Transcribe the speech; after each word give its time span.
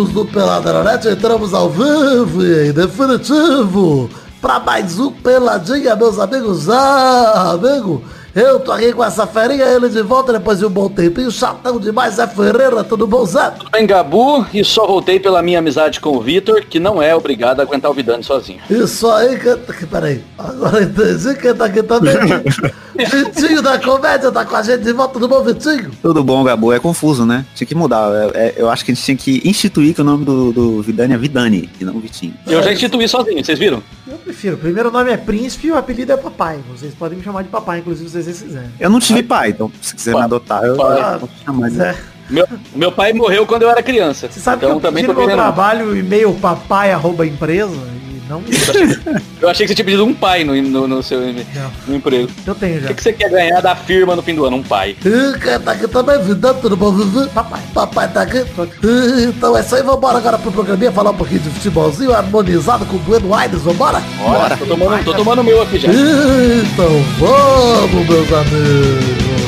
amigos 0.00 0.12
do 0.14 0.24
Peladranet, 0.24 1.06
entramos 1.06 1.52
ao 1.52 1.68
vivo 1.68 2.42
e 2.42 2.68
em 2.68 2.72
definitivo 2.72 4.08
para 4.40 4.58
mais 4.58 4.98
um 4.98 5.10
Peladinha, 5.10 5.94
meus 5.94 6.18
amigos. 6.18 6.70
Ah, 6.70 7.50
amigo, 7.52 8.02
eu 8.34 8.60
tô 8.60 8.72
aqui 8.72 8.92
com 8.92 9.04
essa 9.04 9.26
ferinha, 9.26 9.64
ele 9.64 9.90
de 9.90 10.00
volta 10.00 10.32
depois 10.32 10.58
de 10.58 10.64
um 10.64 10.70
bom 10.70 10.88
tempinho, 10.88 11.30
chatão 11.30 11.78
demais, 11.78 12.14
Zé 12.14 12.26
Ferreira, 12.26 12.82
tudo 12.82 13.06
bom, 13.06 13.26
Zé? 13.26 13.50
Tudo 13.50 13.70
bem, 13.70 13.86
Gabu, 13.86 14.46
e 14.54 14.64
só 14.64 14.86
voltei 14.86 15.20
pela 15.20 15.42
minha 15.42 15.58
amizade 15.58 16.00
com 16.00 16.16
o 16.16 16.20
Vitor, 16.20 16.62
que 16.64 16.80
não 16.80 17.02
é 17.02 17.14
obrigado 17.14 17.60
a 17.60 17.64
aguentar 17.64 17.90
o 17.90 17.94
Vidani 17.94 18.24
sozinho. 18.24 18.60
Isso 18.70 19.10
aí, 19.10 19.38
que... 19.38 19.86
peraí, 19.86 20.24
agora 20.38 20.82
entendi 20.82 21.34
quem 21.34 21.54
tá 21.54 21.66
aqui 21.66 21.82
também. 21.82 22.14
Vitinho 23.10 23.62
da 23.62 23.78
comédia 23.78 24.30
tá 24.30 24.44
com 24.44 24.56
a 24.56 24.62
gente 24.62 24.82
de 24.82 24.92
volta, 24.92 25.14
tudo 25.14 25.28
bom, 25.28 25.42
Vitinho? 25.42 25.90
Tudo 26.02 26.22
bom, 26.22 26.42
Gabu, 26.44 26.72
é 26.72 26.78
confuso, 26.78 27.24
né? 27.24 27.44
Tinha 27.54 27.66
que 27.66 27.74
mudar, 27.74 28.10
é, 28.34 28.46
é, 28.46 28.54
eu 28.56 28.70
acho 28.70 28.84
que 28.84 28.92
a 28.92 28.94
gente 28.94 29.04
tinha 29.04 29.16
que 29.16 29.48
instituir 29.48 29.94
que 29.94 30.00
o 30.00 30.04
nome 30.04 30.24
do, 30.24 30.52
do 30.52 30.82
Vidani 30.82 31.14
é 31.14 31.18
Vidani, 31.18 31.68
e 31.80 31.84
não 31.84 31.98
Vitinho. 32.00 32.34
Eu 32.46 32.62
já 32.62 32.72
instituí 32.72 33.08
sozinho, 33.08 33.44
vocês 33.44 33.58
viram? 33.58 33.82
Eu 34.06 34.18
prefiro, 34.18 34.56
o 34.56 34.58
primeiro 34.58 34.90
nome 34.90 35.10
é 35.10 35.16
Príncipe 35.16 35.68
e 35.68 35.72
o 35.72 35.76
apelido 35.76 36.12
é 36.12 36.16
Papai, 36.16 36.60
vocês 36.70 36.94
podem 36.94 37.18
me 37.18 37.24
chamar 37.24 37.42
de 37.42 37.48
Papai, 37.48 37.80
inclusive, 37.80 38.08
se 38.08 38.22
vocês 38.22 38.42
quiserem. 38.42 38.70
Eu 38.78 38.90
não 38.90 39.00
tive 39.00 39.22
pai, 39.22 39.50
então 39.50 39.70
se 39.80 39.94
quiser 39.94 40.14
me 40.14 40.22
adotar, 40.22 40.62
eu 40.64 40.76
posso 40.76 41.28
chamar. 41.44 41.70
Né? 41.70 41.96
Meu, 42.28 42.46
meu 42.74 42.92
pai 42.92 43.12
morreu 43.12 43.44
quando 43.44 43.62
eu 43.62 43.70
era 43.70 43.82
criança. 43.82 44.28
Você 44.30 44.38
sabe 44.38 44.64
então, 44.64 44.78
que 44.78 44.86
eu 44.86 44.90
também 44.90 45.04
tô 45.04 45.12
meu 45.12 45.28
trabalho 45.28 45.96
e-mail 45.96 46.32
papai 46.34 46.92
arroba 46.92 47.26
empresa 47.26 47.76
não... 48.30 48.42
eu 49.42 49.48
achei 49.50 49.66
que 49.66 49.70
você 49.70 49.74
tinha 49.74 49.84
pedido 49.84 50.04
um 50.04 50.14
pai 50.14 50.44
no, 50.44 50.54
no, 50.62 50.86
no 50.86 51.02
seu 51.02 51.20
no 51.20 51.96
emprego. 51.96 52.30
Eu 52.46 52.54
tenho 52.54 52.80
já. 52.80 52.86
O 52.86 52.88
que, 52.88 52.94
que, 52.94 53.02
você 53.02 53.12
quer 53.12 53.28
ganhar 53.28 53.60
da 53.60 53.74
firma 53.74 54.14
no 54.14 54.22
fim 54.22 54.34
do 54.34 54.44
ano? 54.44 54.58
Um 54.58 54.62
pai. 54.62 54.96
tá 55.64 55.72
aqui 55.72 55.88
também, 55.88 56.22
vida, 56.22 56.54
tudo 56.54 56.76
bom, 56.76 56.94
Papai. 57.34 57.60
Papai 57.74 58.12
tá 58.12 58.22
aqui. 58.22 58.44
Então 59.28 59.56
é 59.56 59.60
isso 59.60 59.74
aí, 59.74 59.82
vambora 59.82 60.18
agora 60.18 60.38
pro 60.38 60.52
programinha, 60.52 60.92
falar 60.92 61.10
um 61.10 61.16
pouquinho 61.16 61.40
de 61.40 61.50
futebolzinho 61.50 62.14
harmonizado 62.14 62.86
com 62.86 62.96
o 62.96 63.00
Bueno 63.00 63.34
Aires, 63.34 63.60
vambora? 63.62 64.00
Bora. 64.18 64.56
Tô 64.56 64.66
tomando, 64.66 65.04
tô 65.04 65.14
tomando 65.14 65.42
meu 65.42 65.62
aqui 65.62 65.78
já. 65.78 65.88
Então 65.88 67.02
vamos, 67.18 68.08
meus 68.08 68.32
amigos. 68.32 69.39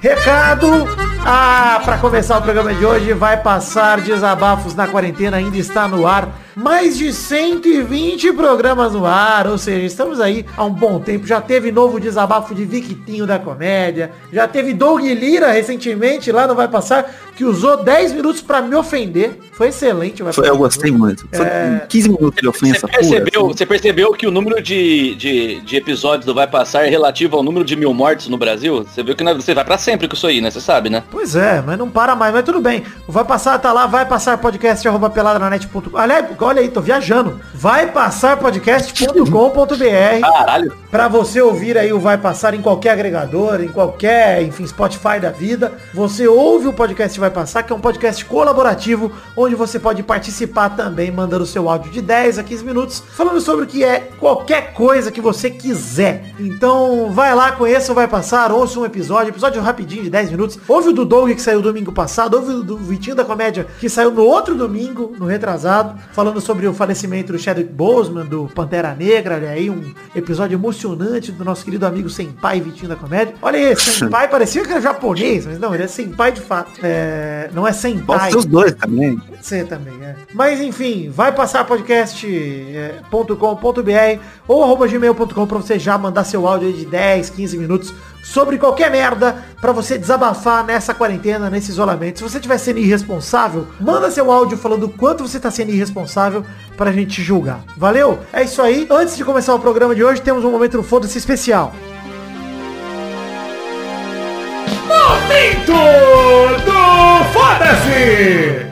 Recado 0.00 0.86
ah, 1.26 1.80
para 1.84 1.98
começar 1.98 2.38
o 2.38 2.42
programa 2.42 2.72
de 2.72 2.86
hoje, 2.86 3.12
vai 3.12 3.36
passar 3.36 4.00
desabafos 4.00 4.74
na 4.74 4.86
quarentena, 4.86 5.38
ainda 5.38 5.58
está 5.58 5.88
no 5.88 6.06
ar. 6.06 6.28
Mais 6.58 6.98
de 6.98 7.12
120 7.12 8.32
programas 8.32 8.92
no 8.92 9.06
ar, 9.06 9.46
ou 9.46 9.56
seja, 9.56 9.86
estamos 9.86 10.20
aí 10.20 10.44
há 10.56 10.64
um 10.64 10.72
bom 10.72 10.98
tempo. 10.98 11.24
Já 11.24 11.40
teve 11.40 11.70
novo 11.70 12.00
desabafo 12.00 12.52
de 12.52 12.64
Victinho 12.64 13.28
da 13.28 13.38
comédia, 13.38 14.10
já 14.32 14.48
teve 14.48 14.74
Doug 14.74 15.00
Lira 15.02 15.52
recentemente, 15.52 16.32
lá 16.32 16.48
não 16.48 16.56
vai 16.56 16.66
passar, 16.66 17.14
que 17.36 17.44
usou 17.44 17.76
10 17.76 18.14
minutos 18.14 18.42
para 18.42 18.60
me 18.60 18.74
ofender. 18.74 19.38
Foi 19.52 19.68
excelente. 19.68 20.24
Foi, 20.32 20.48
eu 20.48 20.58
gostei 20.58 20.90
muito. 20.90 21.28
Foi 21.32 21.46
é... 21.46 21.86
15 21.88 22.08
minutos 22.08 22.40
de 22.42 22.48
ofensa. 22.48 22.80
Você 22.80 22.88
percebeu, 22.88 23.42
pura, 23.42 23.54
você 23.54 23.66
percebeu 23.66 24.12
que 24.12 24.26
o 24.26 24.30
número 24.32 24.60
de, 24.60 25.14
de, 25.14 25.60
de, 25.60 25.76
episódios 25.76 26.26
do 26.26 26.34
Vai 26.34 26.48
Passar 26.48 26.84
é 26.84 26.90
relativo 26.90 27.36
ao 27.36 27.44
número 27.44 27.64
de 27.64 27.76
mil 27.76 27.94
mortes 27.94 28.26
no 28.26 28.36
Brasil? 28.36 28.82
Você 28.82 29.04
viu 29.04 29.14
que 29.14 29.22
você 29.22 29.54
vai 29.54 29.64
para 29.64 29.78
sempre 29.78 30.08
com 30.08 30.16
isso 30.16 30.26
aí, 30.26 30.40
né? 30.40 30.50
Você 30.50 30.60
sabe, 30.60 30.90
né? 30.90 31.04
Pois 31.08 31.36
é, 31.36 31.62
mas 31.64 31.78
não 31.78 31.88
para 31.88 32.16
mais, 32.16 32.34
mas 32.34 32.44
tudo 32.44 32.60
bem. 32.60 32.82
Vai 33.06 33.24
passar, 33.24 33.56
tá 33.60 33.72
lá, 33.72 33.86
vai 33.86 34.04
passar 34.04 34.36
podcast 34.38 34.86
arroba 34.88 35.08
peladranet.com. 35.08 35.96
Aliás, 35.96 36.26
olha 36.48 36.62
aí, 36.62 36.68
tô 36.70 36.80
viajando. 36.80 37.38
Vai 37.54 37.92
passar 37.92 38.38
podcast.com.br. 38.38 40.20
Caralho. 40.22 40.72
Pra 40.90 41.06
você 41.06 41.42
ouvir 41.42 41.76
aí 41.76 41.92
o 41.92 42.00
Vai 42.00 42.16
Passar 42.16 42.54
em 42.54 42.62
qualquer 42.62 42.92
agregador, 42.92 43.60
em 43.60 43.68
qualquer, 43.68 44.42
enfim, 44.42 44.66
Spotify 44.66 45.20
da 45.20 45.30
vida. 45.30 45.74
Você 45.92 46.26
ouve 46.26 46.66
o 46.66 46.72
podcast 46.72 47.20
Vai 47.20 47.30
Passar, 47.30 47.62
que 47.62 47.72
é 47.72 47.76
um 47.76 47.80
podcast 47.80 48.24
colaborativo, 48.24 49.12
onde 49.36 49.54
você 49.54 49.78
pode 49.78 50.02
participar 50.02 50.70
também, 50.70 51.10
mandando 51.10 51.44
seu 51.44 51.68
áudio 51.68 51.92
de 51.92 52.00
10 52.00 52.38
a 52.38 52.42
15 52.42 52.64
minutos, 52.64 53.02
falando 53.14 53.38
sobre 53.42 53.66
o 53.66 53.68
que 53.68 53.84
é 53.84 54.08
qualquer 54.18 54.72
coisa 54.72 55.12
que 55.12 55.20
você 55.20 55.50
quiser. 55.50 56.32
Então, 56.40 57.12
vai 57.12 57.34
lá, 57.34 57.52
conheça 57.52 57.92
o 57.92 57.94
Vai 57.94 58.08
Passar, 58.08 58.50
ouça 58.50 58.80
um 58.80 58.86
episódio, 58.86 59.30
episódio 59.30 59.60
rapidinho 59.60 60.04
de 60.04 60.10
10 60.10 60.30
minutos. 60.30 60.58
Ouve 60.66 60.88
o 60.88 60.92
do 60.94 61.04
Doug 61.04 61.30
que 61.32 61.42
saiu 61.42 61.60
domingo 61.60 61.92
passado, 61.92 62.34
houve 62.34 62.52
o 62.52 62.62
do 62.62 62.78
Vitinho 62.78 63.14
da 63.14 63.26
Comédia 63.26 63.66
que 63.78 63.90
saiu 63.90 64.10
no 64.10 64.24
outro 64.24 64.54
domingo, 64.54 65.14
no 65.18 65.26
retrasado, 65.26 65.98
falando 66.12 66.37
sobre 66.40 66.66
o 66.66 66.74
falecimento 66.74 67.32
do 67.32 67.38
Chadwick 67.38 67.72
Boseman, 67.72 68.26
do 68.26 68.50
Pantera 68.54 68.94
Negra, 68.94 69.36
olha 69.36 69.50
aí, 69.50 69.70
um 69.70 69.94
episódio 70.14 70.56
emocionante 70.56 71.32
do 71.32 71.44
nosso 71.44 71.64
querido 71.64 71.86
amigo 71.86 72.08
Senpai 72.08 72.60
Vitinho 72.60 72.88
da 72.88 72.96
Comédia. 72.96 73.34
Olha 73.40 73.58
aí, 73.58 73.76
Senpai 73.76 74.28
parecia 74.28 74.64
que 74.64 74.70
era 74.70 74.80
japonês, 74.80 75.46
mas 75.46 75.58
não, 75.58 75.74
ele 75.74 75.84
é 75.84 75.88
Senpai 75.88 76.32
de 76.32 76.40
fato. 76.40 76.72
É, 76.82 77.50
não 77.52 77.66
é 77.66 77.72
Senpai. 77.72 78.18
Pode 78.18 78.32
ser 78.32 78.38
os 78.38 78.46
dois 78.46 78.74
também. 78.74 79.16
Pode 79.16 79.46
ser 79.46 79.66
também, 79.66 79.94
é. 80.02 80.16
Mas 80.34 80.60
enfim, 80.60 81.10
vai 81.10 81.32
passar 81.32 81.64
podcast.com.br 81.64 83.90
é, 83.90 84.18
ou 84.46 84.62
arroba 84.62 84.86
gmail.com 84.86 85.46
pra 85.46 85.58
você 85.58 85.78
já 85.78 85.98
mandar 85.98 86.24
seu 86.24 86.46
áudio 86.46 86.68
aí 86.68 86.74
de 86.74 86.86
10, 86.86 87.30
15 87.30 87.58
minutos 87.58 87.94
sobre 88.22 88.58
qualquer 88.58 88.90
merda 88.90 89.36
para 89.60 89.72
você 89.72 89.98
desabafar 89.98 90.64
nessa 90.64 90.94
quarentena, 90.94 91.50
nesse 91.50 91.70
isolamento. 91.70 92.18
Se 92.18 92.22
você 92.22 92.38
estiver 92.38 92.58
sendo 92.58 92.78
irresponsável, 92.78 93.66
manda 93.80 94.10
seu 94.10 94.30
áudio 94.30 94.56
falando 94.58 94.84
o 94.84 94.88
quanto 94.88 95.26
você 95.26 95.40
tá 95.40 95.50
sendo 95.50 95.70
irresponsável 95.70 96.44
pra 96.76 96.92
gente 96.92 97.22
julgar. 97.22 97.60
Valeu? 97.76 98.20
É 98.32 98.42
isso 98.42 98.62
aí. 98.62 98.86
Antes 98.90 99.16
de 99.16 99.24
começar 99.24 99.54
o 99.54 99.58
programa 99.58 99.94
de 99.94 100.04
hoje, 100.04 100.20
temos 100.20 100.44
um 100.44 100.50
momento 100.50 100.82
foda-se 100.82 101.18
especial. 101.18 101.72
Momento 104.86 105.72
do 106.64 106.78
Foda-se! 107.32 108.67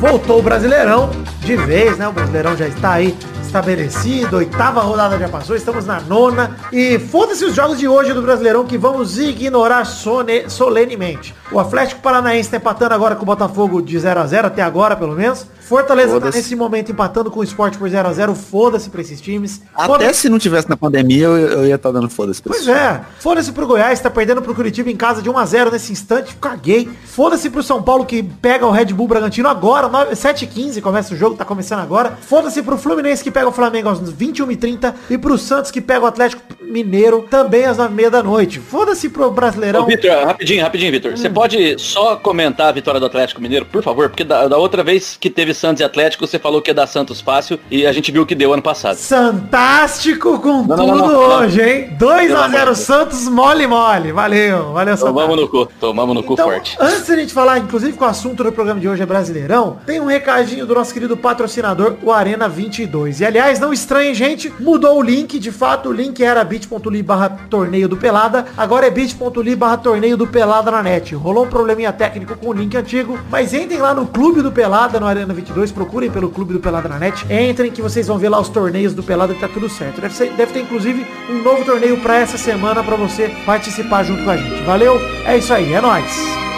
Voltou 0.00 0.38
o 0.38 0.42
Brasileirão 0.42 1.10
de 1.40 1.56
vez, 1.56 1.98
né? 1.98 2.08
O 2.08 2.12
Brasileirão 2.12 2.56
já 2.56 2.66
está 2.66 2.92
aí 2.92 3.14
estabelecido, 3.42 4.38
oitava 4.38 4.80
rodada 4.80 5.18
já 5.18 5.28
passou, 5.28 5.54
estamos 5.54 5.84
na 5.84 6.00
nona. 6.00 6.56
E 6.72 6.98
foda-se 6.98 7.44
os 7.44 7.54
jogos 7.54 7.78
de 7.78 7.86
hoje 7.86 8.14
do 8.14 8.22
Brasileirão 8.22 8.64
que 8.64 8.78
vamos 8.78 9.18
ignorar 9.18 9.84
solenemente. 9.84 11.34
O 11.52 11.60
Atlético 11.60 12.00
Paranaense 12.00 12.46
está 12.46 12.56
empatando 12.56 12.94
agora 12.94 13.14
com 13.14 13.24
o 13.24 13.26
Botafogo 13.26 13.82
de 13.82 13.98
0 13.98 14.20
a 14.20 14.26
0 14.26 14.46
até 14.46 14.62
agora, 14.62 14.96
pelo 14.96 15.14
menos. 15.14 15.46
Fortaleza 15.70 16.20
tá 16.20 16.30
nesse 16.32 16.56
momento 16.56 16.90
empatando 16.90 17.30
com 17.30 17.38
o 17.38 17.44
Sport 17.44 17.76
por 17.78 17.88
0 17.88 18.08
a 18.08 18.12
0 18.12 18.34
Foda-se 18.34 18.90
pra 18.90 19.02
esses 19.02 19.20
times. 19.20 19.62
Até 19.72 20.12
se 20.12 20.28
não 20.28 20.36
tivesse 20.36 20.68
na 20.68 20.76
pandemia, 20.76 21.26
eu, 21.26 21.36
eu 21.36 21.66
ia 21.66 21.76
estar 21.76 21.90
tá 21.90 21.92
dando 21.92 22.10
foda-se 22.10 22.42
pra 22.42 22.52
Pois 22.52 22.66
é. 22.66 23.00
Foda-se 23.20 23.52
pro 23.52 23.68
Goiás, 23.68 24.00
tá 24.00 24.10
perdendo 24.10 24.42
pro 24.42 24.52
Curitiba 24.52 24.90
em 24.90 24.96
casa 24.96 25.22
de 25.22 25.30
1 25.30 25.38
a 25.38 25.46
0 25.46 25.70
nesse 25.70 25.92
instante. 25.92 26.34
Caguei. 26.40 26.90
Foda-se 27.04 27.48
pro 27.48 27.62
São 27.62 27.80
Paulo 27.80 28.04
que 28.04 28.20
pega 28.20 28.66
o 28.66 28.72
Red 28.72 28.86
Bull 28.86 29.06
Bragantino 29.06 29.48
agora. 29.48 29.88
7h15 29.88 30.80
começa 30.82 31.14
o 31.14 31.16
jogo, 31.16 31.36
tá 31.36 31.44
começando 31.44 31.78
agora. 31.78 32.18
Foda-se 32.20 32.60
pro 32.64 32.76
Fluminense 32.76 33.22
que 33.22 33.30
pega 33.30 33.48
o 33.48 33.52
Flamengo 33.52 33.90
às 33.90 34.00
21h30 34.00 34.92
e 35.08 35.16
pro 35.16 35.38
Santos 35.38 35.70
que 35.70 35.80
pega 35.80 36.00
o 36.00 36.06
Atlético 36.06 36.42
Mineiro 36.70 37.26
também 37.28 37.64
às 37.64 37.76
9h30 37.78 38.10
da 38.10 38.22
noite. 38.22 38.60
Foda-se 38.60 39.08
pro 39.08 39.30
Brasileirão. 39.30 39.82
Ô, 39.82 39.86
Vitor, 39.86 40.24
rapidinho, 40.24 40.62
rapidinho, 40.62 40.92
Vitor. 40.92 41.12
Hum. 41.12 41.16
Você 41.16 41.28
pode 41.28 41.78
só 41.78 42.16
comentar 42.16 42.68
a 42.68 42.72
vitória 42.72 43.00
do 43.00 43.06
Atlético 43.06 43.40
Mineiro, 43.40 43.66
por 43.66 43.82
favor? 43.82 44.08
Porque 44.08 44.24
da, 44.24 44.48
da 44.48 44.56
outra 44.56 44.82
vez 44.82 45.16
que 45.20 45.30
teve 45.30 45.54
Santos 45.54 45.80
e 45.80 45.84
Atlético, 45.84 46.26
você 46.26 46.38
falou 46.38 46.62
que 46.62 46.70
ia 46.70 46.74
dar 46.74 46.86
Santos 46.86 47.20
fácil 47.20 47.58
e 47.70 47.86
a 47.86 47.92
gente 47.92 48.12
viu 48.12 48.22
o 48.22 48.26
que 48.26 48.34
deu 48.34 48.52
ano 48.52 48.62
passado. 48.62 48.96
Fantástico 48.96 50.38
com 50.40 50.62
não, 50.62 50.76
tudo 50.76 50.86
não, 50.86 51.08
não, 51.08 51.38
hoje, 51.40 51.62
hein? 51.62 51.96
2x0 51.98 52.74
Santos, 52.74 53.28
mole 53.28 53.66
mole. 53.66 54.12
Valeu, 54.12 54.72
valeu, 54.72 54.96
Santos. 54.96 55.14
Tomamos 55.14 55.36
no 55.36 55.48
cu, 55.48 55.68
tomamos 55.80 56.14
no 56.14 56.22
cu 56.22 56.34
então, 56.34 56.46
forte. 56.46 56.76
Antes 56.80 57.06
da 57.06 57.16
gente 57.16 57.32
falar, 57.32 57.58
inclusive, 57.58 57.96
com 57.96 58.04
o 58.04 58.08
assunto 58.08 58.42
do 58.42 58.52
programa 58.52 58.80
de 58.80 58.88
hoje 58.88 59.02
é 59.02 59.06
Brasileirão, 59.06 59.78
tem 59.86 60.00
um 60.00 60.06
recadinho 60.06 60.66
do 60.66 60.74
nosso 60.74 60.92
querido 60.92 61.16
patrocinador, 61.16 61.96
o 62.02 62.12
Arena 62.12 62.48
22. 62.48 63.20
E 63.20 63.24
aliás, 63.24 63.58
não 63.58 63.72
estranhe, 63.72 64.14
gente, 64.14 64.52
mudou 64.60 64.98
o 64.98 65.02
link, 65.02 65.38
de 65.38 65.50
fato, 65.50 65.88
o 65.88 65.92
link 65.92 66.22
era 66.22 66.44
bit.ly 66.68 67.02
barra 67.02 67.28
torneio 67.48 67.88
do 67.88 67.96
Pelada, 67.96 68.46
agora 68.56 68.86
é 68.86 68.90
bit.ly 68.90 69.56
barra 69.56 69.76
torneio 69.76 70.16
do 70.16 70.26
Pelada 70.26 70.70
na 70.70 70.82
net. 70.82 71.14
Rolou 71.14 71.44
um 71.44 71.48
probleminha 71.48 71.92
técnico 71.92 72.36
com 72.36 72.48
o 72.48 72.52
link 72.52 72.76
antigo, 72.76 73.18
mas 73.30 73.54
entrem 73.54 73.80
lá 73.80 73.94
no 73.94 74.06
Clube 74.06 74.42
do 74.42 74.52
Pelada, 74.52 75.00
no 75.00 75.06
Arena 75.06 75.32
22, 75.32 75.72
procurem 75.72 76.10
pelo 76.10 76.30
Clube 76.30 76.52
do 76.52 76.60
Pelada 76.60 76.88
na 76.88 76.98
net. 76.98 77.24
Entrem 77.30 77.70
que 77.70 77.82
vocês 77.82 78.06
vão 78.06 78.18
ver 78.18 78.28
lá 78.28 78.40
os 78.40 78.48
torneios 78.48 78.94
do 78.94 79.02
Pelada 79.02 79.34
que 79.34 79.40
tá 79.40 79.48
tudo 79.48 79.68
certo. 79.68 80.00
Deve, 80.00 80.14
ser, 80.14 80.32
deve 80.32 80.52
ter 80.52 80.60
inclusive 80.60 81.06
um 81.30 81.42
novo 81.42 81.64
torneio 81.64 81.98
para 82.00 82.18
essa 82.18 82.38
semana 82.38 82.82
para 82.82 82.96
você 82.96 83.34
participar 83.46 84.04
junto 84.04 84.24
com 84.24 84.30
a 84.30 84.36
gente. 84.36 84.62
Valeu? 84.62 85.00
É 85.24 85.36
isso 85.36 85.52
aí, 85.52 85.72
é 85.72 85.80
nóis! 85.80 86.49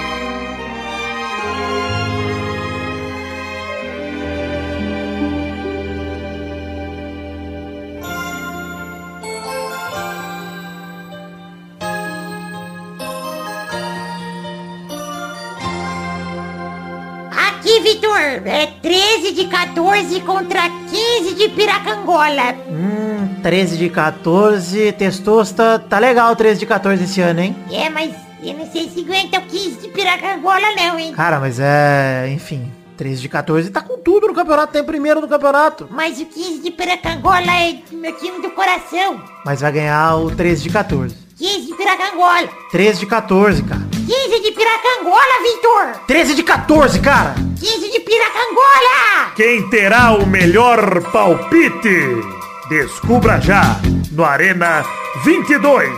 Vitor, 17.83 18.17
é 18.47 18.67
13 18.81 19.33
de 19.33 19.47
14 19.47 20.21
contra 20.21 20.63
15 20.89 21.35
de 21.35 21.49
Piracangola. 21.49 22.55
Hum, 22.69 23.41
13 23.43 23.77
de 23.77 23.89
14, 23.89 24.93
Testosta, 24.93 25.81
tá 25.81 25.99
legal 25.99 26.37
13 26.37 26.61
de 26.61 26.67
14 26.67 27.03
esse 27.03 27.21
ano, 27.21 27.41
hein? 27.41 27.57
É, 27.73 27.91
mas 27.91 28.15
eu 28.41 28.55
não 28.55 28.71
sei 28.71 28.89
se 28.89 29.01
aguenta 29.01 29.39
o 29.39 29.43
15 29.43 29.81
de 29.81 29.89
Piracangola 29.89 30.75
não, 30.77 30.97
hein? 30.97 31.13
Cara, 31.13 31.41
mas 31.41 31.59
é, 31.59 32.31
enfim, 32.33 32.71
13 32.97 33.21
de 33.21 33.29
14 33.29 33.71
tá 33.71 33.83
com 33.83 33.99
tudo 33.99 34.29
no 34.29 34.35
campeonato, 34.35 34.73
tem 34.73 34.85
primeiro 34.85 35.21
no 35.21 35.27
campeonato. 35.27 35.89
Mas 35.91 36.21
o 36.21 36.27
15 36.27 36.63
de 36.63 36.71
Piracangola 36.71 37.53
é 37.53 37.79
meu 37.91 38.17
time 38.17 38.41
do 38.41 38.51
coração. 38.51 39.21
Mas 39.45 39.61
vai 39.61 39.73
ganhar 39.73 40.15
o 40.19 40.31
13 40.31 40.63
de 40.63 40.71
14. 40.71 41.17
15 41.43 41.67
de 41.67 41.75
Piracangola. 41.75 42.49
13 42.71 43.01
de 43.01 43.07
14, 43.07 43.63
cara. 43.65 43.81
15 43.91 44.41
de 44.43 44.53
Piracangola, 44.53 45.43
Vitor. 45.43 46.07
13 46.07 46.35
de 46.37 46.43
14, 46.45 47.01
cara. 47.01 47.35
15 47.59 47.91
de 47.91 47.99
Piracangola. 47.99 49.33
Quem 49.35 49.69
terá 49.69 50.13
o 50.13 50.25
melhor 50.25 51.03
palpite? 51.11 51.99
Descubra 52.69 53.41
já 53.41 53.77
no 54.13 54.25
Arena 54.25 54.85
22. 55.25 55.91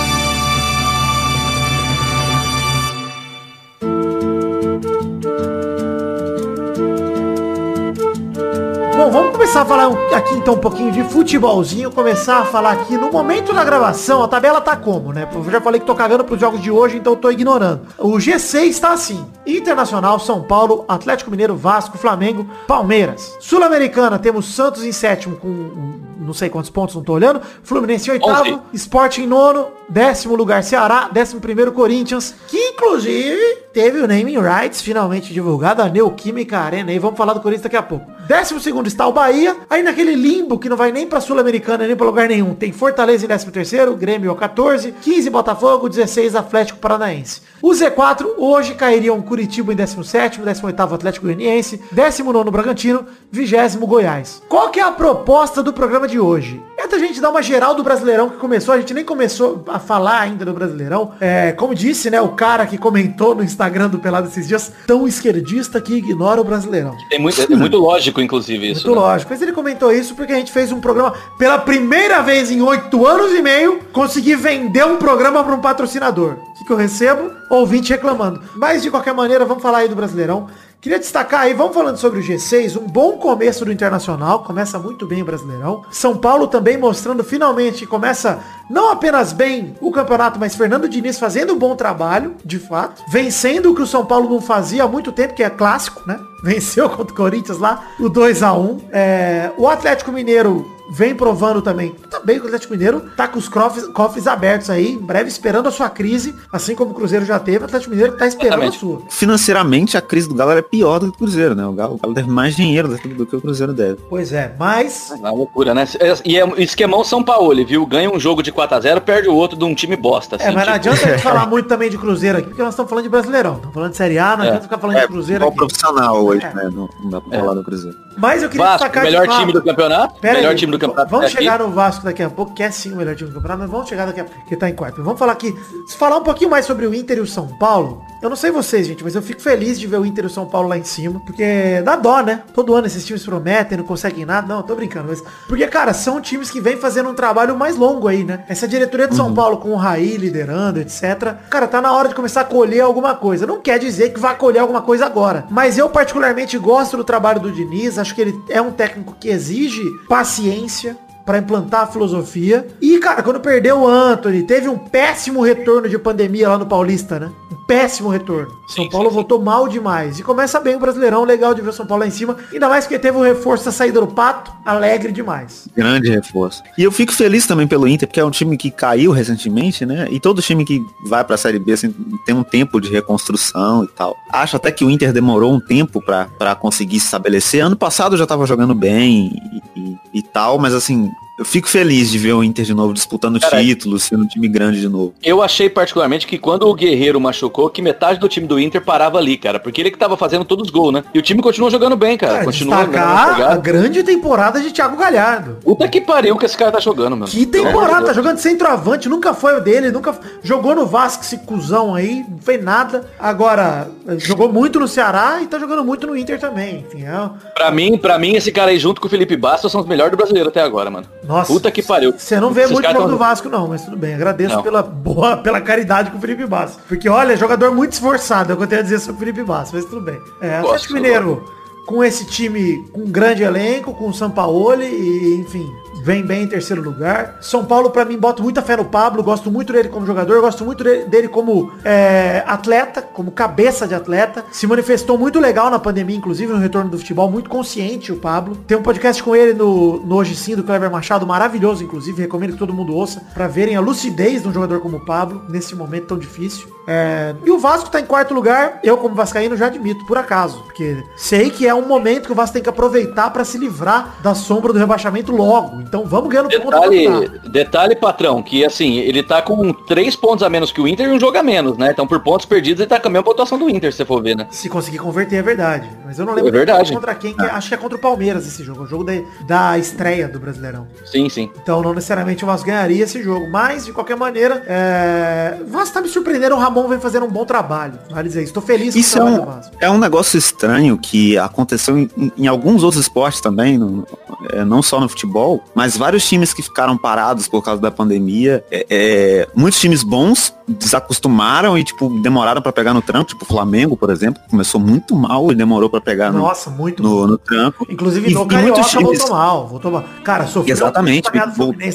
Começar 9.48 9.62
a 9.62 9.64
falar 9.64 10.14
aqui 10.14 10.34
então 10.34 10.54
um 10.54 10.58
pouquinho 10.58 10.92
de 10.92 11.02
futebolzinho, 11.04 11.90
começar 11.90 12.40
a 12.40 12.44
falar 12.44 12.72
aqui 12.72 12.98
no 12.98 13.10
momento 13.10 13.50
da 13.54 13.64
gravação, 13.64 14.22
a 14.22 14.28
tabela 14.28 14.60
tá 14.60 14.76
como, 14.76 15.10
né? 15.10 15.26
Eu 15.32 15.50
já 15.50 15.58
falei 15.58 15.80
que 15.80 15.86
tô 15.86 15.94
cagando 15.94 16.22
pros 16.22 16.38
jogos 16.38 16.60
de 16.60 16.70
hoje, 16.70 16.98
então 16.98 17.14
eu 17.14 17.16
tô 17.16 17.30
ignorando. 17.30 17.80
O 17.96 18.18
G6 18.18 18.78
tá 18.78 18.92
assim: 18.92 19.24
Internacional, 19.46 20.20
São 20.20 20.42
Paulo, 20.42 20.84
Atlético 20.86 21.30
Mineiro, 21.30 21.56
Vasco, 21.56 21.96
Flamengo, 21.96 22.46
Palmeiras. 22.66 23.38
Sul-Americana, 23.40 24.18
temos 24.18 24.54
Santos 24.54 24.84
em 24.84 24.92
sétimo 24.92 25.36
com 25.36 26.08
não 26.28 26.34
sei 26.34 26.50
quantos 26.50 26.68
pontos, 26.68 26.94
não 26.94 27.02
tô 27.02 27.14
olhando. 27.14 27.40
Fluminense 27.62 28.10
em 28.10 28.12
oitavo, 28.12 28.50
Onze. 28.50 28.60
Sport 28.74 29.18
em 29.18 29.26
nono, 29.26 29.68
décimo 29.88 30.36
lugar 30.36 30.62
Ceará, 30.62 31.08
décimo 31.10 31.40
primeiro 31.40 31.72
Corinthians, 31.72 32.34
que 32.46 32.56
inclusive 32.56 33.40
teve 33.72 34.00
o 34.00 34.06
naming 34.06 34.38
rights 34.38 34.82
finalmente 34.82 35.32
divulgado, 35.32 35.80
a 35.80 35.88
Neoquímica 35.88 36.58
Arena, 36.58 36.92
e 36.92 36.98
vamos 36.98 37.16
falar 37.16 37.32
do 37.32 37.40
Corinthians 37.40 37.62
daqui 37.62 37.76
a 37.76 37.82
pouco. 37.82 38.10
Décimo 38.26 38.60
segundo 38.60 38.86
está 38.86 39.06
o 39.06 39.12
Bahia, 39.12 39.37
aí 39.68 39.82
naquele 39.82 40.14
limbo 40.14 40.58
que 40.58 40.68
não 40.68 40.76
vai 40.76 40.90
nem 40.90 41.06
pra 41.06 41.20
Sul-Americana, 41.20 41.86
nem 41.86 41.94
pra 41.94 42.06
lugar 42.06 42.28
nenhum, 42.28 42.54
tem 42.54 42.72
Fortaleza 42.72 43.24
em 43.24 43.28
décimo 43.28 43.52
terceiro, 43.52 43.94
Grêmio 43.94 44.30
ao 44.30 44.36
14, 44.36 44.92
15 45.02 45.30
Botafogo, 45.30 45.88
16 45.88 46.34
Atlético 46.34 46.78
Paranaense. 46.78 47.42
O 47.60 47.70
Z4 47.70 48.26
hoje 48.38 48.74
cairiam 48.74 49.20
Curitiba 49.20 49.72
em 49.72 49.76
17º, 49.76 50.40
18º 50.44 50.92
Atlético 50.94 51.26
Goianiense, 51.26 51.80
19º 51.94 52.50
Bragantino, 52.50 53.04
20º 53.34 53.78
Goiás. 53.80 54.42
Qual 54.48 54.70
que 54.70 54.80
é 54.80 54.82
a 54.82 54.92
proposta 54.92 55.62
do 55.62 55.72
programa 55.72 56.08
de 56.08 56.18
hoje? 56.18 56.62
É 56.76 56.86
da 56.86 56.98
gente 56.98 57.20
dar 57.20 57.30
uma 57.30 57.42
geral 57.42 57.74
do 57.74 57.82
Brasileirão 57.82 58.30
que 58.30 58.36
começou, 58.36 58.72
a 58.72 58.78
gente 58.78 58.94
nem 58.94 59.04
começou 59.04 59.64
a 59.66 59.80
falar 59.80 60.20
ainda 60.20 60.44
do 60.44 60.52
Brasileirão. 60.52 61.12
É, 61.20 61.50
como 61.52 61.74
disse, 61.74 62.08
né, 62.08 62.20
o 62.20 62.28
cara 62.28 62.64
que 62.66 62.78
comentou 62.78 63.34
no 63.34 63.42
Instagram 63.42 63.88
do 63.88 63.98
Pelado 63.98 64.28
esses 64.28 64.46
dias, 64.46 64.72
tão 64.86 65.06
esquerdista 65.06 65.80
que 65.80 65.94
ignora 65.94 66.40
o 66.40 66.44
Brasileirão. 66.44 66.96
É 67.10 67.18
muito, 67.18 67.40
é 67.40 67.56
muito 67.56 67.76
lógico, 67.76 68.20
inclusive, 68.20 68.70
isso. 68.70 68.86
Muito 68.86 69.00
né? 69.00 69.06
lógico. 69.06 69.27
Mas 69.28 69.42
ele 69.42 69.52
comentou 69.52 69.92
isso 69.92 70.14
porque 70.14 70.32
a 70.32 70.36
gente 70.36 70.52
fez 70.52 70.72
um 70.72 70.80
programa 70.80 71.14
pela 71.38 71.58
primeira 71.58 72.22
vez 72.22 72.50
em 72.50 72.60
oito 72.60 73.06
anos 73.06 73.32
e 73.32 73.42
meio, 73.42 73.80
consegui 73.92 74.34
vender 74.34 74.84
um 74.84 74.96
programa 74.96 75.42
para 75.44 75.54
um 75.54 75.60
patrocinador. 75.60 76.32
O 76.32 76.54
que, 76.54 76.64
que 76.64 76.72
eu 76.72 76.76
recebo? 76.76 77.30
Ouvinte 77.50 77.92
reclamando. 77.92 78.42
Mas 78.54 78.82
de 78.82 78.90
qualquer 78.90 79.14
maneira, 79.14 79.44
vamos 79.44 79.62
falar 79.62 79.78
aí 79.78 79.88
do 79.88 79.96
Brasileirão. 79.96 80.48
Queria 80.80 81.00
destacar 81.00 81.40
aí, 81.40 81.54
vamos 81.54 81.74
falando 81.74 81.96
sobre 81.96 82.20
o 82.20 82.22
G6, 82.22 82.80
um 82.80 82.86
bom 82.86 83.18
começo 83.18 83.64
do 83.64 83.72
Internacional, 83.72 84.44
começa 84.44 84.78
muito 84.78 85.06
bem 85.06 85.22
o 85.22 85.24
Brasileirão. 85.24 85.82
São 85.90 86.16
Paulo 86.16 86.46
também 86.46 86.78
mostrando 86.78 87.24
finalmente, 87.24 87.84
começa 87.84 88.38
não 88.70 88.92
apenas 88.92 89.32
bem 89.32 89.74
o 89.80 89.90
campeonato, 89.90 90.38
mas 90.38 90.54
Fernando 90.54 90.88
Diniz 90.88 91.18
fazendo 91.18 91.52
um 91.52 91.58
bom 91.58 91.74
trabalho, 91.74 92.36
de 92.44 92.60
fato. 92.60 93.02
Vencendo 93.10 93.72
o 93.72 93.74
que 93.74 93.82
o 93.82 93.86
São 93.88 94.06
Paulo 94.06 94.30
não 94.30 94.40
fazia 94.40 94.84
há 94.84 94.88
muito 94.88 95.10
tempo, 95.10 95.34
que 95.34 95.42
é 95.42 95.50
clássico, 95.50 96.00
né? 96.06 96.16
Venceu 96.44 96.88
contra 96.88 97.12
o 97.12 97.16
Corinthians 97.16 97.58
lá, 97.58 97.84
o 97.98 98.08
2 98.08 98.44
a 98.44 98.52
1 98.52 98.80
é, 98.92 99.50
O 99.58 99.66
Atlético 99.66 100.12
Mineiro 100.12 100.77
vem 100.90 101.14
provando 101.14 101.60
também. 101.62 101.94
Também 102.10 102.38
o 102.38 102.44
Atlético 102.44 102.72
Mineiro 102.72 103.00
tá 103.16 103.28
com 103.28 103.38
os 103.38 103.48
cofres, 103.48 103.86
cofres 103.88 104.26
abertos 104.26 104.70
aí, 104.70 104.92
em 104.92 104.98
breve 104.98 105.28
esperando 105.28 105.68
a 105.68 105.70
sua 105.70 105.88
crise, 105.90 106.34
assim 106.52 106.74
como 106.74 106.90
o 106.92 106.94
Cruzeiro 106.94 107.24
já 107.24 107.38
teve, 107.38 107.58
o 107.58 107.64
Atlético 107.64 107.90
Mineiro 107.90 108.16
tá 108.16 108.26
esperando 108.26 108.62
Exatamente. 108.62 108.76
a 108.76 108.80
sua. 108.80 109.02
Financeiramente, 109.10 109.96
a 109.96 110.00
crise 110.00 110.28
do 110.28 110.34
Galo 110.34 110.52
é 110.52 110.62
pior 110.62 110.98
do 110.98 111.06
que 111.10 111.16
o 111.16 111.18
Cruzeiro, 111.18 111.54
né? 111.54 111.66
O 111.66 111.72
Galo, 111.72 111.94
o 111.94 111.98
Galo 111.98 112.14
deve 112.14 112.30
mais 112.30 112.56
dinheiro 112.56 112.88
do 112.88 112.96
que- 112.98 113.08
que 113.26 113.36
o 113.36 113.40
Cruzeiro 113.40 113.72
deve. 113.72 113.98
Pois 114.08 114.32
é, 114.32 114.54
mas 114.58 115.10
É 115.10 115.14
uma 115.16 115.30
loucura, 115.30 115.74
né? 115.74 115.86
E 116.24 116.38
é 116.38 116.46
esquemão 116.62 117.04
São 117.04 117.22
Paulo, 117.22 117.54
viu? 117.66 117.84
Ganha 117.86 118.10
um 118.10 118.18
jogo 118.18 118.42
de 118.42 118.50
4x0, 118.52 119.00
perde 119.00 119.28
o 119.28 119.34
outro 119.34 119.56
de 119.58 119.64
um 119.64 119.74
time 119.74 119.96
bosta. 119.96 120.36
É, 120.36 120.46
assim, 120.46 120.54
mas 120.54 120.54
não 120.54 120.62
tipo. 120.62 120.74
adianta 120.74 121.06
a 121.06 121.10
gente 121.12 121.22
falar 121.22 121.46
muito 121.48 121.68
também 121.68 121.90
de 121.90 121.98
Cruzeiro 121.98 122.38
aqui, 122.38 122.48
porque 122.48 122.62
nós 122.62 122.72
estamos 122.74 122.88
falando 122.88 123.04
de 123.04 123.10
Brasileirão. 123.10 123.54
Estamos 123.56 123.74
falando 123.74 123.90
de 123.90 123.96
Série 123.96 124.18
A, 124.18 124.36
não 124.36 124.44
É. 124.44 124.48
adianta 124.48 124.62
ficar 124.64 124.78
falando 124.78 124.96
de 125.00 125.06
Cruzeiro 125.08 125.38
igual 125.44 125.48
aqui. 125.50 125.56
profissional 125.58 126.24
hoje, 126.24 126.44
É. 126.44 126.54
né? 126.54 126.70
Não, 126.72 126.88
não 127.02 127.10
dá 127.10 127.20
pra 127.20 127.38
falar 127.38 127.54
do 127.54 127.64
Cruzeiro. 127.64 127.96
Mas 128.16 128.42
eu 128.42 128.48
queria 128.48 128.64
Vasco, 128.66 128.78
destacar 128.78 129.04
melhor 129.04 129.28
de 129.28 129.38
time 129.38 129.52
do 129.52 129.62
campeonato. 129.62 130.20
Pera 130.20 130.34
melhor 130.38 130.50
aí, 130.50 130.56
time 130.56 130.72
do 130.72 130.77
campeonato. 130.78 131.10
Vamos 131.10 131.26
até 131.26 131.34
aqui. 131.34 131.44
chegar 131.44 131.58
no 131.58 131.70
Vasco 131.70 132.04
daqui 132.04 132.22
a 132.22 132.30
pouco, 132.30 132.54
que 132.54 132.62
é 132.62 132.70
sim 132.70 132.92
o 132.92 132.96
melhor 132.96 133.14
time 133.14 133.30
do 133.30 133.34
campeonato, 133.34 133.60
mas 133.60 133.70
vamos 133.70 133.88
chegar 133.88 134.06
daqui 134.06 134.20
a 134.20 134.24
pouco, 134.24 134.46
que 134.46 134.56
tá 134.56 134.68
em 134.68 134.74
quarto. 134.74 135.02
Vamos 135.02 135.18
falar 135.18 135.32
aqui, 135.32 135.54
se 135.86 135.96
falar 135.96 136.16
um 136.16 136.22
pouquinho 136.22 136.50
mais 136.50 136.66
sobre 136.66 136.86
o 136.86 136.94
Inter 136.94 137.18
e 137.18 137.20
o 137.20 137.26
São 137.26 137.48
Paulo. 137.58 138.02
Eu 138.20 138.28
não 138.28 138.36
sei 138.36 138.50
vocês, 138.50 138.86
gente, 138.86 139.04
mas 139.04 139.14
eu 139.14 139.22
fico 139.22 139.40
feliz 139.40 139.78
de 139.78 139.86
ver 139.86 139.98
o 139.98 140.04
Inter 140.04 140.24
e 140.24 140.26
o 140.26 140.30
São 140.30 140.46
Paulo 140.46 140.68
lá 140.68 140.76
em 140.76 140.84
cima, 140.84 141.20
porque 141.24 141.80
dá 141.84 141.94
dó, 141.94 142.20
né? 142.20 142.42
Todo 142.52 142.74
ano 142.74 142.86
esses 142.86 143.04
times 143.04 143.24
prometem, 143.24 143.78
não 143.78 143.84
conseguem 143.84 144.24
nada. 144.24 144.46
Não, 144.46 144.62
tô 144.62 144.74
brincando, 144.74 145.08
mas 145.08 145.22
porque 145.46 145.66
cara, 145.68 145.92
são 145.92 146.20
times 146.20 146.50
que 146.50 146.60
vêm 146.60 146.76
fazendo 146.76 147.10
um 147.10 147.14
trabalho 147.14 147.56
mais 147.56 147.76
longo 147.76 148.08
aí, 148.08 148.24
né? 148.24 148.44
Essa 148.48 148.66
diretoria 148.66 149.06
de 149.06 149.14
São 149.14 149.32
Paulo 149.32 149.58
com 149.58 149.70
o 149.70 149.76
Raí 149.76 150.16
liderando, 150.16 150.80
etc. 150.80 151.36
Cara, 151.48 151.68
tá 151.68 151.80
na 151.80 151.92
hora 151.92 152.08
de 152.08 152.14
começar 152.14 152.40
a 152.40 152.44
colher 152.44 152.80
alguma 152.80 153.14
coisa. 153.14 153.46
Não 153.46 153.60
quer 153.60 153.78
dizer 153.78 154.12
que 154.12 154.18
vai 154.18 154.36
colher 154.36 154.60
alguma 154.60 154.82
coisa 154.82 155.06
agora, 155.06 155.46
mas 155.50 155.78
eu 155.78 155.88
particularmente 155.88 156.58
gosto 156.58 156.96
do 156.96 157.04
trabalho 157.04 157.40
do 157.40 157.52
Diniz, 157.52 157.98
acho 157.98 158.14
que 158.14 158.20
ele 158.20 158.34
é 158.48 158.60
um 158.60 158.72
técnico 158.72 159.16
que 159.18 159.28
exige 159.28 159.82
paciência, 160.08 160.67
délicieux. 160.68 161.07
Pra 161.28 161.36
implantar 161.36 161.82
a 161.82 161.86
filosofia. 161.86 162.66
E, 162.80 162.96
cara, 163.00 163.22
quando 163.22 163.38
perdeu 163.38 163.80
o 163.80 163.86
Anthony, 163.86 164.44
teve 164.44 164.66
um 164.66 164.78
péssimo 164.78 165.42
retorno 165.42 165.86
de 165.86 165.98
pandemia 165.98 166.48
lá 166.48 166.56
no 166.56 166.64
Paulista, 166.64 167.20
né? 167.20 167.30
Um 167.52 167.56
péssimo 167.66 168.08
retorno. 168.08 168.48
São 168.66 168.84
Sim, 168.84 168.90
Paulo 168.90 169.10
sim, 169.10 169.14
voltou 169.14 169.38
mal 169.42 169.68
demais. 169.68 170.18
E 170.18 170.22
começa 170.22 170.58
bem 170.58 170.76
o 170.76 170.80
Brasileirão, 170.80 171.24
legal 171.24 171.52
de 171.52 171.60
ver 171.60 171.68
o 171.68 171.72
São 171.72 171.86
Paulo 171.86 172.00
lá 172.00 172.06
em 172.08 172.10
cima. 172.10 172.34
Ainda 172.50 172.66
mais 172.66 172.84
porque 172.86 172.98
teve 172.98 173.18
o 173.18 173.20
reforço 173.22 173.66
da 173.66 173.72
saída 173.72 174.00
do 174.00 174.06
Pato, 174.06 174.50
alegre 174.64 175.12
demais. 175.12 175.68
Grande 175.76 176.08
reforço. 176.08 176.62
E 176.78 176.82
eu 176.82 176.90
fico 176.90 177.12
feliz 177.12 177.46
também 177.46 177.66
pelo 177.66 177.86
Inter, 177.86 178.08
porque 178.08 178.20
é 178.20 178.24
um 178.24 178.30
time 178.30 178.56
que 178.56 178.70
caiu 178.70 179.12
recentemente, 179.12 179.84
né? 179.84 180.08
E 180.10 180.18
todo 180.18 180.40
time 180.40 180.64
que 180.64 180.82
vai 181.04 181.22
pra 181.24 181.36
Série 181.36 181.58
B 181.58 181.72
assim, 181.72 181.94
tem 182.24 182.34
um 182.34 182.42
tempo 182.42 182.80
de 182.80 182.88
reconstrução 182.90 183.84
e 183.84 183.88
tal. 183.88 184.16
Acho 184.32 184.56
até 184.56 184.70
que 184.72 184.82
o 184.82 184.88
Inter 184.90 185.12
demorou 185.12 185.52
um 185.52 185.60
tempo 185.60 186.00
pra 186.00 186.26
pra 186.38 186.54
conseguir 186.54 186.98
se 187.00 187.04
estabelecer. 187.04 187.62
Ano 187.62 187.76
passado 187.76 188.16
já 188.16 188.26
tava 188.26 188.46
jogando 188.46 188.74
bem 188.74 189.30
e, 189.76 189.80
e- 189.80 189.98
e 190.14 190.22
tal, 190.22 190.58
mas 190.58 190.72
assim, 190.72 191.10
eu 191.38 191.44
fico 191.44 191.68
feliz 191.68 192.10
de 192.10 192.18
ver 192.18 192.32
o 192.32 192.42
Inter 192.42 192.64
de 192.64 192.74
novo 192.74 192.92
disputando 192.92 193.38
Cara, 193.38 193.62
títulos, 193.62 194.02
sendo 194.02 194.24
um 194.24 194.26
time 194.26 194.48
grande 194.48 194.80
de 194.80 194.88
novo. 194.88 195.14
Eu 195.22 195.40
achei 195.40 195.70
particularmente 195.70 196.26
que 196.26 196.36
quando 196.36 196.68
o 196.68 196.74
Guerreiro 196.74 197.20
machucou, 197.20 197.70
que 197.70 197.80
metade 197.80 198.18
do 198.18 198.28
time 198.28 198.46
do 198.46 198.58
Inter 198.58 198.82
parava 198.82 199.18
ali, 199.18 199.36
cara. 199.36 199.60
Porque 199.60 199.80
ele 199.80 199.90
que 199.90 199.98
tava 199.98 200.16
fazendo 200.16 200.44
todos 200.44 200.66
os 200.66 200.70
gols, 200.70 200.92
né? 200.92 201.04
E 201.14 201.18
o 201.18 201.22
time 201.22 201.40
continuou 201.40 201.70
jogando 201.70 201.96
bem, 201.96 202.18
cara. 202.18 202.32
Cara, 202.32 202.44
continua 202.44 202.76
destacar 202.78 203.52
a 203.52 203.56
grande 203.56 204.02
temporada 204.02 204.60
de 204.60 204.72
Thiago 204.72 204.96
Galhardo. 204.96 205.58
Puta 205.62 205.86
que 205.86 206.00
pariu 206.00 206.36
que 206.36 206.44
esse 206.44 206.56
cara 206.56 206.72
tá 206.72 206.80
jogando, 206.80 207.16
mano. 207.16 207.30
Que 207.30 207.46
temporada, 207.46 208.06
tá 208.06 208.12
jogando 208.12 208.38
centroavante, 208.38 209.08
nunca 209.08 209.32
foi 209.32 209.56
o 209.56 209.60
dele, 209.60 209.92
nunca 209.92 210.18
jogou 210.42 210.74
no 210.74 210.86
Vasco 210.86 211.22
esse 211.22 211.38
cuzão 211.38 211.94
aí, 211.94 212.24
não 212.28 212.38
fez 212.38 212.62
nada. 212.62 213.06
Agora, 213.18 213.88
jogou 214.18 214.52
muito 214.52 214.80
no 214.80 214.88
Ceará 214.88 215.38
e 215.40 215.46
tá 215.46 215.58
jogando 215.58 215.84
muito 215.84 216.04
no 216.04 216.16
Inter 216.16 216.40
também. 216.40 216.84
Enfim, 216.88 217.04
é... 217.04 217.30
Pra 217.54 217.70
mim, 217.70 217.96
pra 217.96 218.18
mim, 218.18 218.34
esse 218.34 218.50
cara 218.50 218.72
aí 218.72 218.78
junto 218.78 219.00
com 219.00 219.06
o 219.06 219.10
Felipe 219.10 219.36
Bastos 219.36 219.70
são 219.70 219.80
os 219.80 219.86
melhores 219.86 220.10
do 220.10 220.16
brasileiro 220.16 220.48
até 220.48 220.60
agora, 220.60 220.90
mano. 220.90 221.06
Nossa. 221.28 221.52
Puta 221.52 221.70
que 221.70 221.82
pariu. 221.82 222.14
Você 222.16 222.40
não 222.40 222.50
vê 222.52 222.62
Esses 222.62 222.72
muito 222.72 222.86
jogo 222.86 222.98
tão- 223.00 223.08
do 223.10 223.18
Vasco, 223.18 223.48
não, 223.50 223.68
mas 223.68 223.84
tudo 223.84 223.96
bem. 223.98 224.14
Agradeço 224.14 224.56
Não. 224.56 224.62
pela 224.62 224.82
boa, 224.82 225.36
pela 225.44 225.60
caridade 225.60 226.10
com 226.10 226.16
o 226.16 226.20
Felipe 226.20 226.46
Bastos. 226.46 226.80
Porque, 226.88 227.08
olha, 227.08 227.36
jogador 227.36 227.70
muito 227.72 227.92
esforçado, 227.92 228.50
é 228.50 228.54
o 228.54 228.56
que 228.56 228.62
eu 228.64 228.66
tenho 228.66 228.80
a 228.80 228.84
dizer 228.84 228.98
sobre 228.98 229.16
o 229.16 229.18
Felipe 229.18 229.44
Bastos, 229.44 229.72
mas 229.74 229.84
tudo 229.84 230.00
bem. 230.00 230.18
É, 230.40 230.56
Gosto, 230.62 230.64
Atlético 230.66 230.94
Mineiro, 230.94 231.44
com 231.86 232.02
esse 232.02 232.24
time, 232.26 232.82
com 232.92 233.02
um 233.02 233.10
grande 233.10 233.42
elenco, 233.42 233.92
com 233.94 234.08
o 234.08 234.14
Sampaoli, 234.14 234.86
e, 234.86 235.40
enfim, 235.40 235.70
vem 236.02 236.22
bem 236.24 236.42
em 236.44 236.46
terceiro 236.46 236.82
lugar. 236.82 237.36
São 237.40 237.64
Paulo, 237.64 237.90
pra 237.90 238.04
mim, 238.04 238.16
boto 238.18 238.42
muita 238.42 238.62
fé 238.62 238.76
no 238.76 238.84
Pablo, 238.84 239.22
gosto 239.22 239.50
muito 239.50 239.72
dele 239.72 239.88
como 239.88 240.06
jogador, 240.06 240.40
gosto 240.40 240.64
muito 240.64 240.82
de- 240.84 241.04
dele 241.04 241.28
como 241.28 241.72
é, 241.84 242.42
atleta, 242.46 243.02
como 243.02 243.30
cabeça 243.30 243.86
de 243.86 243.94
atleta. 243.94 244.44
Se 244.50 244.66
manifestou 244.66 245.18
muito 245.18 245.38
legal 245.38 245.70
na 245.70 245.78
pandemia, 245.78 246.16
inclusive 246.16 246.52
no 246.52 246.58
retorno 246.58 246.90
do 246.90 246.98
futebol, 246.98 247.30
muito 247.30 247.48
consciente 247.50 248.12
o 248.12 248.16
Pablo. 248.16 248.56
Tem 248.66 248.76
um 248.76 248.82
podcast 248.82 249.22
com 249.22 249.34
ele 249.34 249.54
no, 249.54 250.00
no 250.04 250.16
Hoje 250.16 250.34
Sim, 250.36 250.56
do 250.56 250.62
Clever 250.64 250.90
Machado, 250.90 251.26
maravilhoso, 251.26 251.82
inclusive, 251.84 252.22
recomendo 252.22 252.52
que 252.52 252.58
todo 252.58 252.72
mundo 252.74 252.94
ouça, 252.94 253.22
pra 253.34 253.46
verem 253.46 253.76
a 253.76 253.80
lucidez 253.80 254.42
de 254.42 254.48
um 254.48 254.52
jogador 254.52 254.80
como 254.80 254.96
o 254.98 255.04
Pablo, 255.04 255.42
nesse 255.48 255.74
momento 255.74 256.06
tão 256.06 256.18
difícil. 256.18 256.68
É, 256.86 257.34
e 257.44 257.50
o 257.50 257.58
Vasco 257.58 257.90
tá 257.90 258.00
em 258.00 258.06
quarto 258.06 258.32
lugar, 258.32 258.80
eu 258.82 258.96
como 258.96 259.14
vascaíno 259.14 259.56
já 259.56 259.66
admito, 259.66 260.06
por 260.06 260.16
acaso, 260.16 260.62
porque 260.64 261.02
sei 261.16 261.50
que 261.50 261.66
é 261.66 261.74
um 261.74 261.86
momento 261.86 262.26
que 262.26 262.32
o 262.32 262.34
Vasco 262.34 262.54
tem 262.54 262.62
que 262.62 262.68
aproveitar 262.68 263.30
pra 263.30 263.44
se 263.44 263.58
livrar 263.58 264.14
da 264.22 264.34
sombra 264.34 264.72
do 264.72 264.78
rebaixamento 264.78 265.30
logo. 265.30 265.82
Então 265.88 266.04
vamos 266.04 266.28
ganhando 266.28 266.48
ponto 266.50 266.70
Detalhe, 266.70 267.08
dá. 267.08 267.48
detalhe, 267.48 267.96
patrão, 267.96 268.42
que 268.42 268.64
assim, 268.64 268.98
ele 268.98 269.22
tá 269.22 269.40
com 269.40 269.72
três 269.72 270.14
pontos 270.14 270.42
a 270.42 270.50
menos 270.50 270.70
que 270.70 270.80
o 270.80 270.86
Inter 270.86 271.08
e 271.08 271.12
um 271.12 271.18
jogo 271.18 271.38
a 271.38 271.42
menos, 271.42 271.76
né? 271.78 271.90
Então 271.92 272.06
por 272.06 272.20
pontos 272.20 272.44
perdidos 272.46 272.80
ele 272.80 272.88
tá 272.88 273.00
com 273.00 273.08
a 273.08 273.10
mesma 273.10 273.24
pontuação 273.24 273.58
do 273.58 273.68
Inter, 273.70 273.90
se 273.92 273.98
você 273.98 274.04
for 274.04 274.22
ver, 274.22 274.36
né? 274.36 274.46
Se 274.50 274.68
conseguir 274.68 274.98
converter 274.98 275.36
é 275.36 275.42
verdade. 275.42 275.88
Mas 276.04 276.18
eu 276.18 276.26
não 276.26 276.34
lembro 276.34 276.48
É 276.50 276.52
verdade. 276.52 276.92
contra 276.92 277.14
quem, 277.14 277.34
que 277.34 277.42
acho 277.42 277.68
que 277.68 277.74
é 277.74 277.76
contra 277.78 277.96
o 277.96 278.00
Palmeiras 278.00 278.46
esse 278.46 278.62
jogo. 278.62 278.80
É 278.82 278.84
o 278.84 278.86
jogo 278.86 279.04
da, 279.04 279.12
da 279.46 279.78
estreia 279.78 280.28
do 280.28 280.38
Brasileirão. 280.38 280.86
Sim, 281.06 281.28
sim. 281.28 281.50
Então 281.62 281.82
não 281.82 281.94
necessariamente 281.94 282.44
o 282.44 282.46
Vasco 282.46 282.66
ganharia 282.66 283.04
esse 283.04 283.22
jogo. 283.22 283.48
Mas, 283.50 283.86
de 283.86 283.92
qualquer 283.92 284.16
maneira, 284.16 284.62
é... 284.66 285.56
Vasco 285.68 285.94
tá 285.94 286.00
me 286.00 286.08
surpreendendo. 286.08 286.54
O 286.54 286.58
Ramon 286.58 286.86
vem 286.88 286.98
fazendo 287.00 287.24
um 287.26 287.30
bom 287.30 287.44
trabalho. 287.44 287.94
Vale 288.10 288.28
dizer, 288.28 288.42
estou 288.42 288.62
feliz 288.62 288.94
com 288.94 289.00
Isso 289.00 289.18
o 289.18 289.22
é 289.22 289.24
um, 289.24 289.36
do 289.38 289.44
Vasco. 289.46 289.76
é 289.80 289.90
um 289.90 289.98
negócio 289.98 290.38
estranho 290.38 290.98
que 290.98 291.38
aconteceu 291.38 291.96
em, 291.98 292.10
em 292.36 292.46
alguns 292.46 292.82
outros 292.82 293.02
esportes 293.02 293.40
também, 293.40 293.78
no- 293.78 294.06
é, 294.52 294.64
não 294.64 294.82
só 294.82 295.00
no 295.00 295.08
futebol, 295.08 295.62
mas 295.78 295.96
vários 295.96 296.28
times 296.28 296.52
que 296.52 296.60
ficaram 296.60 296.98
parados 296.98 297.46
por 297.46 297.62
causa 297.62 297.80
da 297.80 297.88
pandemia. 297.88 298.64
é, 298.68 298.84
é, 298.90 299.48
muitos 299.54 299.78
times 299.78 300.02
bons 300.02 300.52
desacostumaram 300.66 301.78
e, 301.78 301.84
tipo, 301.84 302.08
demoraram 302.20 302.60
pra 302.60 302.72
pegar 302.72 302.92
no 302.92 303.00
tranco, 303.00 303.28
tipo 303.28 303.44
o 303.44 303.46
Flamengo, 303.46 303.96
por 303.96 304.10
exemplo, 304.10 304.42
começou 304.50 304.80
muito 304.80 305.14
mal 305.14 305.52
e 305.52 305.54
demorou 305.54 305.88
pra 305.88 306.00
pegar 306.00 306.32
no, 306.32 306.40
Nossa, 306.40 306.68
muito 306.68 307.00
no, 307.00 307.28
no 307.28 307.38
tranco. 307.38 307.86
Inclusive 307.88 308.28
E- 308.28 308.34
no 308.34 308.44
Carioca 308.44 308.82
times- 308.82 309.04
voltou 309.04 309.28
mal. 309.30 309.68
Voltou 309.68 309.92
mal. 309.92 310.04
Cara, 310.24 310.46
sofreu 310.48 310.74
Exatamente, 310.74 311.26
na 311.26 311.30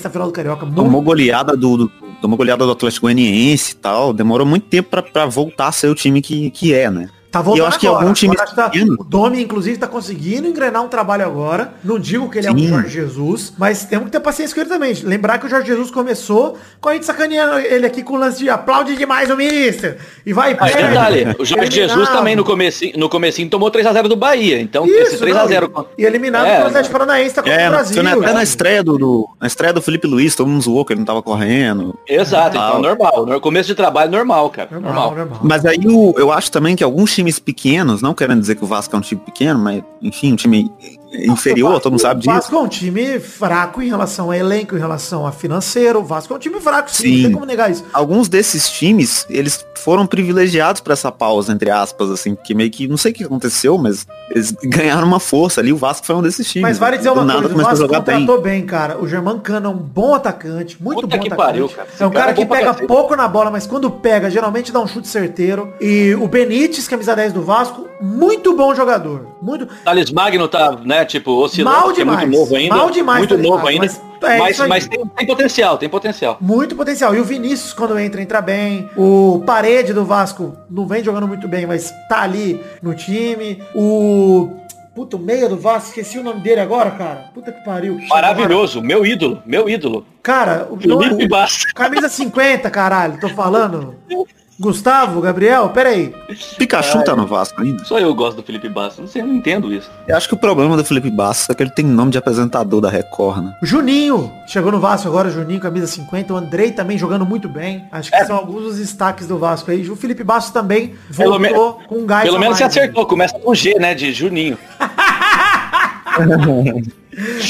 final 0.10 0.28
do 0.28 0.34
Carioca. 0.34 0.66
Muito 0.66 0.76
Tomou 0.82 1.02
goleada 1.02 1.58
do, 1.58 1.76
do, 1.76 1.92
tomou 2.22 2.38
goleada 2.38 2.66
do 2.66 2.72
Atlético 2.72 3.06
Goianiense 3.06 3.74
e 3.74 3.76
tal. 3.76 4.14
Demorou 4.14 4.48
muito 4.48 4.66
tempo 4.68 4.90
pra, 4.90 5.02
pra 5.04 5.26
voltar 5.26 5.68
a 5.68 5.72
ser 5.74 5.90
o 5.90 5.96
time 5.96 6.22
que, 6.22 6.50
que 6.52 6.74
é, 6.74 6.90
né? 6.90 7.10
Tá 7.34 7.42
voltando 7.42 7.64
eu 7.64 7.68
acho 7.68 7.80
que 7.80 7.88
agora. 7.88 8.04
algum 8.04 8.14
time 8.14 8.36
tá- 8.36 8.70
o 9.00 9.04
Domi, 9.04 9.42
inclusive, 9.42 9.76
tá 9.80 9.88
conseguindo 9.88 10.48
engrenar 10.48 10.84
um 10.84 10.88
trabalho 10.88 11.26
agora. 11.26 11.74
Não 11.84 11.98
digo 11.98 12.30
que 12.30 12.38
ele 12.38 12.46
é 12.46 12.52
um 12.52 12.58
Sim. 12.60 12.68
Jorge 12.68 12.90
Jesus, 12.90 13.52
mas 13.58 13.86
temos 13.86 14.06
que 14.06 14.12
ter 14.12 14.20
paciência 14.20 14.54
com 14.54 14.62
ele 14.62 14.70
também. 14.70 14.94
Lembrar 15.04 15.40
que 15.40 15.48
o 15.48 15.50
Jorge 15.50 15.66
Jesus 15.66 15.90
começou 15.90 16.56
com 16.80 16.90
a 16.90 16.94
gente 16.94 17.08
sacaneando 17.08 17.58
ele 17.58 17.88
aqui 17.88 18.04
com 18.04 18.14
o 18.14 18.18
lance 18.18 18.38
de 18.38 18.52
aplaude 18.52 18.96
demais 18.96 19.32
o 19.32 19.36
Mister. 19.36 19.98
E 20.24 20.32
vai 20.32 20.52
e 20.54 20.58
Mas 20.60 20.74
perde. 20.74 20.90
detalhe, 20.90 21.22
o 21.40 21.44
Jorge 21.44 21.54
Eliminado. 21.56 21.72
Jesus 21.72 22.10
também 22.10 22.36
no 22.36 22.44
comecinho, 22.46 22.94
no 23.00 23.10
comecinho 23.10 23.50
tomou 23.50 23.72
3x0 23.72 24.08
do 24.08 24.16
Bahia. 24.16 24.62
Então 24.62 24.86
esse 24.86 25.16
Isso, 25.16 25.26
3x0 25.26 25.72
não, 25.74 25.88
e 25.98 26.06
eliminado 26.06 26.46
É, 26.46 26.58
pelo 26.58 26.68
Atlético 26.68 26.94
Paranaense, 26.94 27.34
tá 27.34 27.42
contra 27.42 27.60
É, 27.60 27.68
o 27.68 27.72
Brasil. 27.72 28.02
até 28.22 28.34
na 28.34 28.44
estreia 28.44 28.84
do, 28.84 28.96
do- 28.96 29.28
na 29.42 29.48
estreia 29.48 29.74
do 29.74 29.82
Felipe 29.82 30.06
Luiz, 30.06 30.36
todo 30.36 30.46
mundo 30.48 30.62
zoou 30.62 30.86
que 30.86 30.94
ele 30.94 31.00
não 31.00 31.06
tava 31.08 31.24
correndo. 31.24 31.98
Exato, 32.08 32.58
então 32.58 32.80
Normal. 32.80 33.12
normal. 33.16 33.26
No 33.26 33.42
começo 33.42 33.68
de 33.70 33.74
trabalho 33.74 34.12
normal, 34.12 34.52
cara. 34.52 34.70
Normal, 34.72 34.94
Normal. 34.94 35.16
normal. 35.18 35.40
Mas 35.42 35.66
aí 35.66 35.80
o- 35.88 36.14
eu 36.16 36.32
acho 36.32 36.52
também 36.52 36.76
que 36.76 36.84
alguns 36.84 37.12
times 37.12 37.23
pequenos, 37.40 38.02
não 38.02 38.14
querendo 38.14 38.42
dizer 38.42 38.56
que 38.56 38.64
o 38.64 38.68
Vasco 38.68 38.96
é 38.96 39.00
um 39.00 39.02
time 39.02 39.22
pequeno, 39.22 39.60
mas 39.60 39.84
enfim, 40.02 40.34
um 40.34 40.36
time 40.36 40.72
inferior, 41.14 41.80
todo 41.80 41.94
mundo 41.94 42.02
sabe 42.02 42.20
O 42.20 42.22
disso. 42.22 42.34
Vasco 42.34 42.56
é 42.56 42.60
um 42.60 42.68
time 42.68 43.20
fraco 43.20 43.82
em 43.82 43.88
relação 43.90 44.32
a 44.32 44.38
elenco, 44.38 44.76
em 44.76 44.80
relação 44.80 45.26
a 45.28 45.32
financeiro. 45.32 46.00
O 46.00 46.04
Vasco 46.04 46.34
é 46.34 46.36
um 46.36 46.40
time 46.40 46.60
fraco, 46.60 46.90
sim. 46.92 47.04
Sim. 47.04 47.16
Não 47.18 47.24
tem 47.24 47.32
como 47.32 47.46
negar 47.46 47.72
isso. 47.72 47.86
Alguns 47.94 48.28
desses 48.28 48.70
times, 48.70 49.26
eles 49.30 49.66
foram 49.76 50.06
privilegiados 50.08 50.82
pra 50.82 50.94
essa 50.94 51.12
pausa, 51.12 51.52
entre 51.54 51.70
aspas, 51.70 52.10
assim, 52.10 52.36
que 52.36 52.54
meio 52.56 52.72
que, 52.72 52.88
não 52.88 52.98
sei 52.98 53.12
o 53.12 53.16
que 53.16 53.24
aconteceu, 53.24 53.78
mas 53.78 54.06
eles 54.30 54.52
ganharam 54.64 55.06
uma 55.08 55.20
força 55.20 55.62
ali, 55.62 55.72
o 55.74 55.78
Vasco 55.78 56.06
foi 56.06 56.16
um 56.16 56.22
desses 56.22 56.50
times. 56.50 56.64
Mas 56.70 56.78
vale 56.78 56.98
dizer 56.98 57.10
Do 57.10 57.16
uma 57.16 57.26
nada 57.26 57.42
coisa, 57.42 57.56
o 57.56 57.58
Vasco 57.62 57.76
jogar 57.78 58.00
bem. 58.02 58.20
contratou 58.22 58.42
bem. 58.42 58.66
cara. 58.66 58.98
O 58.98 59.08
Germán 59.08 59.40
Cano 59.40 59.68
é 59.68 59.70
um 59.70 59.78
bom 59.78 60.14
atacante, 60.14 60.78
muito 60.82 61.02
Puta 61.02 61.18
bom 61.18 61.22
que 61.24 61.28
atacante. 61.28 61.48
pariu, 61.48 61.70
cara. 61.70 61.88
É 62.00 62.06
um 62.06 62.10
cara 62.10 62.20
cara 62.24 62.32
é 62.32 62.34
que 62.34 62.46
pega 62.46 62.74
pouco 62.88 63.16
na 63.16 63.28
bola, 63.28 63.52
mas 63.52 63.68
quando 63.68 63.90
pega, 63.92 64.30
geralmente 64.30 64.72
dá 64.72 64.80
um 64.80 64.88
chute 64.88 65.08
certeiro. 65.08 65.74
E 65.82 66.16
o 66.16 66.28
Benítez, 66.28 66.88
camisa 66.88 67.16
10 67.16 67.34
do 67.34 67.42
Vasco, 67.44 67.88
muito 68.04 68.56
bom 68.56 68.76
jogador. 68.76 69.28
Muito. 69.42 69.66
Thales 69.86 70.12
Magno 70.12 70.48
tá, 70.48 70.72
né, 70.84 71.06
tipo, 71.06 71.32
oscilando, 71.32 71.76
Mal 71.78 71.86
porque 71.88 72.02
é 72.02 72.04
demais. 72.04 72.20
muito 72.28 72.40
novo 72.40 72.56
ainda. 72.56 72.76
Mal 72.76 72.90
demais, 72.92 73.20
Muito 73.20 73.30
Thales 73.36 73.46
novo 73.50 73.64
Magno, 73.64 73.70
ainda. 73.82 73.86
mas 73.86 74.02
é 74.32 74.38
Mas, 74.40 74.58
mas 74.68 74.88
tem, 74.88 75.06
tem 75.06 75.28
potencial, 75.28 75.78
tem 75.78 75.90
potencial. 75.90 76.38
Muito 76.42 76.76
potencial. 76.76 77.16
E 77.16 77.20
o 77.20 77.24
Vinícius, 77.26 77.74
quando 77.74 77.98
entra, 78.00 78.22
entra 78.22 78.42
bem. 78.42 78.90
O 78.98 79.42
Parede 79.46 79.94
do 79.94 80.04
Vasco 80.06 80.56
não 80.70 80.86
vem 80.86 81.04
jogando 81.04 81.28
muito 81.28 81.48
bem, 81.48 81.66
mas 81.66 81.92
tá 82.10 82.22
ali 82.22 82.62
no 82.82 82.94
time. 82.94 83.62
O. 83.76 84.50
Puta, 84.96 85.18
o 85.18 85.20
meia 85.20 85.50
do 85.50 85.58
Vasco, 85.58 85.90
esqueci 85.90 86.20
o 86.20 86.24
nome 86.24 86.42
dele 86.42 86.62
agora, 86.62 86.92
cara. 86.92 87.32
Puta 87.34 87.52
que 87.52 87.64
pariu. 87.66 87.98
que 87.98 88.08
Maravilhoso, 88.08 88.80
meu 88.80 89.04
ídolo, 89.04 89.42
meu 89.44 89.68
ídolo. 89.68 90.06
Cara, 90.22 90.68
o, 90.70 90.78
Felipe 90.78 91.26
o- 91.26 91.28
Bastos. 91.28 91.72
camisa 91.74 92.08
50, 92.08 92.70
caralho, 92.70 93.20
tô 93.20 93.28
falando. 93.30 93.96
Gustavo, 94.64 95.20
Gabriel, 95.20 95.70
peraí. 95.70 96.16
Pikachu 96.58 97.04
tá 97.04 97.18
no 97.18 97.28
Vasco 97.28 97.62
ainda. 97.62 97.84
Só 97.84 98.00
eu 98.00 98.16
gosto 98.16 98.38
do 98.38 98.44
Felipe 98.44 98.70
Bastos, 98.70 99.00
não 99.00 99.08
sei, 99.08 99.22
eu 99.22 99.28
não 99.28 99.36
entendo 99.36 99.74
isso. 99.74 99.92
Eu 100.08 100.16
acho 100.16 100.30
que 100.30 100.34
o 100.34 100.38
problema 100.38 100.78
do 100.78 100.86
Felipe 100.86 101.12
Bastos 101.12 101.50
é 101.50 101.54
que 101.54 101.62
ele 101.62 101.70
tem 101.70 101.84
nome 101.84 102.12
de 102.12 102.18
apresentador 102.18 102.80
da 102.80 102.90
Record, 102.90 103.44
né? 103.44 103.54
Juninho, 103.62 104.32
chegou 104.48 104.72
no 104.72 104.80
Vasco 104.80 105.10
agora, 105.10 105.30
Juninho, 105.30 105.60
camisa 105.60 105.86
50. 105.86 106.34
O 106.34 106.38
Andrei 106.38 106.72
também 106.72 106.98
jogando 106.98 107.26
muito 107.26 107.50
bem. 107.50 107.86
Acho 107.92 108.10
que 108.10 108.26
são 108.26 108.38
alguns 108.38 108.64
dos 108.64 108.78
destaques 108.78 109.28
do 109.28 109.38
Vasco 109.38 109.70
aí. 109.70 109.88
O 109.90 109.98
Felipe 109.98 110.24
Bastos 110.24 110.54
também 110.54 110.96
Pelo 111.16 111.38
voltou 111.38 111.82
com 111.86 111.98
um 111.98 112.06
gás 112.06 112.24
Pelo 112.24 112.40
menos 112.40 112.58
você 112.58 112.64
mais, 112.64 112.76
né? 112.76 112.82
acertou, 112.84 113.06
começa 113.06 113.38
com 113.38 113.54
G, 113.54 113.74
né, 113.74 113.94
de 113.94 114.14
Juninho. 114.14 114.58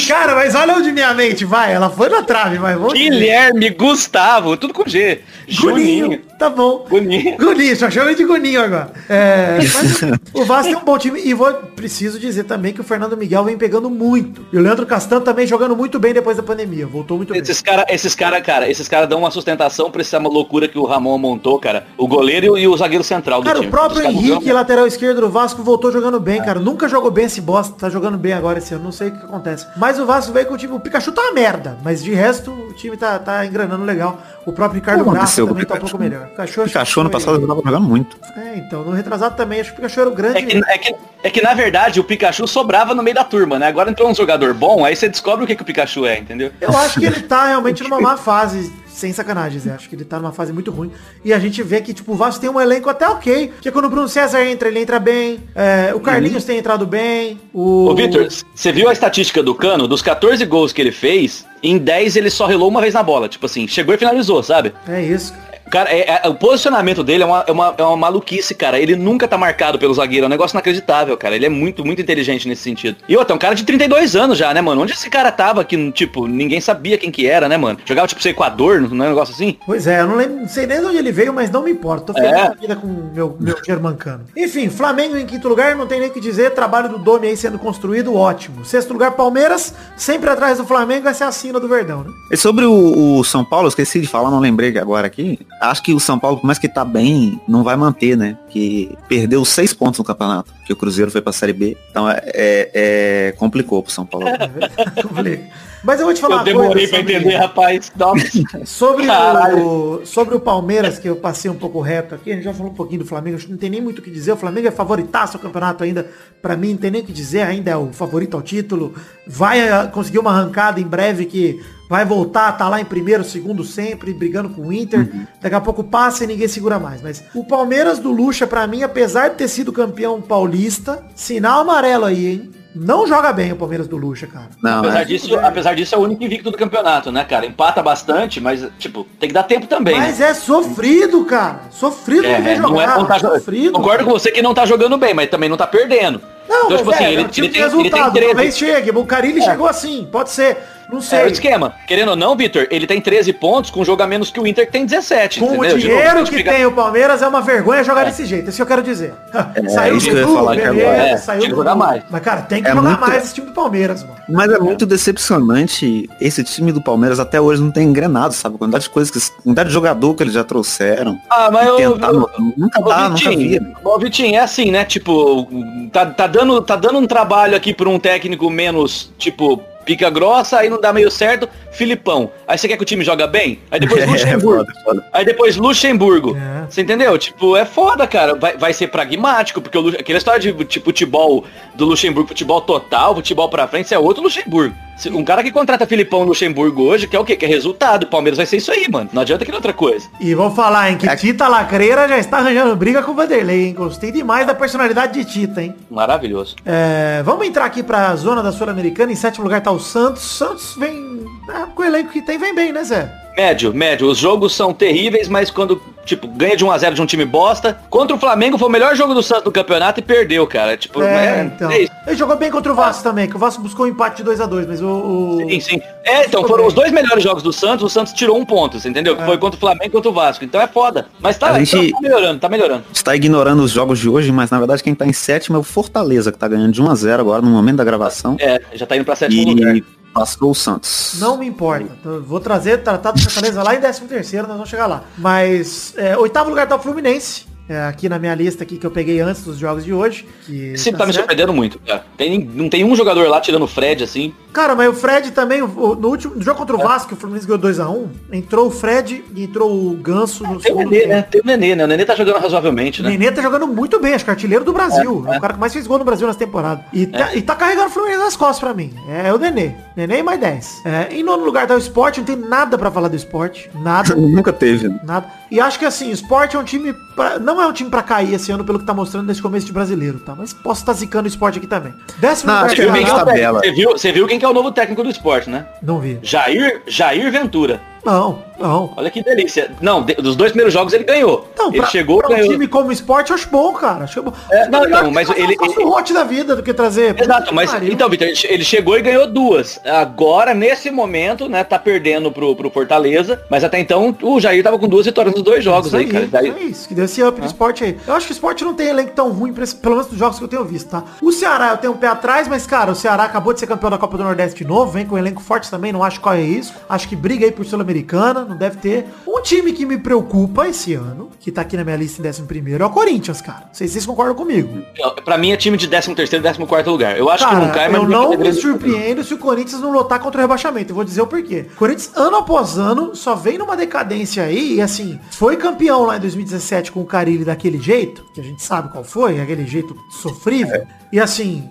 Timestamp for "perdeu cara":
220.03-220.77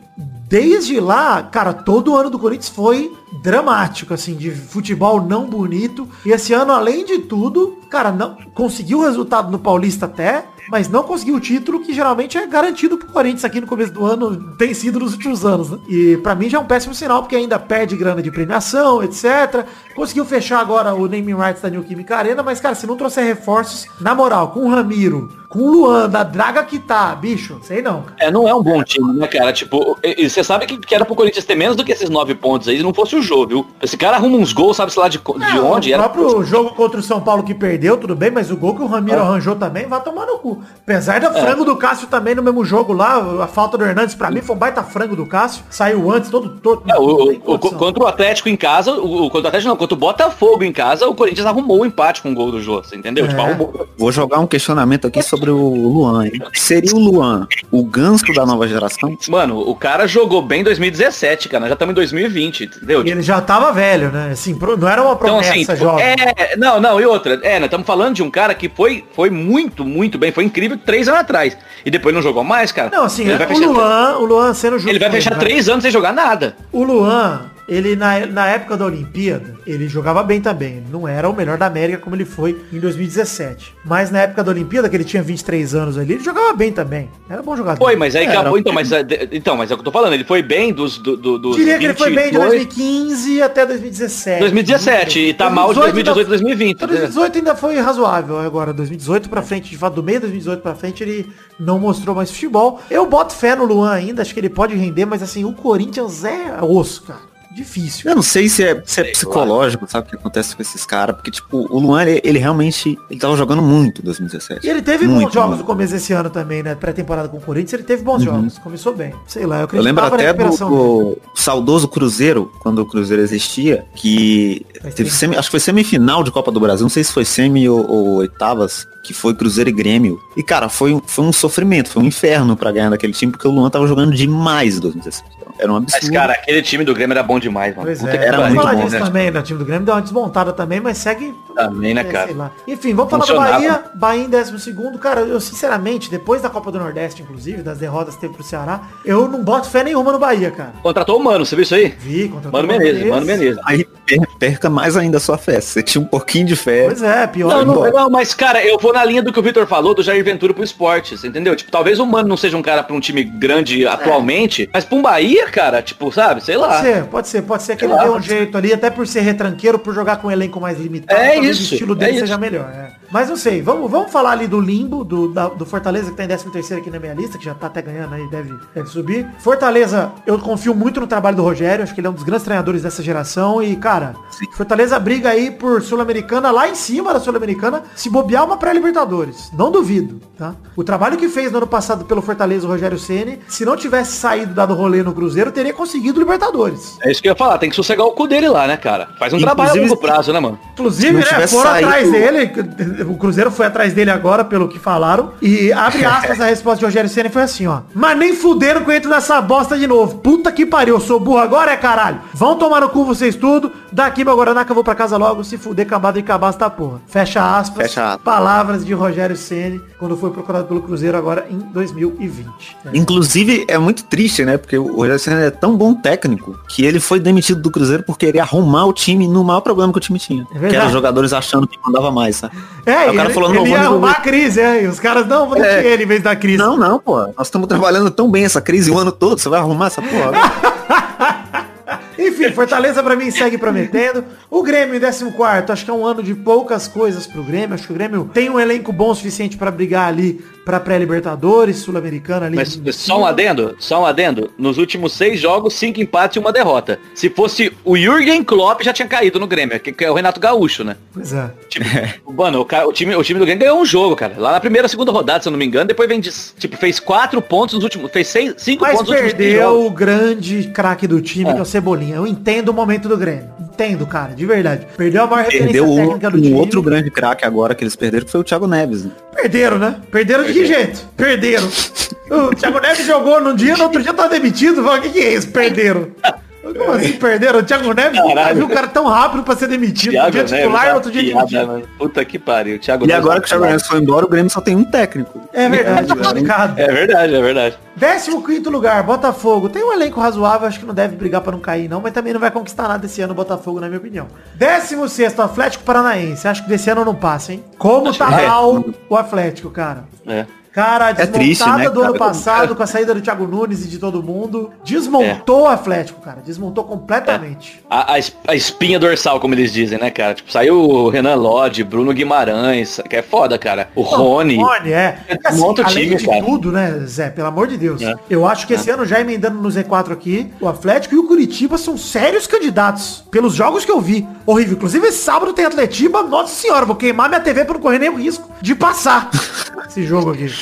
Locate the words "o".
8.99-9.03, 11.37-11.41, 20.95-21.09, 24.61-24.71, 25.59-25.71, 33.15-33.22, 35.91-35.95, 37.01-37.03, 38.51-38.57, 38.83-38.87, 46.99-47.33, 47.55-47.59, 48.03-48.07, 48.93-49.27, 49.27-49.31, 49.45-49.49, 49.95-49.99, 51.09-51.15, 51.81-51.87, 52.33-52.35, 55.51-55.57, 56.95-56.99, 57.71-57.85, 59.61-59.75, 73.67-73.73, 74.19-74.25, 76.73-76.83, 81.29-81.33, 89.75-89.77, 105.45-105.53, 110.07-110.11, 111.71-111.79, 117.37-117.41, 122.81-122.87, 133.47-133.51, 139.41-139.43, 151.19-151.25, 152.49-152.53, 159.39-159.43, 161.99-162.07, 171.73-171.75, 190.75-190.83, 192.67-192.71, 198.07-198.13, 203.03-203.17, 224.79-224.97, 228.87-228.93, 229.99-230.01, 233.11-233.15, 238.91-238.99, 244.51-244.63, 247.93-247.97, 249.11-249.15, 257.85-257.97, 260.11-260.15, 262.61-262.65, 262.89-262.93, 263.17-263.23, 269.87-269.91, 271.63-271.67, 272.69-272.73, 275.85-275.97, 278.41-278.45, 282.31-282.55, 284.99-285.03, 287.59-287.63, 288.67-288.69, 293.47-293.49, 294.25-294.29, 303.33-303.37, 309.09-309.17, 315.65-315.69, 320.81-321.09, 323.95-324.01, 325.83-325.87, 330.61-330.67, 331.19-331.27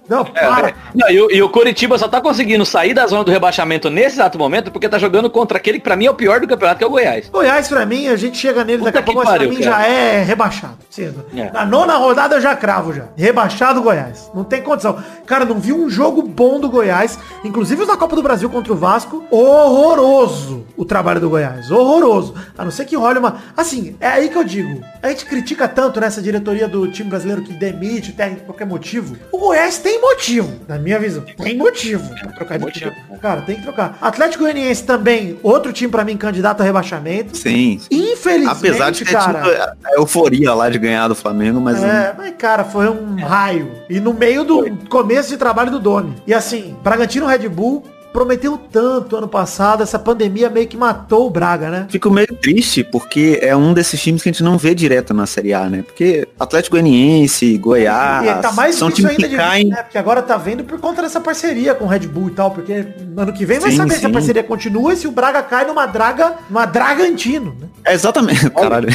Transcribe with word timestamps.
Não, 0.11 0.25
para. 0.25 0.67
É, 0.71 0.73
Não, 0.93 1.09
e, 1.09 1.21
o, 1.21 1.31
e 1.31 1.41
o 1.41 1.47
Coritiba 1.47 1.97
só 1.97 2.05
tá 2.05 2.19
conseguindo 2.19 2.65
sair 2.65 2.93
da 2.93 3.07
zona 3.07 3.23
do 3.23 3.31
rebaixamento 3.31 3.89
nesse 3.89 4.17
exato 4.17 4.37
momento 4.37 4.69
porque 4.69 4.89
tá 4.89 4.99
jogando 4.99 5.29
contra 5.29 5.57
aquele 5.57 5.77
que 5.77 5.85
pra 5.85 5.95
mim 5.95 6.05
é 6.05 6.11
o 6.11 6.13
pior 6.13 6.41
do 6.41 6.47
campeonato, 6.49 6.79
que 6.79 6.83
é 6.83 6.87
o 6.87 6.89
Goiás. 6.89 7.29
Goiás, 7.29 7.69
pra 7.69 7.85
mim, 7.85 8.09
a 8.09 8.17
gente 8.17 8.37
chega 8.37 8.65
nele 8.65 8.79
Puta 8.79 8.91
daqui 8.91 8.97
a 8.97 9.03
pouco, 9.03 9.23
mas 9.23 9.37
pra 9.37 9.47
mim 9.47 9.61
cara. 9.61 9.71
já 9.71 9.87
é 9.87 10.21
rebaixado. 10.21 10.79
Cedo. 10.89 11.25
É. 11.33 11.49
Na 11.53 11.65
nona 11.65 11.95
rodada 11.95 12.35
eu 12.35 12.41
já 12.41 12.53
cravo 12.57 12.91
já. 12.91 13.05
Rebaixado 13.15 13.81
Goiás. 13.81 14.29
Não 14.35 14.43
tem 14.43 14.61
condição. 14.61 15.01
Cara, 15.25 15.45
não 15.45 15.61
vi 15.61 15.71
um 15.71 15.89
jogo 15.89 16.21
bom 16.21 16.59
do 16.59 16.69
Goiás, 16.69 17.17
inclusive 17.45 17.83
os 17.83 17.87
da 17.87 17.95
Copa 17.95 18.13
do 18.13 18.21
Brasil 18.21 18.49
contra 18.49 18.73
o 18.73 18.75
Vasco. 18.75 19.23
Horroroso 19.31 20.65
o 20.75 20.85
trabalho 20.85 21.21
do 21.21 21.29
Goiás. 21.29 21.69
Horroroso. 21.69 22.33
A 22.57 22.63
não 22.63 22.71
ser 22.71 22.85
que 22.85 22.95
role 22.95 23.19
uma... 23.19 23.37
Assim, 23.55 23.95
é 23.99 24.07
aí 24.07 24.29
que 24.29 24.35
eu 24.35 24.43
digo. 24.43 24.81
A 25.01 25.09
gente 25.09 25.25
critica 25.25 25.67
tanto 25.67 25.99
nessa 25.99 26.21
diretoria 26.21 26.67
do 26.67 26.87
time 26.87 27.07
brasileiro 27.09 27.43
que 27.43 27.53
demite 27.53 28.09
o 28.09 28.13
técnico 28.13 28.41
por 28.41 28.53
qualquer 28.53 28.65
motivo. 28.65 29.15
O 29.31 29.37
Goiás 29.37 29.77
tem 29.77 30.00
motivo, 30.01 30.51
na 30.67 30.77
minha 30.77 30.99
visão. 30.99 31.23
Tem 31.37 31.55
motivo 31.57 32.09
pra 32.19 32.31
trocar 32.33 32.57
de 32.57 32.65
Motivo. 32.65 32.91
time. 32.91 33.19
Cara, 33.19 33.41
tem 33.41 33.55
que 33.57 33.61
trocar. 33.63 33.97
Atlético 34.01 34.43
Goianiense 34.43 34.83
também, 34.83 35.39
outro 35.43 35.71
time 35.71 35.91
pra 35.91 36.03
mim 36.03 36.17
candidato 36.17 36.61
a 36.61 36.63
rebaixamento. 36.63 37.37
Sim. 37.37 37.79
Infelizmente, 37.89 38.49
Apesar 38.57 38.89
de 38.91 39.05
ter 39.05 39.11
cara. 39.13 39.41
tido 39.41 39.61
a 39.85 39.93
euforia 39.97 40.53
lá 40.53 40.69
de 40.69 40.79
ganhar 40.79 41.07
do 41.07 41.15
Flamengo, 41.15 41.61
mas 41.61 41.81
É, 41.83 42.13
mas 42.17 42.33
cara, 42.37 42.63
foi 42.63 42.89
um 42.89 43.15
raio. 43.23 43.71
E 43.89 43.99
no 43.99 44.13
meio 44.13 44.43
do 44.43 44.75
começo 44.89 45.29
de 45.29 45.37
trabalho 45.37 45.71
do 45.71 45.79
Domi. 45.79 46.15
E 46.25 46.33
assim, 46.33 46.75
Bragantino 46.83 47.25
Red 47.25 47.47
Bull 47.49 47.83
prometeu 48.11 48.57
tanto 48.71 49.15
ano 49.15 49.27
passado, 49.27 49.83
essa 49.83 49.97
pandemia 49.99 50.49
meio 50.49 50.67
que 50.67 50.77
matou 50.77 51.27
o 51.27 51.29
Braga, 51.29 51.69
né? 51.69 51.87
Fico 51.89 52.09
meio 52.11 52.27
triste 52.41 52.83
porque 52.83 53.39
é 53.41 53.55
um 53.55 53.73
desses 53.73 54.01
times 54.01 54.21
que 54.21 54.29
a 54.29 54.31
gente 54.31 54.43
não 54.43 54.57
vê 54.57 54.73
direto 54.75 55.13
na 55.13 55.25
Série 55.25 55.53
A, 55.53 55.69
né? 55.69 55.83
Porque 55.83 56.27
Atlético 56.39 56.75
Goianiense, 56.75 57.57
Goiás, 57.57 58.27
e 58.39 58.41
tá 58.41 58.51
mais 58.51 58.75
são 58.75 58.89
difícil 58.89 59.09
times 59.11 59.23
ainda 59.25 59.29
que 59.29 59.35
de 59.35 59.49
caem. 59.49 59.67
né? 59.67 59.83
Porque 59.83 59.97
agora 59.97 60.21
tá 60.21 60.37
vendo 60.37 60.63
por 60.63 60.79
conta 60.79 61.01
dessa 61.01 61.19
parceria 61.21 61.73
com 61.73 61.85
o 61.85 61.87
Red 61.87 61.99
Bull 62.07 62.27
e 62.29 62.31
tal, 62.31 62.51
porque 62.51 62.85
ano 63.17 63.33
que 63.33 63.45
vem 63.45 63.59
vai 63.59 63.71
Sim, 63.71 63.77
saber 63.77 63.93
se 63.95 64.05
a 64.05 64.09
sim. 64.09 64.13
parceria 64.13 64.43
continua 64.43 64.93
e 64.93 64.97
se 64.97 65.07
o 65.07 65.11
Braga 65.11 65.41
cai 65.41 65.65
numa 65.65 65.85
draga, 65.85 66.33
numa 66.49 66.65
Dragantino, 66.65 67.55
né? 67.59 67.67
É 67.85 67.93
exatamente, 67.93 68.49
caralho. 68.51 68.87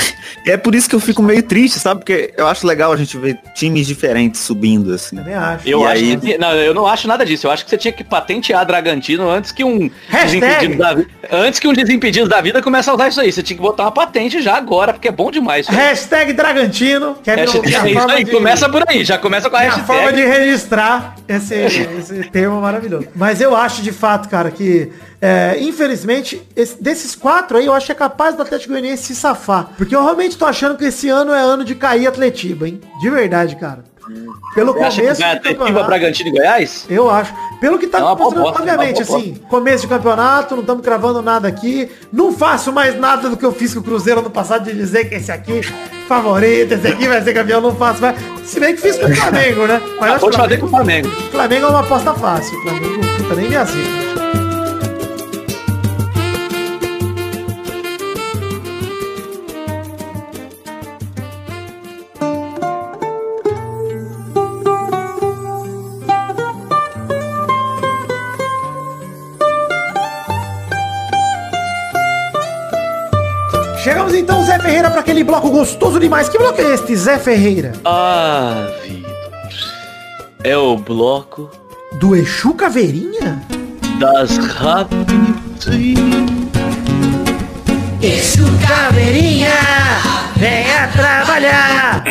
É 0.46 0.56
por 0.56 0.74
isso 0.74 0.88
que 0.88 0.94
eu 0.94 1.00
fico 1.00 1.22
meio 1.22 1.42
triste, 1.42 1.78
sabe? 1.78 2.00
Porque 2.00 2.32
eu 2.36 2.46
acho 2.46 2.66
legal 2.66 2.92
a 2.92 2.96
gente 2.96 3.16
ver 3.16 3.38
times 3.54 3.86
diferentes 3.86 4.40
subindo, 4.42 4.92
assim. 4.94 5.16
Também 5.16 5.34
acho. 5.34 5.68
Eu 5.68 5.80
E 5.80 5.84
acho 5.86 5.92
aí- 6.04 6.16
que, 6.16 6.38
não, 6.38 6.50
eu 6.52 6.72
não 6.74 6.86
acho 6.86 7.08
nada 7.08 7.24
disso. 7.24 7.46
Eu 7.46 7.50
acho 7.50 7.64
que 7.64 7.70
você 7.70 7.76
tinha 7.78 7.92
que 7.92 8.04
patentear 8.04 8.64
Dragantino 8.66 9.05
antes 9.14 9.52
que 9.52 9.62
um 9.64 9.90
Hashtag. 10.08 10.40
desimpedido 10.40 10.78
da 10.78 10.94
vida, 10.94 11.08
antes 11.30 11.60
que 11.60 11.68
um 11.68 11.72
desimpedido 11.72 12.28
da 12.28 12.40
vida 12.40 12.60
comece 12.62 12.90
a 12.90 12.94
usar 12.94 13.08
isso 13.08 13.20
aí. 13.20 13.30
Você 13.32 13.42
tinha 13.42 13.56
que 13.56 13.62
botar 13.62 13.84
uma 13.84 13.92
patente 13.92 14.40
já 14.42 14.56
agora, 14.56 14.92
porque 14.92 15.08
é 15.08 15.12
bom 15.12 15.30
demais. 15.30 15.66
Hashtag 15.68 16.32
Dragantino, 16.32 17.16
que 17.22 17.30
é 17.30 17.36
meu- 17.36 17.44
Hashtag- 17.44 17.66
minha 17.66 17.78
é 17.78 17.90
isso 17.98 18.10
aí, 18.10 18.24
de- 18.24 18.30
começa 18.30 18.68
por 18.68 18.84
aí, 18.88 19.04
já 19.04 19.18
começa 19.18 19.48
com 19.50 19.56
a 19.56 19.60
a 19.60 19.70
forma 19.84 20.02
hashtag. 20.10 20.16
de 20.22 20.26
registrar 20.38 21.14
esse, 21.28 21.54
esse 21.54 22.24
termo 22.30 22.60
maravilhoso. 22.60 23.08
Mas 23.14 23.40
eu 23.40 23.54
acho 23.56 23.82
de 23.82 23.92
fato, 23.92 24.28
cara, 24.28 24.50
que 24.50 24.90
é, 25.20 25.56
infelizmente, 25.60 26.40
esse- 26.54 26.80
desses 26.82 27.14
quatro 27.14 27.56
aí, 27.58 27.66
eu 27.66 27.72
acho 27.72 27.86
que 27.86 27.92
é 27.92 27.94
capaz 27.94 28.34
do 28.34 28.42
Atlético 28.42 28.72
Goianiense 28.72 29.02
se 29.04 29.14
safar. 29.16 29.70
Porque 29.76 29.94
eu 29.94 30.02
realmente 30.02 30.36
tô 30.36 30.44
achando 30.44 30.76
que 30.76 30.84
esse 30.84 31.08
ano 31.08 31.32
é 31.32 31.40
ano 31.40 31.64
de 31.64 31.74
cair 31.74 32.06
Atletiba, 32.06 32.68
hein? 32.68 32.80
De 33.00 33.08
verdade, 33.10 33.56
cara. 33.56 33.84
Pelo 34.54 34.72
Você 34.72 34.80
acha 34.80 34.96
que 34.96 35.02
começo 35.02 35.20
do 35.20 35.26
Atletiba, 35.26 35.58
campeonato. 35.58 35.86
Bragantino 35.86 36.28
e 36.28 36.32
Goiás? 36.32 36.86
Eu 36.88 37.10
acho. 37.10 37.34
Pelo 37.60 37.78
que 37.78 37.86
tá 37.86 37.98
É 37.98 38.02
obviamente, 38.02 39.02
é 39.02 39.04
uma 39.04 39.18
assim, 39.18 39.34
começo 39.48 39.82
de 39.82 39.88
campeonato, 39.88 40.54
não 40.54 40.60
estamos 40.60 40.84
cravando 40.84 41.22
nada 41.22 41.48
aqui. 41.48 41.90
Não 42.12 42.32
faço 42.32 42.72
mais 42.72 42.98
nada 42.98 43.28
do 43.28 43.36
que 43.36 43.44
eu 43.44 43.52
fiz 43.52 43.74
com 43.74 43.80
o 43.80 43.82
Cruzeiro 43.82 44.20
ano 44.20 44.30
passado 44.30 44.64
de 44.64 44.74
dizer 44.74 45.08
que 45.08 45.14
esse 45.14 45.32
aqui 45.32 45.62
favorito, 46.06 46.72
esse 46.72 46.86
aqui 46.86 47.08
vai 47.08 47.22
ser 47.22 47.34
campeão, 47.34 47.60
não 47.60 47.74
faço 47.74 48.00
mais. 48.00 48.16
Se 48.44 48.60
bem 48.60 48.74
que 48.74 48.82
fiz 48.82 48.98
com 48.98 49.06
o 49.06 49.14
Flamengo, 49.14 49.66
né? 49.66 49.80
Mas 49.98 50.10
acho 50.12 50.20
Pode 50.20 50.36
que 50.36 50.40
o 50.40 50.44
fazer 50.44 50.58
com 50.58 50.66
o 50.66 50.70
Flamengo. 50.70 51.08
Flamengo 51.30 51.66
é 51.66 51.68
uma 51.68 51.80
aposta 51.80 52.14
fácil. 52.14 52.60
Flamengo 52.62 53.00
tá 53.28 53.34
nem 53.34 53.48
me 53.48 53.56
assim. 53.56 54.45
Ferreira, 74.76 74.90
para 74.90 75.00
aquele 75.00 75.24
bloco 75.24 75.48
gostoso 75.50 75.98
demais. 75.98 76.28
Que 76.28 76.36
bloco 76.36 76.60
é 76.60 76.74
este, 76.74 76.94
Zé 76.94 77.18
Ferreira? 77.18 77.72
Ah, 77.82 78.68
Vitor. 78.82 79.10
É 80.44 80.56
o 80.56 80.76
bloco 80.76 81.50
Do 81.94 82.14
Exu 82.14 82.52
Caveirinha? 82.52 83.42
das 83.98 84.36
rapidinhas. 84.36 85.66
Exu 88.02 88.44
Caveirinha, 88.68 89.48
venha 90.36 90.88
trabalhar! 90.88 92.04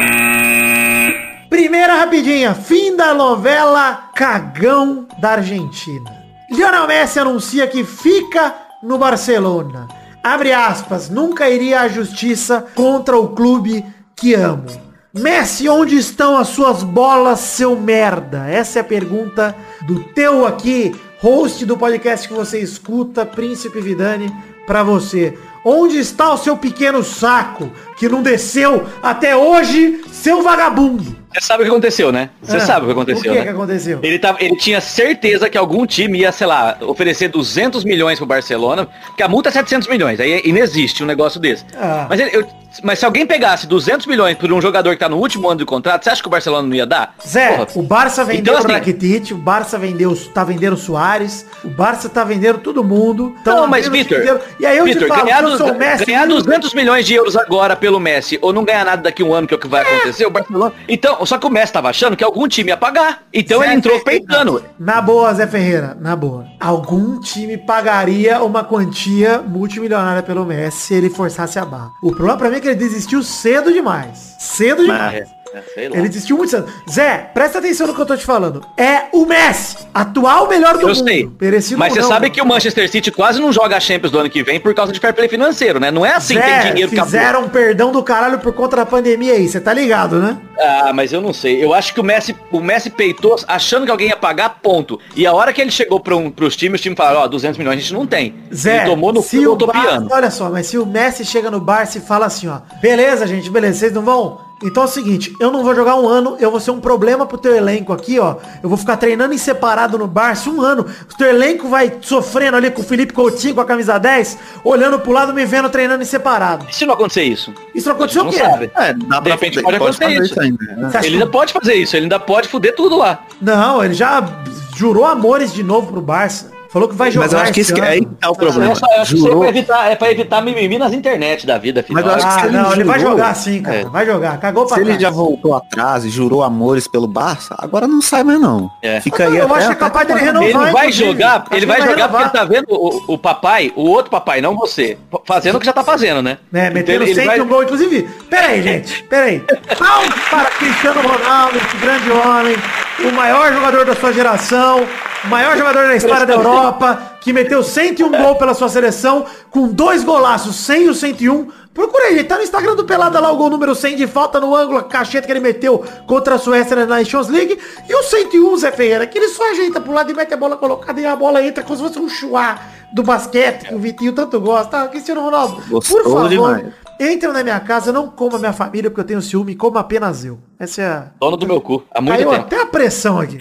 rapidinha. 1.87 2.53
Fim 2.55 2.95
da 2.95 3.13
novela 3.13 4.09
Cagão 4.15 5.07
da 5.19 5.33
Argentina. 5.33 6.11
Lionel 6.49 6.87
Messi 6.87 7.19
anuncia 7.19 7.67
que 7.67 7.83
fica 7.83 8.53
no 8.81 8.97
Barcelona. 8.97 9.87
Abre 10.25 10.51
aspas, 10.51 11.07
nunca 11.07 11.47
iria 11.47 11.81
à 11.81 11.87
justiça 11.87 12.65
contra 12.73 13.15
o 13.15 13.35
clube 13.35 13.85
que 14.15 14.33
amo. 14.33 14.65
Messi, 15.13 15.69
onde 15.69 15.95
estão 15.97 16.35
as 16.35 16.47
suas 16.47 16.81
bolas, 16.81 17.41
seu 17.41 17.79
merda? 17.79 18.49
Essa 18.49 18.79
é 18.79 18.81
a 18.81 18.83
pergunta 18.83 19.55
do 19.85 20.03
teu 20.15 20.47
aqui, 20.47 20.95
host 21.19 21.63
do 21.63 21.77
podcast 21.77 22.27
que 22.27 22.33
você 22.33 22.57
escuta, 22.59 23.23
Príncipe 23.23 23.79
Vidani, 23.79 24.35
pra 24.65 24.81
você. 24.81 25.37
Onde 25.63 25.99
está 25.99 26.33
o 26.33 26.39
seu 26.39 26.57
pequeno 26.57 27.03
saco 27.03 27.71
que 27.95 28.09
não 28.09 28.23
desceu 28.23 28.83
até 29.03 29.37
hoje, 29.37 30.01
seu 30.11 30.41
vagabundo? 30.41 31.24
Você 31.35 31.41
sabe 31.47 31.63
o 31.63 31.65
que 31.65 31.71
aconteceu, 31.71 32.11
né? 32.11 32.29
Você 32.41 32.57
Ah, 32.57 32.59
sabe 32.61 32.81
o 32.83 32.85
que 32.87 32.91
aconteceu, 32.93 33.31
O 33.31 33.33
que, 33.33 33.39
né? 33.39 33.43
que 33.45 33.49
aconteceu? 33.51 33.99
Ele, 34.01 34.17
tava, 34.19 34.37
ele 34.41 34.55
tinha 34.57 34.79
certeza 34.79 35.49
que 35.49 35.57
algum 35.57 35.85
time 35.85 36.19
ia, 36.19 36.31
sei 36.31 36.47
lá, 36.47 36.77
oferecer 36.81 37.27
200 37.27 37.83
milhões 37.83 38.17
pro 38.17 38.25
Barcelona, 38.25 38.87
porque 39.07 39.21
a 39.21 39.27
multa 39.27 39.49
é 39.49 39.51
700 39.51 39.87
milhões, 39.89 40.19
aí 40.19 40.41
inexiste 40.45 41.03
um 41.03 41.05
negócio 41.05 41.39
desse. 41.39 41.65
Ah. 41.77 42.05
Mas, 42.09 42.19
ele- 42.19 42.35
eu- 42.37 42.47
mas 42.83 42.99
se 42.99 43.05
alguém 43.05 43.25
pegasse 43.25 43.67
200 43.67 44.05
milhões 44.05 44.37
por 44.37 44.51
um 44.51 44.61
jogador 44.61 44.91
que 44.91 44.97
tá 44.99 45.09
no 45.09 45.17
último 45.17 45.49
ano 45.49 45.59
de 45.59 45.65
contrato, 45.65 46.03
você 46.03 46.09
acha 46.09 46.21
que 46.21 46.27
o 46.27 46.31
Barcelona 46.31 46.67
não 46.67 46.75
ia 46.75 46.85
dar? 46.85 47.15
Zé, 47.25 47.57
Porra, 47.57 47.67
o 47.75 47.83
Barça 47.83 48.23
vendeu 48.23 48.41
Então, 48.41 48.53
o 48.55 48.57
assim- 48.57 48.71
Rakitic, 48.73 49.31
o 49.31 49.37
Barça 49.37 49.77
vendeu, 49.77 50.15
tá 50.33 50.43
vendendo 50.43 50.73
o 50.73 50.77
Soares, 50.77 51.45
o 51.63 51.69
Barça 51.69 52.09
tá 52.09 52.23
vendendo 52.23 52.59
todo 52.59 52.83
mundo. 52.83 53.35
Não, 53.45 53.67
mas 53.67 53.87
Vitor. 53.87 54.19
E 54.59 54.65
aí 54.65 54.77
eu 54.77 54.85
Vitor, 54.85 55.03
te 55.03 55.07
falo, 55.07 55.25
ganhar, 55.25 55.43
eu 55.43 55.57
sou 55.57 55.71
o 55.71 55.77
Messi, 55.77 56.05
ganhar 56.05 56.27
200 56.27 56.73
milhões 56.73 57.05
de 57.05 57.13
euros 57.13 57.35
agora 57.35 57.75
pelo 57.75 57.99
Messi, 57.99 58.37
ou 58.41 58.51
não 58.53 58.63
ganhar 58.63 58.85
nada 58.85 59.01
daqui 59.03 59.21
a 59.23 59.25
um 59.25 59.33
ano, 59.33 59.47
que 59.47 59.53
é 59.53 59.57
o 59.57 59.59
que 59.59 59.67
vai 59.67 59.81
acontecer, 59.81 60.25
o 60.25 60.29
Barcelona... 60.29 60.73
Então, 60.87 61.25
só 61.25 61.37
que 61.37 61.45
o 61.45 61.49
Messi 61.49 61.73
tava 61.73 61.89
achando 61.89 62.15
que 62.17 62.23
algum 62.23 62.47
time 62.47 62.69
ia 62.69 62.77
pagar. 62.77 63.23
Então 63.33 63.59
Zé 63.59 63.65
ele 63.67 63.75
entrou 63.75 63.99
Ferreira, 63.99 64.25
peitando. 64.27 64.63
Na 64.79 65.01
boa, 65.01 65.33
Zé 65.33 65.47
Ferreira, 65.47 65.97
na 65.99 66.15
boa. 66.15 66.45
Algum 66.59 67.19
time 67.19 67.57
pagaria 67.57 68.41
uma 68.43 68.63
quantia 68.63 69.41
multimilionária 69.41 70.21
pelo 70.23 70.45
Messi 70.45 70.77
se 70.85 70.93
ele 70.93 71.09
forçasse 71.09 71.57
a 71.59 71.65
barra. 71.65 71.89
O 72.01 72.11
problema 72.11 72.37
pra 72.37 72.49
mim 72.49 72.57
é 72.57 72.59
que 72.59 72.64
ele 72.67 72.75
desistiu 72.75 73.23
cedo 73.23 73.71
demais. 73.71 74.35
Cedo 74.37 74.83
demais. 74.83 75.34
É, 75.55 75.61
sei 75.73 75.87
lá. 75.89 75.97
Ele 75.97 76.09
desistiu 76.09 76.35
muito 76.35 76.49
cedo. 76.49 76.67
Zé, 76.91 77.29
presta 77.33 77.59
atenção 77.59 77.87
no 77.87 77.95
que 77.95 78.01
eu 78.01 78.05
tô 78.05 78.17
te 78.17 78.25
falando. 78.25 78.61
É 78.77 79.03
o 79.13 79.25
Messi, 79.25 79.77
atual 79.93 80.49
melhor 80.49 80.73
do 80.73 80.81
Eu 80.81 80.87
mundo. 80.89 81.03
sei. 81.05 81.29
Merecido 81.39 81.79
Mas 81.79 81.93
você 81.93 82.01
não, 82.01 82.09
sabe 82.09 82.27
não. 82.27 82.33
que 82.33 82.41
o 82.41 82.45
Manchester 82.45 82.89
City 82.89 83.09
quase 83.09 83.39
não 83.39 83.53
joga 83.53 83.77
a 83.77 83.79
Champions 83.79 84.11
do 84.11 84.19
ano 84.19 84.29
que 84.29 84.43
vem 84.43 84.59
por 84.59 84.73
causa 84.73 84.91
de 84.91 84.99
fair 84.99 85.13
play 85.13 85.29
financeiro, 85.29 85.79
né? 85.79 85.91
Não 85.91 86.05
é 86.05 86.11
assim, 86.11 86.33
Zé, 86.35 86.41
tem 86.41 86.71
dinheiro 86.73 86.91
fizeram 86.91 87.43
um 87.43 87.49
perdão 87.49 87.91
do 87.91 88.03
caralho 88.03 88.39
por 88.39 88.51
conta 88.53 88.75
da 88.75 88.85
pandemia 88.85 89.33
aí, 89.33 89.47
você 89.47 89.61
tá 89.61 89.73
ligado, 89.73 90.19
né? 90.19 90.37
Ah, 90.59 90.91
mas 90.93 91.13
eu 91.13 91.21
não 91.21 91.31
sei. 91.31 91.63
Eu 91.63 91.73
acho 91.73 91.93
que 91.93 91.99
o 91.99 92.03
Messi, 92.03 92.35
o 92.51 92.59
Messi 92.59 92.89
peitou 92.89 93.37
achando 93.47 93.85
que 93.85 93.91
alguém 93.91 94.09
ia 94.09 94.17
pagar, 94.17 94.49
ponto. 94.61 94.99
E 95.15 95.25
a 95.25 95.33
hora 95.33 95.53
que 95.53 95.61
ele 95.61 95.71
chegou 95.71 95.99
para 95.99 96.15
um, 96.15 96.29
pros 96.29 96.55
times, 96.55 96.79
os 96.79 96.81
times 96.81 96.97
falaram, 96.97 97.21
ó, 97.21 97.27
200 97.27 97.57
milhões 97.57 97.77
a 97.77 97.81
gente 97.81 97.93
não 97.93 98.05
tem. 98.05 98.35
Zé, 98.53 98.77
ele 98.81 98.89
tomou 98.89 99.13
no 99.13 99.21
cu 99.21 99.27
se 99.29 99.47
o 99.47 99.55
piano. 99.55 100.07
olha 100.11 100.29
só, 100.31 100.49
mas 100.49 100.67
se 100.67 100.77
o 100.77 100.85
Messi 100.85 101.23
chega 101.25 101.49
no 101.49 101.59
Barça 101.59 101.97
e 101.97 102.01
fala 102.01 102.25
assim, 102.25 102.47
ó, 102.47 102.59
beleza, 102.81 103.25
gente, 103.27 103.49
beleza, 103.49 103.79
vocês 103.79 103.93
não 103.93 104.01
vão? 104.01 104.39
Então 104.63 104.83
é 104.83 104.85
o 104.85 104.89
seguinte, 104.89 105.35
eu 105.39 105.51
não 105.51 105.63
vou 105.63 105.75
jogar 105.75 105.95
um 105.95 106.07
ano, 106.07 106.37
eu 106.39 106.49
vou 106.49 106.59
ser 106.61 106.71
um 106.71 106.79
problema 106.79 107.25
pro 107.25 107.37
teu 107.37 107.53
elenco 107.55 107.91
aqui, 107.91 108.17
ó. 108.19 108.35
Eu 108.63 108.69
vou 108.69 108.77
ficar 108.77 108.95
treinando 108.97 109.33
em 109.33 109.37
separado 109.37 109.97
no 109.97 110.07
Barça 110.07 110.49
um 110.49 110.61
ano. 110.61 110.85
O 111.11 111.17
teu 111.17 111.27
elenco 111.27 111.67
vai 111.67 111.97
sofrendo 112.01 112.55
ali 112.55 112.71
com 112.71 112.81
o 112.81 112.83
Felipe 112.85 113.11
Coutinho 113.13 113.53
com 113.53 113.61
a 113.61 113.65
camisa 113.65 113.97
10, 113.99 114.37
olhando 114.63 114.97
pro 114.99 115.11
lado, 115.11 115.33
me 115.33 115.45
vendo 115.45 115.69
treinando 115.69 116.01
em 116.03 116.05
separado. 116.05 116.65
E 116.69 116.73
se 116.73 116.85
não 116.85 116.93
acontecer 116.93 117.23
isso? 117.23 117.53
Isso 117.75 117.89
não 117.89 117.95
aconteceu 117.95 118.23
o 118.25 118.29
quê? 118.29 118.37
sabe. 118.37 118.71
É, 118.75 118.93
dá 118.93 119.19
De 119.19 119.29
repente 119.29 119.55
fazer- 119.55 119.63
pode 119.63 119.75
acontecer 119.75 120.03
fazer 120.05 120.23
isso. 120.23 120.39
ainda. 120.41 120.65
né? 120.77 120.91
Ele 121.03 121.13
ainda 121.15 121.27
pode 121.27 121.53
fazer 121.53 121.73
isso, 121.75 121.95
ele 121.95 122.03
ainda 122.05 122.19
pode 122.19 122.47
fuder 122.47 122.75
tudo 122.75 122.95
lá. 122.97 123.23
Não, 123.41 123.83
ele 123.83 123.93
já 123.93 124.23
jurou 124.75 125.05
amores 125.05 125.53
de 125.53 125.63
novo 125.63 125.91
pro 125.91 126.01
Barça. 126.01 126.54
Falou 126.75 126.89
que 126.89 126.95
vai 126.95 127.09
jogar 127.09 127.25
Mas 127.27 127.31
eu 127.33 127.39
acho 127.39 127.53
que 127.53 127.61
esse 127.61 127.73
que- 127.73 127.79
que 127.81 128.05
tá 128.19 128.27
o 128.27 128.31
Eu 128.31 128.35
problema. 128.35 128.73
acho, 128.73 128.81
eu 128.85 129.01
acho 129.01 129.11
que 129.11 129.15
isso 129.17 129.25
aí 129.25 129.29
é 129.29 129.31
Jurou. 129.31 129.39
pra 129.39 129.47
evitar, 129.49 129.91
é 129.91 129.95
pra 129.95 130.11
evitar 130.11 130.41
mimimi 130.41 130.77
nas 130.77 130.91
internet 130.91 131.47
da 131.47 131.57
vida, 131.57 131.81
filho. 131.81 131.93
Mas 131.95 132.05
eu 132.05 132.11
acho 132.11 132.27
que 132.27 132.33
Ah, 132.33 132.39
se 132.41 132.45
ele 132.47 132.57
não, 132.57 132.73
ele 132.73 132.83
vai 132.83 132.99
jurou- 132.99 133.11
jogar 133.13 133.33
sim, 133.33 133.61
cara. 133.61 133.77
É. 133.77 133.85
Vai 133.85 134.05
jogar. 134.05 134.37
Cagou 134.41 134.65
pra 134.65 134.75
Se 134.75 134.81
ele 134.81 134.89
trás. 134.89 135.01
já 135.01 135.09
voltou 135.09 135.55
atrás 135.55 136.03
e 136.03 136.09
jurou 136.09 136.43
amores 136.43 136.85
pelo 136.85 137.07
Barça, 137.07 137.55
agora 137.57 137.87
não 137.87 138.01
sai 138.01 138.25
mais 138.25 138.41
não. 138.41 138.69
É. 138.81 138.99
Fica 138.99 139.23
Eu 139.23 139.29
aí 139.31 139.39
acho 139.39 139.53
até- 139.53 139.65
que 139.67 139.71
é 139.71 139.75
capaz 139.75 140.05
dele 140.05 140.19
renovar. 140.19 140.43
Ele 140.49 140.53
vai 140.57 140.69
inclusive. 140.71 141.05
jogar, 141.05 141.35
Acho 141.37 141.47
ele 141.53 141.59
que 141.61 141.65
vai 141.65 141.79
vai 141.79 141.89
jogar 141.89 142.09
porque 142.09 142.23
ele 142.23 142.29
tá 142.31 142.43
vendo 142.43 142.65
o, 142.69 143.13
o 143.13 143.17
papai, 143.17 143.71
o 143.73 143.89
outro 143.89 144.11
papai, 144.11 144.41
não 144.41 144.53
você, 144.57 144.97
fazendo 145.25 145.55
o 145.55 145.59
que 145.61 145.65
já 145.65 145.71
tá 145.71 145.81
fazendo, 145.85 146.21
né? 146.21 146.37
né, 146.51 146.63
Então 146.67 146.73
metendo 146.73 146.91
ele- 147.03 147.11
ele 147.11 147.15
sempre 147.15 147.37
vai- 147.37 147.39
um 147.39 147.47
gol, 147.47 147.63
inclusive. 147.63 148.03
Pera 148.29 148.47
aí, 148.47 148.61
gente, 148.61 149.01
pera 149.03 149.27
aí. 149.27 149.39
Palmas 149.79 150.19
para 150.29 150.45
Cristiano 150.49 150.99
Ronaldo, 151.07 151.55
esse 151.57 151.77
grande 151.77 152.11
homem, 152.11 152.57
o 153.03 153.11
maior 153.11 153.53
jogador 153.53 153.85
da 153.85 153.95
sua 153.95 154.13
geração, 154.13 154.85
o 155.23 155.27
maior 155.27 155.57
jogador 155.57 155.87
da 155.87 155.95
história 155.95 156.25
da 156.25 156.33
Europa, 156.33 157.17
que 157.19 157.33
meteu 157.33 157.63
101 157.63 158.09
gol 158.11 158.35
pela 158.35 158.53
sua 158.53 158.69
seleção, 158.69 159.25
com 159.49 159.67
dois 159.67 160.03
golaços, 160.03 160.55
100 160.55 160.83
e 160.83 160.89
o 160.89 160.93
101. 160.93 161.47
Procura 161.73 162.05
aí, 162.05 162.17
gente, 162.17 162.27
tá 162.27 162.37
no 162.37 162.43
Instagram 162.43 162.75
do 162.75 162.85
Pelada 162.85 163.19
lá 163.19 163.29
o 163.31 163.35
gol 163.35 163.49
número 163.49 163.75
100 163.75 163.97
de 163.97 164.07
falta 164.07 164.39
no 164.39 164.55
ângulo, 164.55 164.77
a 164.77 164.83
cacheta 164.83 165.25
que 165.25 165.33
ele 165.33 165.41
meteu 165.41 165.83
contra 166.07 166.35
a 166.35 166.37
Suécia 166.39 166.75
na 166.75 166.85
Nations 166.85 167.27
League. 167.27 167.59
E 167.89 167.93
o 167.93 168.03
101, 168.03 168.57
Zé 168.57 168.71
Ferreira, 168.71 169.05
que 169.05 169.17
ele 169.17 169.27
só 169.27 169.51
ajeita 169.51 169.81
pro 169.81 169.91
lado 169.91 170.09
e 170.09 170.15
mete 170.15 170.33
a 170.33 170.37
bola 170.37 170.55
colocada 170.55 171.01
e 171.01 171.05
a 171.05 171.15
bola 171.15 171.43
entra 171.43 171.63
como 171.63 171.75
se 171.75 171.83
fosse 171.83 171.99
um 171.99 172.07
chuá 172.07 172.59
do 172.93 173.03
basquete, 173.03 173.67
que 173.67 173.75
o 173.75 173.79
Vitinho 173.79 174.13
tanto 174.13 174.39
gosta. 174.39 174.83
Ah, 174.83 174.87
Cristiano 174.87 175.21
Ronaldo, 175.21 175.61
Gostou 175.67 175.97
por 175.97 176.03
favor, 176.03 176.29
demais. 176.29 176.84
Entrem 176.99 177.33
na 177.33 177.43
minha 177.43 177.59
casa, 177.59 177.91
não 177.91 178.07
coma 178.09 178.37
minha 178.39 178.53
família 178.53 178.89
porque 178.89 179.01
eu 179.01 179.05
tenho 179.05 179.21
ciúme, 179.21 179.55
como 179.55 179.77
apenas 179.77 180.23
eu. 180.23 180.39
Essa 180.57 180.81
é 180.81 180.85
a... 180.87 181.07
Dono 181.19 181.35
do 181.37 181.45
meu 181.45 181.59
cu, 181.59 181.83
há 181.93 181.99
muito 181.99 182.15
Caiu 182.17 182.29
tempo. 182.29 182.41
até 182.41 182.61
a 182.61 182.65
pressão 182.65 183.19
aqui. 183.19 183.37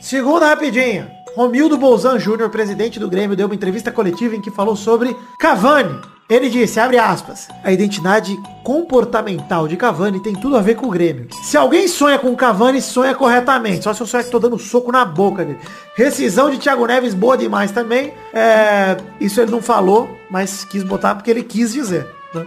Segunda 0.00 0.48
rapidinha. 0.48 1.10
Romildo 1.34 1.76
Bolzan 1.76 2.18
Júnior, 2.18 2.48
presidente 2.48 3.00
do 3.00 3.08
Grêmio, 3.08 3.36
deu 3.36 3.46
uma 3.46 3.54
entrevista 3.54 3.90
coletiva 3.90 4.36
em 4.36 4.40
que 4.40 4.50
falou 4.50 4.76
sobre 4.76 5.16
Cavani. 5.38 6.00
Ele 6.30 6.48
disse, 6.48 6.80
abre 6.80 6.96
aspas, 6.96 7.48
a 7.62 7.70
identidade 7.70 8.34
comportamental 8.62 9.68
de 9.68 9.76
Cavani 9.76 10.20
tem 10.22 10.32
tudo 10.32 10.56
a 10.56 10.62
ver 10.62 10.74
com 10.74 10.86
o 10.86 10.90
Grêmio. 10.90 11.28
Se 11.42 11.56
alguém 11.56 11.86
sonha 11.86 12.18
com 12.18 12.34
Cavani, 12.34 12.80
sonha 12.80 13.14
corretamente. 13.14 13.84
Só 13.84 13.92
se 13.92 14.00
eu 14.00 14.06
sonhar 14.06 14.24
que 14.24 14.30
tô 14.30 14.38
dando 14.38 14.58
soco 14.58 14.90
na 14.90 15.04
boca 15.04 15.44
dele. 15.44 15.58
Rescisão 15.94 16.50
de 16.50 16.56
Thiago 16.56 16.86
Neves, 16.86 17.12
boa 17.12 17.36
demais 17.36 17.72
também. 17.72 18.14
É, 18.32 18.96
isso 19.20 19.40
ele 19.40 19.50
não 19.50 19.60
falou, 19.60 20.08
mas 20.30 20.64
quis 20.64 20.82
botar 20.82 21.14
porque 21.14 21.30
ele 21.30 21.42
quis 21.42 21.72
dizer. 21.74 22.06
né? 22.32 22.46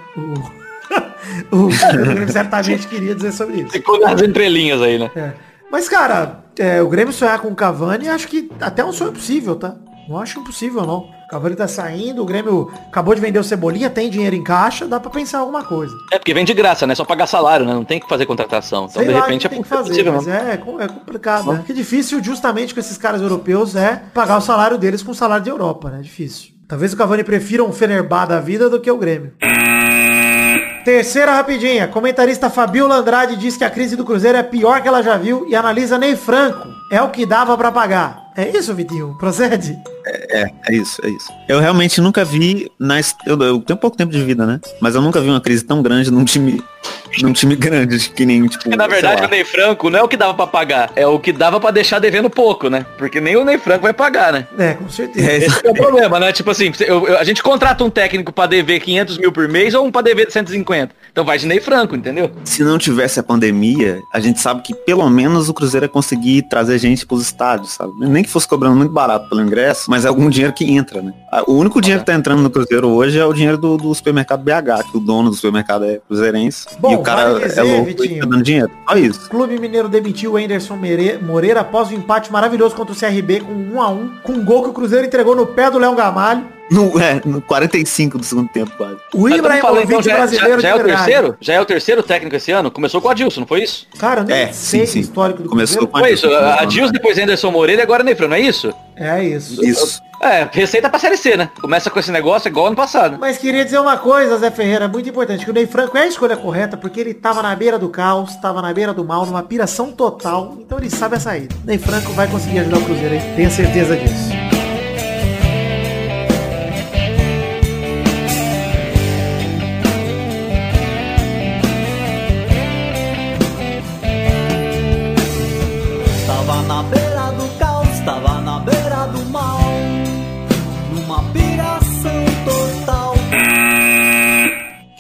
O, 1.51 1.57
o 1.57 1.67
Grêmio 1.93 2.31
certamente 2.31 2.87
queria 2.87 3.13
dizer 3.13 3.31
sobre 3.31 3.57
isso. 3.61 3.71
Ficou 3.73 3.99
nas 3.99 4.19
entrelinhas 4.21 4.81
aí, 4.81 4.97
né? 4.97 5.11
É. 5.15 5.33
Mas, 5.69 5.87
cara, 5.87 6.46
é, 6.59 6.81
o 6.81 6.89
Grêmio 6.89 7.13
sonhar 7.13 7.39
com 7.39 7.49
o 7.49 7.55
Cavani, 7.55 8.09
acho 8.09 8.27
que 8.27 8.49
até 8.59 8.81
é 8.81 8.85
um 8.85 8.93
sonho 8.93 9.11
possível, 9.11 9.55
tá? 9.55 9.75
Não 10.07 10.17
acho 10.17 10.39
impossível, 10.39 10.85
não. 10.85 10.99
O 10.99 11.29
Cavani 11.29 11.55
tá 11.55 11.67
saindo, 11.67 12.21
o 12.21 12.25
Grêmio 12.25 12.71
acabou 12.87 13.13
de 13.13 13.19
vender 13.19 13.37
o 13.39 13.43
Cebolinha, 13.43 13.89
tem 13.89 14.09
dinheiro 14.09 14.35
em 14.35 14.43
caixa, 14.43 14.87
dá 14.87 14.99
pra 14.99 15.11
pensar 15.11 15.39
alguma 15.39 15.63
coisa. 15.63 15.93
É 16.13 16.17
porque 16.17 16.33
vem 16.33 16.45
de 16.45 16.53
graça, 16.53 16.87
né? 16.87 16.95
Só 16.95 17.03
pagar 17.03 17.27
salário, 17.27 17.65
né? 17.65 17.73
Não 17.73 17.83
tem 17.83 17.99
que 17.99 18.07
fazer 18.07 18.25
contratação. 18.25 18.87
Então, 18.89 19.03
Sei 19.03 19.13
de 19.13 19.19
repente, 19.19 19.45
é 19.45 19.49
tem 19.49 19.61
que 19.61 19.67
fazer, 19.67 19.89
possível, 19.89 20.13
mas 20.13 20.25
né? 20.25 20.51
é, 20.51 20.53
é 20.53 20.87
complicado, 20.87 21.51
né? 21.51 21.63
Que 21.67 21.73
difícil, 21.73 22.23
justamente 22.23 22.73
com 22.73 22.79
esses 22.79 22.97
caras 22.97 23.21
europeus, 23.21 23.75
é 23.75 24.03
pagar 24.13 24.37
o 24.37 24.41
salário 24.41 24.77
deles 24.77 25.03
com 25.03 25.11
o 25.11 25.15
salário 25.15 25.43
de 25.43 25.49
Europa, 25.49 25.89
né? 25.89 25.99
Difícil. 26.01 26.51
Talvez 26.67 26.93
o 26.93 26.97
Cavani 26.97 27.23
prefira 27.23 27.63
um 27.63 27.73
Fenerbah 27.73 28.25
da 28.25 28.39
vida 28.39 28.69
do 28.69 28.79
que 28.79 28.89
o 28.89 28.97
Grêmio. 28.97 29.33
Terceira 30.87 31.33
rapidinha. 31.33 31.85
Comentarista 31.85 32.49
Fabiola 32.49 32.95
Andrade 32.95 33.35
diz 33.35 33.57
que 33.57 33.65
a 33.65 33.69
crise 33.69 33.97
do 33.97 34.05
Cruzeiro 34.05 34.37
é 34.37 34.41
pior 34.41 34.81
que 34.81 34.87
ela 34.87 35.03
já 35.03 35.17
viu 35.17 35.45
e 35.49 35.53
analisa 35.53 35.97
Ney 35.97 36.15
Franco. 36.15 36.65
É 36.89 37.01
o 37.01 37.09
que 37.09 37.25
dava 37.25 37.57
pra 37.57 37.73
pagar. 37.73 38.31
É 38.37 38.57
isso, 38.57 38.73
Vitinho? 38.73 39.13
Procede? 39.19 39.77
É, 40.05 40.49
é 40.69 40.73
isso, 40.73 41.05
é 41.05 41.09
isso. 41.09 41.29
Eu 41.49 41.59
realmente 41.59 41.99
nunca 41.99 42.23
vi 42.23 42.71
na 42.79 43.01
eu, 43.25 43.37
eu 43.41 43.59
tenho 43.59 43.77
pouco 43.77 43.97
tempo 43.97 44.13
de 44.13 44.23
vida, 44.23 44.45
né? 44.45 44.61
Mas 44.79 44.95
eu 44.95 45.01
nunca 45.01 45.19
vi 45.19 45.27
uma 45.27 45.41
crise 45.41 45.65
tão 45.65 45.81
grande 45.81 46.09
num 46.09 46.23
time 46.23 46.63
num 47.21 47.33
time 47.33 47.55
grande 47.55 48.09
que 48.09 48.25
nem 48.25 48.45
tipo, 48.47 48.63
Porque, 48.63 48.75
na 48.77 48.87
verdade, 48.87 49.25
o 49.25 49.27
Ney 49.27 49.43
Franco 49.43 49.89
não 49.89 49.99
é 49.99 50.03
o 50.03 50.07
que 50.07 50.17
dava 50.17 50.33
pra 50.33 50.47
pagar, 50.47 50.91
é 50.95 51.05
o 51.07 51.19
que 51.19 51.31
dava 51.31 51.59
pra 51.59 51.71
deixar 51.71 51.99
devendo 51.99 52.29
pouco, 52.29 52.69
né? 52.69 52.85
Porque 52.97 53.19
nem 53.21 53.35
o 53.35 53.43
Ney 53.45 53.57
Franco 53.57 53.83
vai 53.83 53.93
pagar, 53.93 54.31
né? 54.33 54.47
É, 54.57 54.73
com 54.73 54.89
certeza. 54.89 55.29
É, 55.29 55.37
Esse 55.37 55.61
que 55.61 55.67
é 55.67 55.71
o 55.71 55.73
problema, 55.73 56.19
né? 56.19 56.31
Tipo 56.31 56.51
assim, 56.51 56.71
eu- 56.81 57.07
eu- 57.07 57.17
a 57.17 57.23
gente 57.23 57.41
contrata 57.43 57.83
um 57.83 57.89
técnico 57.89 58.31
pra 58.31 58.45
dever 58.45 58.79
500 58.79 59.17
mil 59.17 59.31
por 59.31 59.47
mês 59.47 59.73
ou 59.73 59.85
um 59.85 59.91
pra 59.91 60.01
dever 60.01 60.31
150. 60.31 60.93
Então 61.11 61.23
vai 61.25 61.37
de 61.37 61.45
Ney 61.47 61.59
Franco, 61.59 61.95
entendeu? 61.95 62.31
se 62.43 62.63
não 62.63 62.77
tivesse 62.77 63.19
a 63.19 63.23
pandemia, 63.23 64.01
a 64.13 64.19
gente 64.19 64.39
sabe 64.39 64.61
que 64.61 64.73
pelo 64.73 65.09
menos 65.09 65.49
o 65.49 65.53
Cruzeiro 65.53 65.85
ia 65.85 65.89
conseguir 65.89 66.43
trazer 66.43 66.77
gente 66.77 67.05
pros 67.05 67.21
estádios, 67.21 67.73
sabe? 67.73 67.91
Nem 67.99 68.23
que 68.23 68.29
fosse 68.29 68.47
cobrando 68.47 68.75
muito 68.75 68.91
barato 68.91 69.27
pelo 69.29 69.41
ingresso, 69.41 69.89
mas 69.89 70.05
é 70.05 70.07
algum 70.07 70.29
dinheiro 70.29 70.53
que 70.53 70.65
entra, 70.71 71.01
né? 71.01 71.13
Ah, 71.31 71.43
O 71.47 71.53
único 71.53 71.81
dinheiro 71.81 72.01
que 72.01 72.05
tá 72.05 72.13
entrando 72.13 72.41
no 72.41 72.49
Cruzeiro 72.49 72.87
hoje 72.89 73.17
é 73.19 73.25
o 73.25 73.33
dinheiro 73.33 73.57
do, 73.57 73.77
do 73.77 73.93
supermercado 73.95 74.43
BH, 74.43 74.83
que 74.91 74.97
o 74.97 74.99
dono 74.99 75.29
do 75.29 75.35
supermercado 75.35 75.85
é 75.85 75.99
cruzeirense. 76.07 76.67
Bom, 76.79 76.91
e 76.91 76.95
o 76.95 76.99
cara 77.15 77.33
vale 77.33 77.45
dizer, 77.47 77.59
é 77.59 77.63
louco 77.63 77.85
Vitinho. 77.85 78.17
e 78.17 78.19
tá 78.19 78.25
dando 78.25 78.43
dinheiro. 78.43 78.71
Só 78.89 78.95
isso. 78.97 79.29
Clube 79.29 79.59
Mineiro 79.59 79.87
demitiu 79.89 80.33
o 80.33 80.37
Anderson 80.37 80.77
Moreira 81.21 81.61
após 81.61 81.89
o 81.89 81.93
empate 81.93 82.31
maravilhoso 82.31 82.75
contra 82.75 82.93
o 82.93 82.97
CRB 82.97 83.41
com 83.41 83.53
1 83.53 83.81
a 83.81 83.89
1 83.89 84.09
com 84.23 84.33
um 84.33 84.45
gol 84.45 84.63
que 84.63 84.69
o 84.69 84.73
Cruzeiro 84.73 85.05
entregou 85.05 85.35
no 85.35 85.45
pé 85.47 85.69
do 85.71 85.77
Léo 85.79 85.95
Gamalho. 85.95 86.45
No, 86.69 86.99
é, 86.99 87.21
no 87.23 87.41
45 87.41 88.17
do 88.17 88.25
segundo 88.25 88.49
tempo, 88.49 88.69
quase. 88.75 88.97
O 89.13 89.29
Ibrahimovic 89.29 89.85
então, 89.85 90.01
já, 90.01 90.15
brasileiro 90.17 90.59
já, 90.59 90.67
já 90.67 90.67
é 90.67 90.73
de 90.73 90.79
o 90.79 90.83
verdade. 90.83 91.05
terceiro? 91.05 91.37
Já 91.39 91.53
é 91.53 91.61
o 91.61 91.65
terceiro 91.65 92.03
técnico 92.03 92.35
esse 92.35 92.51
ano? 92.51 92.69
Começou 92.69 92.99
com 92.99 93.07
o 93.07 93.11
Adilson, 93.11 93.39
não 93.39 93.47
foi 93.47 93.63
isso? 93.63 93.87
Cara, 93.97 94.25
nem 94.25 94.35
É, 94.35 94.47
sei 94.51 94.81
sim, 94.81 94.85
sim. 94.91 94.99
o 94.99 95.01
histórico 95.03 95.43
do 95.43 95.49
Começou 95.49 95.87
Cruzeiro. 95.87 95.93
com 95.93 95.99
Foi 95.99 96.11
isso, 96.13 96.27
Adilson. 96.61 96.91
Depois 96.91 97.17
Anderson 97.17 97.51
Moreira 97.51 97.81
e 97.81 97.83
agora 97.83 98.03
Nefran, 98.03 98.27
não 98.27 98.35
é 98.35 98.41
isso? 98.41 98.73
É 98.97 99.23
isso. 99.23 99.63
Isso. 99.65 100.01
É, 100.19 100.47
receita 100.51 100.89
pra 100.89 100.99
Série 100.99 101.17
C, 101.17 101.37
né? 101.37 101.49
Começa 101.61 101.89
com 101.89 101.99
esse 101.99 102.11
negócio 102.11 102.47
igual 102.47 102.67
ano 102.67 102.75
passado. 102.75 103.17
Mas 103.19 103.37
queria 103.37 103.63
dizer 103.63 103.79
uma 103.79 103.97
coisa, 103.97 104.37
Zé 104.37 104.49
Ferreira, 104.49 104.87
muito 104.87 105.09
importante, 105.09 105.45
que 105.45 105.51
o 105.51 105.53
Ney 105.53 105.67
Franco 105.67 105.97
é 105.97 106.01
a 106.01 106.07
escolha 106.07 106.35
correta, 106.35 106.75
porque 106.75 106.99
ele 106.99 107.13
tava 107.13 107.41
na 107.41 107.55
beira 107.55 107.77
do 107.77 107.89
caos, 107.89 108.35
tava 108.37 108.61
na 108.61 108.73
beira 108.73 108.93
do 108.93 109.03
mal, 109.03 109.25
numa 109.25 109.43
piração 109.43 109.91
total, 109.91 110.55
então 110.59 110.77
ele 110.77 110.89
sabe 110.89 111.15
a 111.15 111.19
saída. 111.19 111.55
Ney 111.63 111.77
Franco 111.77 112.11
vai 112.13 112.27
conseguir 112.27 112.59
ajudar 112.59 112.77
o 112.77 112.85
Cruzeiro, 112.85 113.15
hein? 113.15 113.21
Tenha 113.35 113.49
certeza 113.49 113.95
disso. 113.95 114.36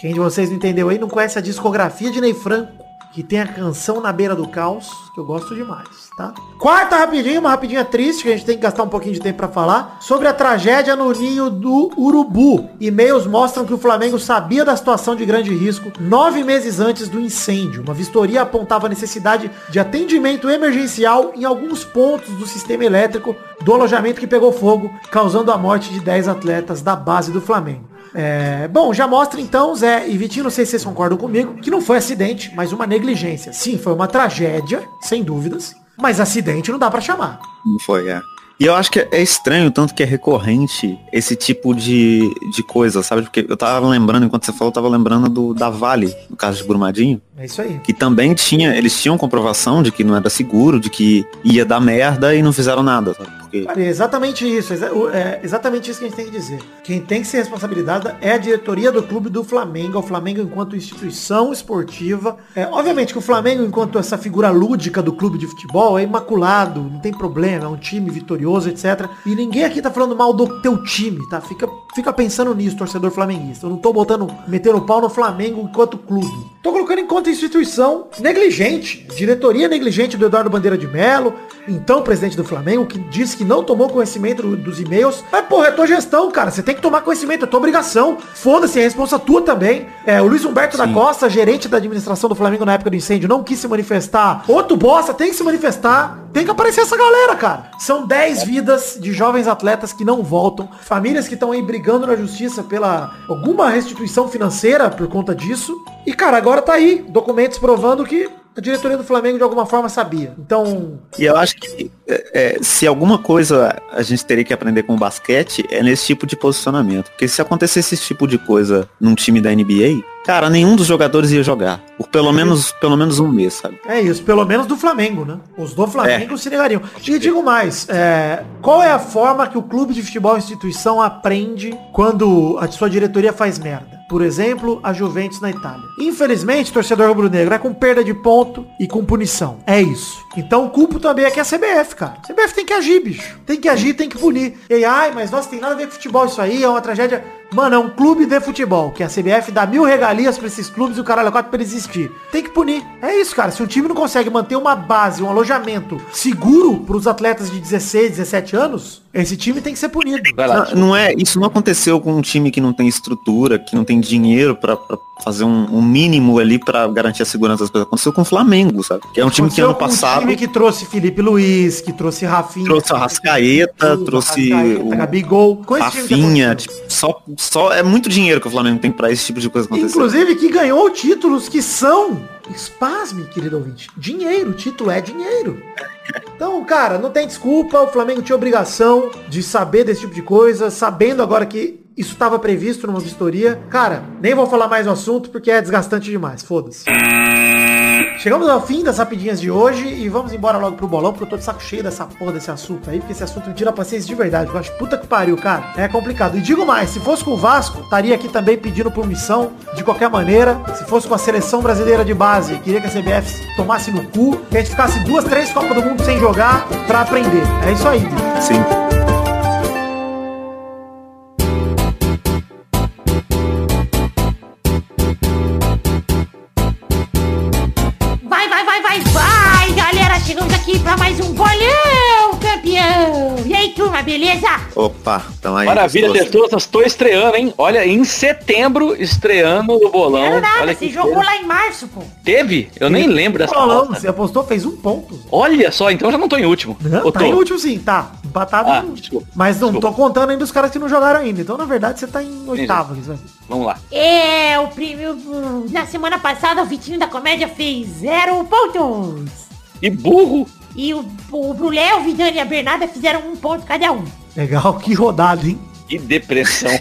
Quem 0.07 0.13
de 0.13 0.21
vocês 0.21 0.47
não 0.47 0.55
entendeu 0.55 0.87
aí, 0.87 0.97
não 0.97 1.09
conhece 1.09 1.37
a 1.37 1.41
discografia 1.41 2.09
de 2.09 2.21
Ney 2.21 2.33
Franco, 2.33 2.71
que 3.11 3.21
tem 3.21 3.41
a 3.41 3.45
canção 3.45 3.99
Na 3.99 4.13
Beira 4.13 4.33
do 4.33 4.47
Caos, 4.47 4.89
que 5.13 5.19
eu 5.19 5.25
gosto 5.25 5.53
demais, 5.53 5.85
tá? 6.15 6.33
Quarta 6.57 6.95
rapidinho, 6.95 7.41
uma 7.41 7.49
rapidinha 7.49 7.83
triste, 7.83 8.23
que 8.23 8.29
a 8.29 8.31
gente 8.31 8.45
tem 8.45 8.55
que 8.55 8.63
gastar 8.63 8.83
um 8.83 8.87
pouquinho 8.87 9.15
de 9.15 9.19
tempo 9.19 9.39
pra 9.39 9.49
falar, 9.49 9.97
sobre 9.99 10.29
a 10.29 10.33
tragédia 10.33 10.95
no 10.95 11.11
ninho 11.11 11.49
do 11.49 11.91
Urubu. 11.97 12.69
E-mails 12.79 13.27
mostram 13.27 13.65
que 13.65 13.73
o 13.73 13.77
Flamengo 13.77 14.17
sabia 14.17 14.63
da 14.63 14.77
situação 14.77 15.13
de 15.13 15.25
grande 15.25 15.53
risco 15.53 15.91
nove 15.99 16.41
meses 16.41 16.79
antes 16.79 17.09
do 17.09 17.19
incêndio. 17.19 17.81
Uma 17.81 17.93
vistoria 17.93 18.43
apontava 18.43 18.85
a 18.85 18.89
necessidade 18.89 19.51
de 19.69 19.77
atendimento 19.77 20.49
emergencial 20.49 21.33
em 21.35 21.43
alguns 21.43 21.83
pontos 21.83 22.33
do 22.35 22.47
sistema 22.47 22.85
elétrico 22.85 23.35
do 23.61 23.73
alojamento 23.73 24.21
que 24.21 24.27
pegou 24.27 24.53
fogo, 24.53 24.89
causando 25.11 25.51
a 25.51 25.57
morte 25.57 25.91
de 25.91 25.99
10 25.99 26.29
atletas 26.29 26.81
da 26.81 26.95
base 26.95 27.29
do 27.29 27.41
Flamengo. 27.41 27.96
É, 28.13 28.67
bom, 28.67 28.93
já 28.93 29.07
mostra 29.07 29.39
então, 29.39 29.75
Zé 29.75 30.07
e 30.07 30.17
Vitinho, 30.17 30.43
não 30.43 30.51
sei 30.51 30.65
se 30.65 30.71
vocês 30.71 30.83
concordam 30.83 31.17
comigo, 31.17 31.55
que 31.55 31.69
não 31.71 31.81
foi 31.81 31.97
acidente, 31.97 32.51
mas 32.55 32.71
uma 32.71 32.87
negligência. 32.87 33.53
Sim, 33.53 33.77
foi 33.77 33.93
uma 33.93 34.07
tragédia, 34.07 34.81
sem 35.01 35.23
dúvidas, 35.23 35.75
mas 35.97 36.19
acidente 36.19 36.71
não 36.71 36.79
dá 36.79 36.89
pra 36.89 37.01
chamar. 37.01 37.39
Não 37.65 37.79
foi, 37.79 38.07
é. 38.09 38.21
E 38.59 38.65
eu 38.65 38.73
acho 38.73 38.89
que 38.91 38.99
é 39.11 39.21
estranho, 39.21 39.69
tanto 39.69 39.93
que 39.93 40.01
é 40.01 40.05
recorrente 40.05 40.97
esse 41.13 41.35
tipo 41.35 41.75
de, 41.75 42.27
de 42.55 42.63
coisa, 42.63 43.03
sabe? 43.03 43.21
Porque 43.21 43.45
eu 43.47 43.55
tava 43.55 43.87
lembrando, 43.87 44.25
enquanto 44.25 44.45
você 44.47 44.51
falou, 44.51 44.69
eu 44.69 44.73
tava 44.73 44.89
lembrando 44.89 45.29
do 45.29 45.53
da 45.53 45.69
Vale, 45.69 46.11
no 46.27 46.35
caso 46.35 46.57
de 46.57 46.63
Brumadinho, 46.63 47.21
É 47.37 47.45
isso 47.45 47.61
aí. 47.61 47.79
que 47.83 47.93
também 47.93 48.33
tinha, 48.33 48.75
eles 48.75 48.99
tinham 48.99 49.15
comprovação 49.15 49.83
de 49.83 49.91
que 49.91 50.03
não 50.03 50.15
era 50.15 50.27
seguro, 50.27 50.79
de 50.79 50.89
que 50.89 51.23
ia 51.43 51.63
dar 51.63 51.79
merda 51.79 52.33
e 52.33 52.41
não 52.41 52.51
fizeram 52.51 52.81
nada, 52.81 53.13
sabe? 53.13 53.29
É 53.75 53.87
exatamente 53.87 54.45
isso, 54.45 54.73
é 54.73 55.39
exatamente 55.43 55.89
isso 55.89 55.99
que 55.99 56.05
a 56.05 56.09
gente 56.09 56.17
tem 56.17 56.25
que 56.25 56.31
dizer. 56.31 56.59
Quem 56.83 57.01
tem 57.01 57.21
que 57.21 57.27
ser 57.27 57.37
responsabilizado 57.37 58.11
é 58.21 58.31
a 58.31 58.37
diretoria 58.37 58.91
do 58.91 59.03
clube 59.03 59.29
do 59.29 59.43
Flamengo, 59.43 59.99
o 59.99 60.03
Flamengo 60.03 60.41
enquanto 60.41 60.75
instituição 60.75 61.51
esportiva. 61.51 62.37
É, 62.55 62.65
obviamente 62.67 63.13
que 63.13 63.19
o 63.19 63.21
Flamengo, 63.21 63.63
enquanto 63.63 63.97
essa 63.97 64.17
figura 64.17 64.49
lúdica 64.49 65.01
do 65.01 65.13
clube 65.13 65.37
de 65.37 65.47
futebol, 65.47 65.97
é 65.97 66.03
imaculado, 66.03 66.81
não 66.81 66.99
tem 66.99 67.11
problema, 67.11 67.65
é 67.65 67.67
um 67.67 67.77
time 67.77 68.09
vitorioso, 68.09 68.69
etc. 68.69 69.07
E 69.25 69.35
ninguém 69.35 69.63
aqui 69.63 69.81
tá 69.81 69.91
falando 69.91 70.15
mal 70.15 70.33
do 70.33 70.61
teu 70.61 70.83
time, 70.83 71.27
tá? 71.29 71.41
Fica, 71.41 71.67
fica 71.95 72.13
pensando 72.13 72.53
nisso, 72.53 72.77
torcedor 72.77 73.11
flamenguista. 73.11 73.65
Eu 73.65 73.71
não 73.71 73.77
tô 73.77 73.93
botando, 73.93 74.29
metendo 74.47 74.77
o 74.77 74.81
pau 74.81 75.01
no 75.01 75.09
Flamengo 75.09 75.61
enquanto 75.61 75.97
clube. 75.97 76.27
Tô 76.61 76.71
colocando 76.71 76.99
enquanto 76.99 77.29
instituição 77.29 78.07
negligente, 78.19 79.07
diretoria 79.15 79.67
negligente 79.67 80.17
do 80.17 80.25
Eduardo 80.25 80.49
Bandeira 80.49 80.77
de 80.77 80.87
Melo, 80.87 81.33
então 81.67 82.01
presidente 82.01 82.35
do 82.35 82.43
Flamengo, 82.43 82.85
que 82.85 82.97
disse 82.97 83.37
que 83.37 83.43
não 83.47 83.63
tomou 83.63 83.89
conhecimento 83.89 84.41
do- 84.43 84.57
dos 84.57 84.79
e-mails. 84.79 85.23
Mas, 85.31 85.45
porra, 85.45 85.67
é 85.67 85.71
tua 85.71 85.87
gestão, 85.87 86.29
cara. 86.29 86.51
Você 86.51 86.61
tem 86.61 86.75
que 86.75 86.81
tomar 86.81 87.01
conhecimento, 87.01 87.45
é 87.45 87.47
tua 87.47 87.57
obrigação. 87.59 88.17
Foda-se, 88.35 88.79
é 88.79 88.83
responsa 88.83 89.17
tua 89.17 89.41
também. 89.41 89.87
É, 90.05 90.21
o 90.21 90.27
Luiz 90.27 90.43
Humberto 90.45 90.77
da 90.77 90.87
Costa, 90.87 91.29
gerente 91.29 91.67
da 91.67 91.77
administração 91.77 92.29
do 92.29 92.35
Flamengo 92.35 92.65
na 92.65 92.73
época 92.73 92.89
do 92.89 92.95
incêndio, 92.95 93.27
não 93.29 93.43
quis 93.43 93.59
se 93.59 93.67
manifestar. 93.67 94.43
Outro 94.47 94.75
bosta 94.77 95.13
tem 95.13 95.29
que 95.29 95.35
se 95.35 95.43
manifestar. 95.43 96.19
Tem 96.33 96.43
que 96.45 96.51
aparecer 96.51 96.81
essa 96.81 96.95
galera, 96.97 97.35
cara. 97.35 97.71
São 97.79 98.05
10 98.05 98.43
vidas 98.43 98.97
de 99.01 99.11
jovens 99.11 99.47
atletas 99.47 99.91
que 99.93 100.03
não 100.05 100.21
voltam. 100.21 100.69
Famílias 100.81 101.27
que 101.27 101.33
estão 101.33 101.51
aí 101.51 101.61
brigando 101.61 102.05
na 102.05 102.15
justiça 102.15 102.61
pela 102.61 103.11
alguma 103.27 103.69
restituição 103.69 104.27
financeira 104.27 104.89
por 104.89 105.07
conta 105.07 105.33
disso. 105.33 105.73
E, 106.05 106.13
cara, 106.13 106.37
agora 106.37 106.61
tá 106.61 106.73
aí 106.73 107.03
documentos 107.09 107.57
provando 107.57 108.05
que 108.05 108.29
a 108.57 108.61
diretoria 108.61 108.97
do 108.97 109.03
Flamengo 109.03 109.37
de 109.37 109.43
alguma 109.43 109.65
forma 109.65 109.87
sabia. 109.87 110.33
Então, 110.37 110.99
E 111.17 111.25
eu 111.25 111.37
acho 111.37 111.55
que 111.55 111.91
é, 112.07 112.55
é, 112.57 112.57
se 112.61 112.87
alguma 112.87 113.19
coisa 113.19 113.79
a 113.91 114.01
gente 114.01 114.25
teria 114.25 114.43
que 114.43 114.53
aprender 114.53 114.83
com 114.83 114.95
o 114.95 114.97
basquete 114.97 115.65
é 115.69 115.83
nesse 115.83 116.07
tipo 116.07 116.25
de 116.25 116.35
posicionamento. 116.35 117.11
Porque 117.11 117.27
se 117.27 117.41
acontecesse 117.41 117.93
esse 117.93 118.03
tipo 118.03 118.27
de 118.27 118.37
coisa 118.37 118.89
num 118.99 119.13
time 119.13 119.39
da 119.39 119.53
NBA, 119.53 120.01
cara, 120.25 120.49
nenhum 120.49 120.75
dos 120.75 120.87
jogadores 120.87 121.31
ia 121.31 121.43
jogar. 121.43 121.79
Por 121.97 122.07
pelo 122.07 122.31
menos, 122.31 122.71
pelo 122.73 122.97
menos 122.97 123.19
um 123.19 123.27
mês, 123.27 123.53
sabe? 123.53 123.79
É 123.87 124.01
isso, 124.01 124.23
pelo 124.23 124.45
menos 124.45 124.65
do 124.65 124.75
Flamengo, 124.75 125.23
né? 125.23 125.37
Os 125.57 125.73
do 125.73 125.87
Flamengo 125.87 126.37
se 126.37 126.49
negariam. 126.49 126.81
E 127.05 127.19
digo 127.19 127.43
mais, 127.43 127.87
é, 127.89 128.43
qual 128.61 128.81
é 128.81 128.91
a 128.91 128.99
forma 128.99 129.47
que 129.47 129.57
o 129.57 129.63
clube 129.63 129.93
de 129.93 130.01
futebol 130.01 130.37
instituição 130.37 131.01
aprende 131.01 131.77
quando 131.93 132.57
a 132.59 132.67
sua 132.67 132.89
diretoria 132.89 133.31
faz 133.31 133.59
merda? 133.59 133.96
Por 134.07 134.21
exemplo, 134.21 134.79
a 134.83 134.93
Juventus 134.93 135.41
na 135.41 135.49
Itália. 135.49 135.83
Infelizmente, 135.99 136.71
torcedor 136.71 137.09
rubro-negro 137.09 137.53
é 137.53 137.57
com 137.57 137.73
perda 137.73 138.03
de 138.03 138.13
ponto 138.13 138.65
e 138.79 138.87
com 138.87 139.03
punição. 139.03 139.59
É 139.67 139.81
isso. 139.81 140.25
Então 140.37 140.65
o 140.65 140.69
culpo 140.69 140.99
também 140.99 141.25
aqui 141.25 141.39
é 141.39 141.41
a 141.41 141.45
CBF, 141.45 141.95
cara. 141.95 142.17
A 142.23 142.33
CBF 142.33 142.53
tem 142.53 142.65
que 142.65 142.73
agir, 142.73 143.01
bicho. 143.01 143.39
Tem 143.45 143.59
que 143.59 143.67
agir, 143.67 143.93
tem 143.93 144.07
que 144.07 144.17
punir. 144.17 144.57
E 144.69 144.85
ai, 144.85 145.11
mas 145.13 145.29
nossa, 145.29 145.49
tem 145.49 145.59
nada 145.59 145.73
a 145.73 145.77
ver 145.77 145.87
com 145.87 145.93
futebol 145.93 146.25
isso 146.25 146.41
aí, 146.41 146.63
é 146.63 146.69
uma 146.69 146.81
tragédia. 146.81 147.23
Mano, 147.53 147.75
é 147.75 147.79
um 147.79 147.89
clube 147.89 148.25
de 148.25 148.39
futebol, 148.41 148.91
que 148.91 149.03
a 149.03 149.07
CBF 149.07 149.51
dá 149.51 149.65
mil 149.65 149.83
regalias 149.83 150.37
pra 150.37 150.47
esses 150.47 150.69
clubes 150.69 150.97
e 150.97 151.01
o 151.01 151.03
caralho 151.03 151.29
é 151.29 151.31
quatro 151.31 151.49
pra 151.49 151.61
existir. 151.61 152.11
Tem 152.31 152.43
que 152.43 152.49
punir. 152.49 152.83
É 153.01 153.15
isso, 153.15 153.35
cara. 153.35 153.51
Se 153.51 153.63
um 153.63 153.67
time 153.67 153.87
não 153.87 153.95
consegue 153.95 154.29
manter 154.29 154.55
uma 154.55 154.75
base, 154.75 155.23
um 155.23 155.29
alojamento 155.29 155.99
seguro 156.11 156.77
pros 156.85 157.07
atletas 157.07 157.49
de 157.49 157.59
16, 157.59 158.11
17 158.17 158.55
anos, 158.55 159.01
esse 159.13 159.37
time 159.37 159.61
tem 159.61 159.73
que 159.73 159.79
ser 159.79 159.89
punido. 159.89 160.21
Vai 160.35 160.47
lá. 160.47 160.67
Não, 160.71 160.87
não 160.87 160.95
é, 160.95 161.13
isso 161.13 161.39
não 161.39 161.47
aconteceu 161.47 161.99
com 162.01 162.13
um 162.13 162.21
time 162.21 162.51
que 162.51 162.61
não 162.61 162.73
tem 162.73 162.87
estrutura, 162.87 163.57
que 163.57 163.75
não 163.75 163.83
tem 163.83 163.99
dinheiro 163.99 164.55
pra 164.55 164.77
pra 164.77 164.97
fazer 165.23 165.43
um, 165.43 165.77
um 165.77 165.81
mínimo 165.81 166.39
ali 166.39 166.59
pra 166.59 166.87
garantir 166.87 167.23
a 167.23 167.25
segurança 167.25 167.63
das 167.63 167.69
coisas. 167.69 167.87
Aconteceu 167.87 168.13
com 168.13 168.21
o 168.21 168.25
Flamengo, 168.25 168.83
sabe? 168.83 169.01
Que 169.13 169.21
é 169.21 169.25
um 169.25 169.29
time 169.29 169.49
que 169.49 169.61
ano 169.61 169.73
com 169.73 169.83
um 169.83 169.87
passado 169.87 170.21
time 170.21 170.35
que 170.35 170.47
trouxe 170.47 170.85
Felipe 170.85 171.21
Luiz, 171.21 171.81
que 171.81 171.91
trouxe 171.91 172.25
Rafinha. 172.25 172.65
trouxe 172.65 172.93
o 172.93 172.95
Arrascaeta, 172.95 173.97
Tudo, 173.97 174.05
trouxe 174.05 174.53
Arrascaeta, 174.53 174.83
o 174.83 174.89
Gabigol. 174.89 175.61
Rafinha, 175.79 176.55
tipo, 176.55 176.73
só, 176.87 177.21
só 177.37 177.71
é 177.71 177.83
muito 177.83 178.09
dinheiro 178.09 178.41
que 178.41 178.47
o 178.47 178.51
Flamengo 178.51 178.79
tem 178.79 178.91
pra 178.91 179.11
esse 179.11 179.25
tipo 179.27 179.39
de 179.39 179.49
coisa 179.49 179.67
acontecer. 179.67 179.89
Inclusive 179.89 180.35
que 180.35 180.49
ganhou 180.49 180.89
títulos 180.89 181.47
que 181.47 181.61
são, 181.61 182.21
espasme, 182.53 183.25
querido 183.25 183.57
ouvinte, 183.57 183.89
dinheiro, 183.95 184.51
título 184.53 184.89
é 184.89 184.99
dinheiro. 184.99 185.61
Então, 186.35 186.63
cara, 186.65 186.97
não 186.97 187.11
tem 187.11 187.27
desculpa, 187.27 187.81
o 187.81 187.87
Flamengo 187.87 188.21
tinha 188.21 188.35
obrigação 188.35 189.11
de 189.29 189.43
saber 189.43 189.83
desse 189.83 190.01
tipo 190.01 190.15
de 190.15 190.21
coisa, 190.21 190.71
sabendo 190.71 191.21
agora 191.21 191.45
que 191.45 191.79
isso 191.95 192.13
estava 192.13 192.39
previsto 192.39 192.87
numa 192.87 192.99
vistoria. 192.99 193.61
Cara, 193.69 194.03
nem 194.21 194.33
vou 194.33 194.47
falar 194.47 194.67
mais 194.67 194.85
no 194.85 194.91
assunto 194.91 195.29
porque 195.29 195.51
é 195.51 195.61
desgastante 195.61 196.09
demais, 196.09 196.43
foda-se. 196.43 196.85
Chegamos 198.17 198.49
ao 198.49 198.65
fim 198.65 198.83
das 198.83 198.97
rapidinhas 198.97 199.39
de 199.39 199.51
hoje 199.51 199.87
e 199.87 200.09
vamos 200.09 200.33
embora 200.33 200.57
logo 200.57 200.75
pro 200.75 200.87
bolão, 200.87 201.11
porque 201.11 201.25
eu 201.25 201.29
tô 201.29 201.37
de 201.37 201.43
saco 201.43 201.61
cheio 201.61 201.83
dessa 201.83 202.03
porra 202.05 202.31
desse 202.31 202.49
assunto 202.49 202.89
aí, 202.89 202.97
porque 202.97 203.13
esse 203.13 203.23
assunto 203.23 203.47
me 203.47 203.53
tira 203.53 203.69
a 203.69 203.73
paciência 203.73 204.07
de 204.07 204.15
verdade. 204.15 204.49
Eu 204.49 204.57
acho 204.57 204.71
puta 204.73 204.97
que 204.97 205.05
pariu, 205.05 205.37
cara. 205.37 205.73
É 205.77 205.87
complicado. 205.87 206.35
E 206.35 206.41
digo 206.41 206.65
mais, 206.65 206.89
se 206.89 206.99
fosse 206.99 207.23
com 207.23 207.31
o 207.31 207.37
Vasco, 207.37 207.81
estaria 207.81 208.15
aqui 208.15 208.27
também 208.27 208.57
pedindo 208.57 208.89
permissão 208.89 209.51
de 209.75 209.83
qualquer 209.83 210.09
maneira. 210.09 210.59
Se 210.75 210.83
fosse 210.85 211.07
com 211.07 211.13
a 211.13 211.19
seleção 211.19 211.61
brasileira 211.61 212.03
de 212.03 212.13
base, 212.13 212.57
queria 212.59 212.81
que 212.81 212.87
a 212.87 212.89
CBF 212.89 213.55
tomasse 213.55 213.91
no 213.91 214.03
cu, 214.07 214.35
que 214.49 214.57
a 214.57 214.61
gente 214.61 214.71
ficasse 214.71 214.99
duas, 215.01 215.23
três 215.23 215.51
Copas 215.53 215.75
do 215.75 215.83
Mundo 215.83 216.03
sem 216.03 216.19
jogar 216.19 216.67
pra 216.87 217.01
aprender. 217.01 217.43
É 217.67 217.71
isso 217.71 217.87
aí. 217.87 218.01
Sim. 218.41 218.86
Beleza? 234.07 234.47
Opa, 234.73 235.21
então 235.37 235.57
aí. 235.57 235.65
Maravilha, 235.65 236.07
gostoso. 236.07 236.29
Testosta, 236.31 236.57
estou 236.57 236.81
estreando, 236.81 237.35
hein? 237.35 237.53
Olha, 237.57 237.85
em 237.85 238.05
setembro, 238.05 238.95
estreando 238.95 239.77
no 239.77 239.91
bolão. 239.91 240.23
Não, 240.35 240.39
nada, 240.39 240.61
Olha 240.61 240.73
você 240.73 240.87
que 240.87 240.93
jogou 240.93 241.17
lá 241.17 241.35
em 241.35 241.45
março, 241.45 241.89
pô. 241.89 242.01
Teve? 242.23 242.69
Eu 242.79 242.89
nem 242.89 243.05
lembro 243.07 243.39
dessa 243.39 243.53
Bolão, 243.53 243.87
bosta. 243.87 243.99
você 243.99 244.07
apostou, 244.07 244.45
fez 244.45 244.65
um 244.65 244.77
ponto. 244.77 245.19
Olha 245.29 245.69
só, 245.73 245.91
então 245.91 246.07
eu 246.07 246.13
já 246.13 246.17
não 246.17 246.29
tô 246.29 246.37
em 246.37 246.45
último. 246.45 246.77
Não, 246.79 247.05
Ô, 247.05 247.11
tá 247.11 247.19
tô. 247.19 247.25
em 247.25 247.33
último 247.33 247.59
sim, 247.59 247.77
tá. 247.79 248.11
Empatado. 248.23 248.69
Ah, 248.69 248.85
desculpa. 248.93 249.27
Mas 249.35 249.59
não 249.59 249.71
desculpa. 249.71 249.87
tô 249.89 249.93
contando 250.01 250.29
ainda 250.29 250.43
os 250.43 250.51
caras 250.51 250.71
que 250.71 250.79
não 250.79 250.87
jogaram 250.87 251.19
ainda. 251.19 251.41
Então, 251.41 251.57
na 251.57 251.65
verdade, 251.65 251.99
você 251.99 252.07
tá 252.07 252.23
em 252.23 252.47
oitavo. 252.47 252.95
Vamos 253.49 253.65
lá. 253.65 253.77
É, 253.91 254.57
o 254.59 254.67
primeiro. 254.69 255.17
Na 255.69 255.85
semana 255.85 256.17
passada, 256.17 256.61
o 256.61 256.65
Vitinho 256.65 256.97
da 256.97 257.07
Comédia 257.07 257.47
fez 257.49 257.87
zero 257.99 258.43
pontos. 258.45 259.47
E 259.81 259.89
burro. 259.89 260.47
E 260.77 260.93
o, 260.93 261.03
o 261.31 261.53
Brulé, 261.55 261.95
o 261.95 262.03
Vidani 262.03 262.37
e 262.37 262.39
a 262.39 262.45
Bernarda 262.45 262.87
fizeram 262.87 263.27
um 263.27 263.35
ponto 263.35 263.65
cada 263.65 263.91
um. 263.91 264.05
Legal, 264.35 264.77
que 264.77 264.93
rodado, 264.93 265.47
hein? 265.47 265.59
Que 265.87 265.97
depressão. 265.97 266.71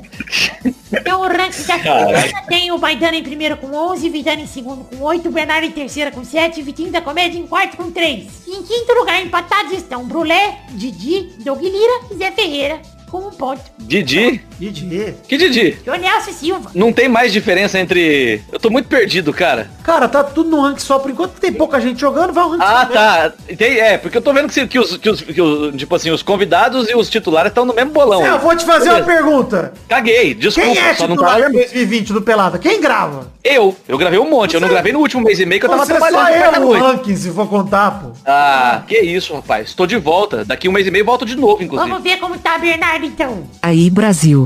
Então 0.92 1.20
o 1.20 1.28
ranking 1.28 1.62
da 1.64 2.42
tem 2.48 2.72
o 2.72 2.78
Maidana 2.78 3.16
em 3.16 3.22
primeiro 3.22 3.56
com 3.56 3.68
11, 3.68 4.08
Vidani 4.08 4.42
em 4.42 4.46
segundo 4.46 4.84
com 4.84 5.00
8, 5.00 5.30
Bernardo 5.30 5.64
em 5.64 5.70
terceira 5.70 6.10
com 6.10 6.24
7, 6.24 6.60
Vitinho 6.60 6.90
da 6.90 7.00
Comédia 7.00 7.38
em 7.38 7.46
quarto 7.46 7.76
com 7.76 7.90
3. 7.90 8.26
Em 8.48 8.62
quinto 8.62 8.92
lugar, 8.98 9.22
empatados 9.22 9.72
estão 9.72 10.04
Brulé, 10.04 10.58
Didi, 10.70 11.34
Doug 11.44 11.62
Lira 11.62 12.00
e 12.10 12.16
Zé 12.16 12.32
Ferreira 12.32 12.82
com 13.10 13.28
um 13.28 13.30
ponto. 13.30 13.62
Didi? 13.78 14.44
Didi. 14.58 15.14
Que 15.28 15.36
Didi? 15.36 15.78
Jonelson 15.84 16.32
Silva. 16.32 16.70
Não 16.74 16.92
tem 16.92 17.08
mais 17.08 17.32
diferença 17.32 17.78
entre... 17.78 18.40
Eu 18.52 18.58
tô 18.58 18.70
muito 18.70 18.88
perdido, 18.88 19.32
cara. 19.32 19.70
Cara, 19.82 20.08
tá 20.08 20.24
tudo 20.24 20.50
no 20.50 20.60
ranking 20.60 20.80
só 20.80 20.98
por 20.98 21.10
enquanto. 21.10 21.32
Tem 21.40 21.52
pouca 21.52 21.80
gente 21.80 22.00
jogando, 22.00 22.32
vai 22.32 22.44
o 22.44 22.48
ranking 22.50 22.64
Ah, 22.64 22.86
só 22.86 22.92
tá. 22.92 23.32
Tem, 23.56 23.78
é, 23.78 23.98
porque 23.98 24.16
eu 24.18 24.22
tô 24.22 24.32
vendo 24.32 24.48
que, 24.52 24.66
que 24.66 24.78
os, 24.78 24.96
que 24.96 25.10
os, 25.10 25.20
que 25.20 25.40
os- 25.42 25.76
tipo 25.76 25.94
assim, 25.94 26.10
os 26.10 26.22
convidados 26.22 26.88
e 26.88 26.94
os 26.96 27.08
titulares 27.10 27.50
estão 27.50 27.64
no 27.64 27.74
mesmo 27.74 27.90
bolão. 27.92 28.24
É, 28.24 28.30
eu 28.30 28.38
vou 28.38 28.56
te 28.56 28.64
fazer 28.64 28.88
uma 28.90 29.00
Beleza. 29.00 29.22
pergunta. 29.22 29.72
Caguei, 29.88 30.34
desculpa, 30.34 30.70
Quem 30.70 30.78
é 30.78 30.94
só 30.94 31.06
não 31.06 31.14
titular 31.16 31.32
tava 31.36 31.42
de 31.50 31.56
lembrando. 31.56 31.72
2020 31.72 32.12
do 32.12 32.22
Pelada? 32.22 32.58
Quem 32.58 32.80
grava? 32.80 33.30
Eu, 33.44 33.76
eu 33.86 33.96
gravei 33.98 34.18
um 34.18 34.28
monte, 34.28 34.54
eu 34.54 34.60
não 34.60 34.66
Você- 34.68 34.74
gravei 34.74 34.92
no 34.92 34.98
último 35.00 35.22
mês 35.22 35.38
e 35.38 35.46
meio 35.46 35.60
que 35.60 35.66
eu 35.66 35.70
tava 35.70 35.84
Você 35.84 35.92
só 35.92 35.98
trabalhando 36.00 36.54
à 36.54 36.56
eu 36.58 36.62
o 36.62 36.64
noite. 36.66 36.82
ranking, 36.82 37.16
se 37.16 37.30
for 37.30 37.48
contar, 37.48 37.90
pô. 38.02 38.10
Ah, 38.24 38.82
que 38.88 38.98
isso, 38.98 39.34
rapaz. 39.34 39.74
Tô 39.74 39.86
de 39.86 39.96
volta. 39.96 40.44
Daqui 40.44 40.68
um 40.68 40.72
mês 40.72 40.86
e 40.86 40.90
meio 40.90 41.04
volto 41.04 41.24
de 41.24 41.36
novo, 41.36 41.62
inclusive. 41.62 41.88
Vamos 41.88 42.02
ver 42.02 42.16
como 42.18 42.36
tá 42.38 42.58
Bernardo 42.58 43.04
então. 43.06 43.44
Aí 43.62 43.88
Brasil, 43.90 44.45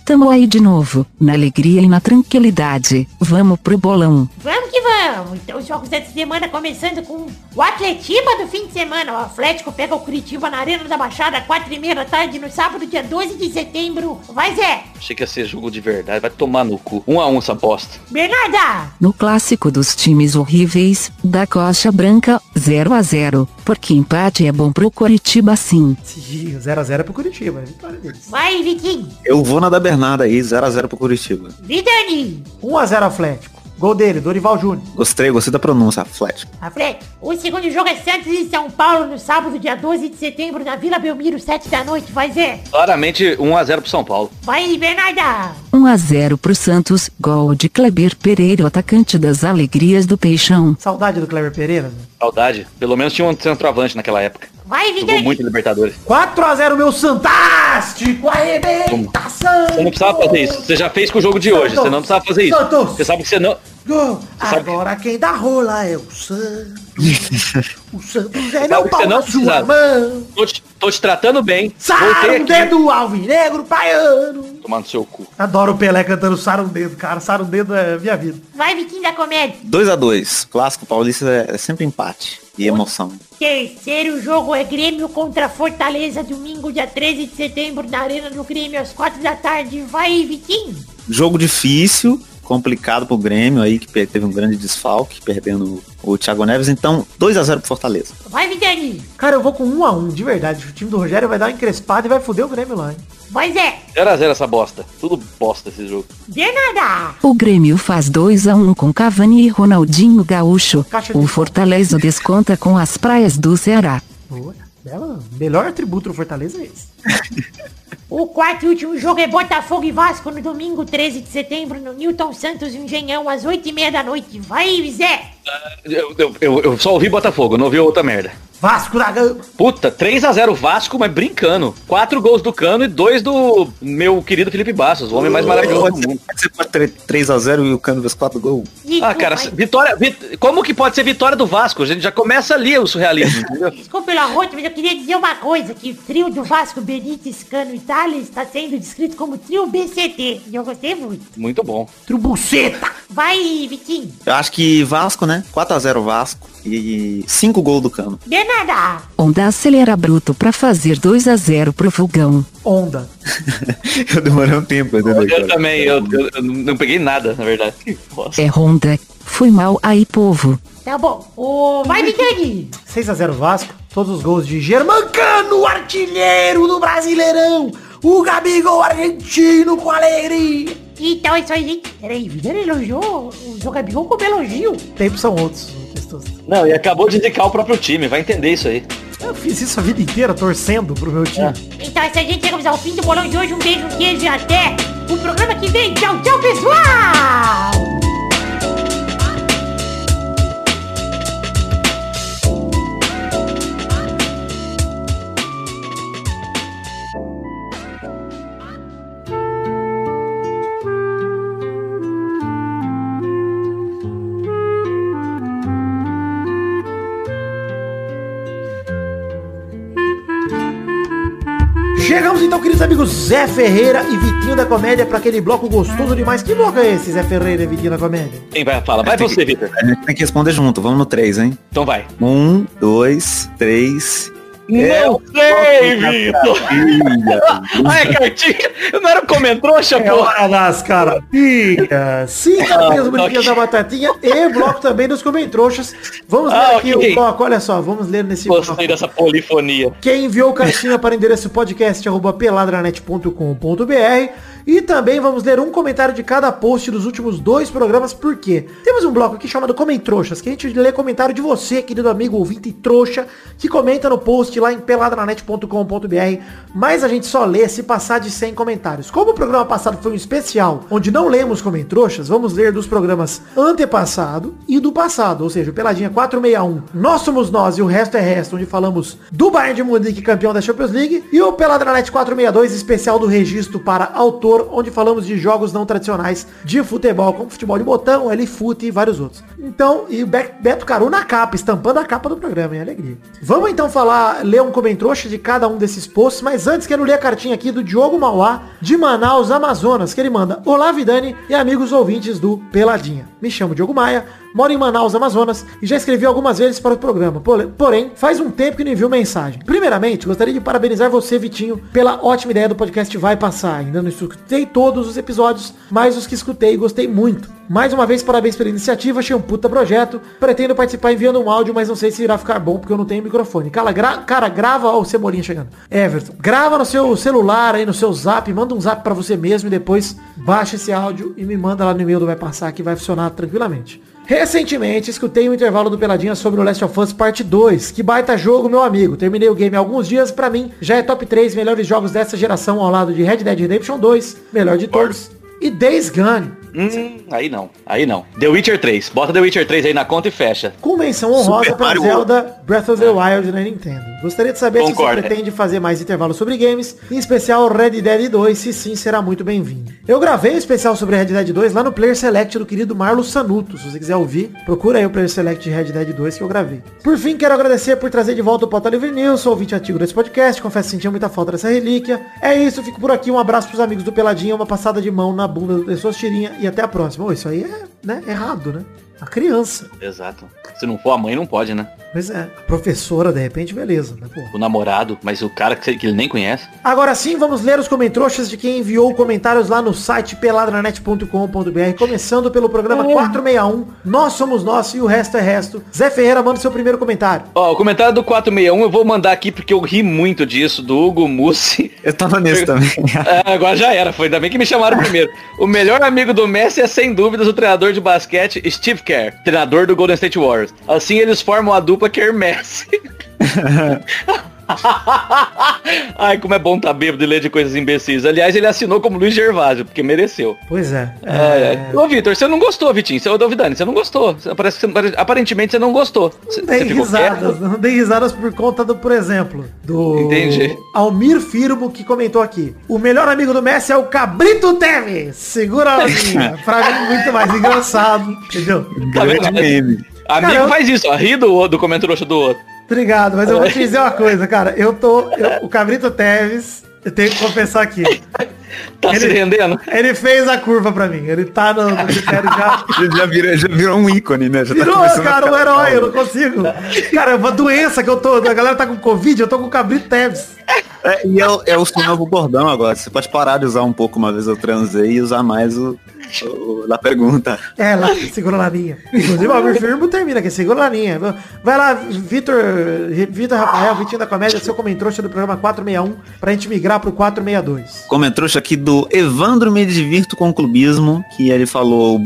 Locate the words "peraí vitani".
181.99-182.61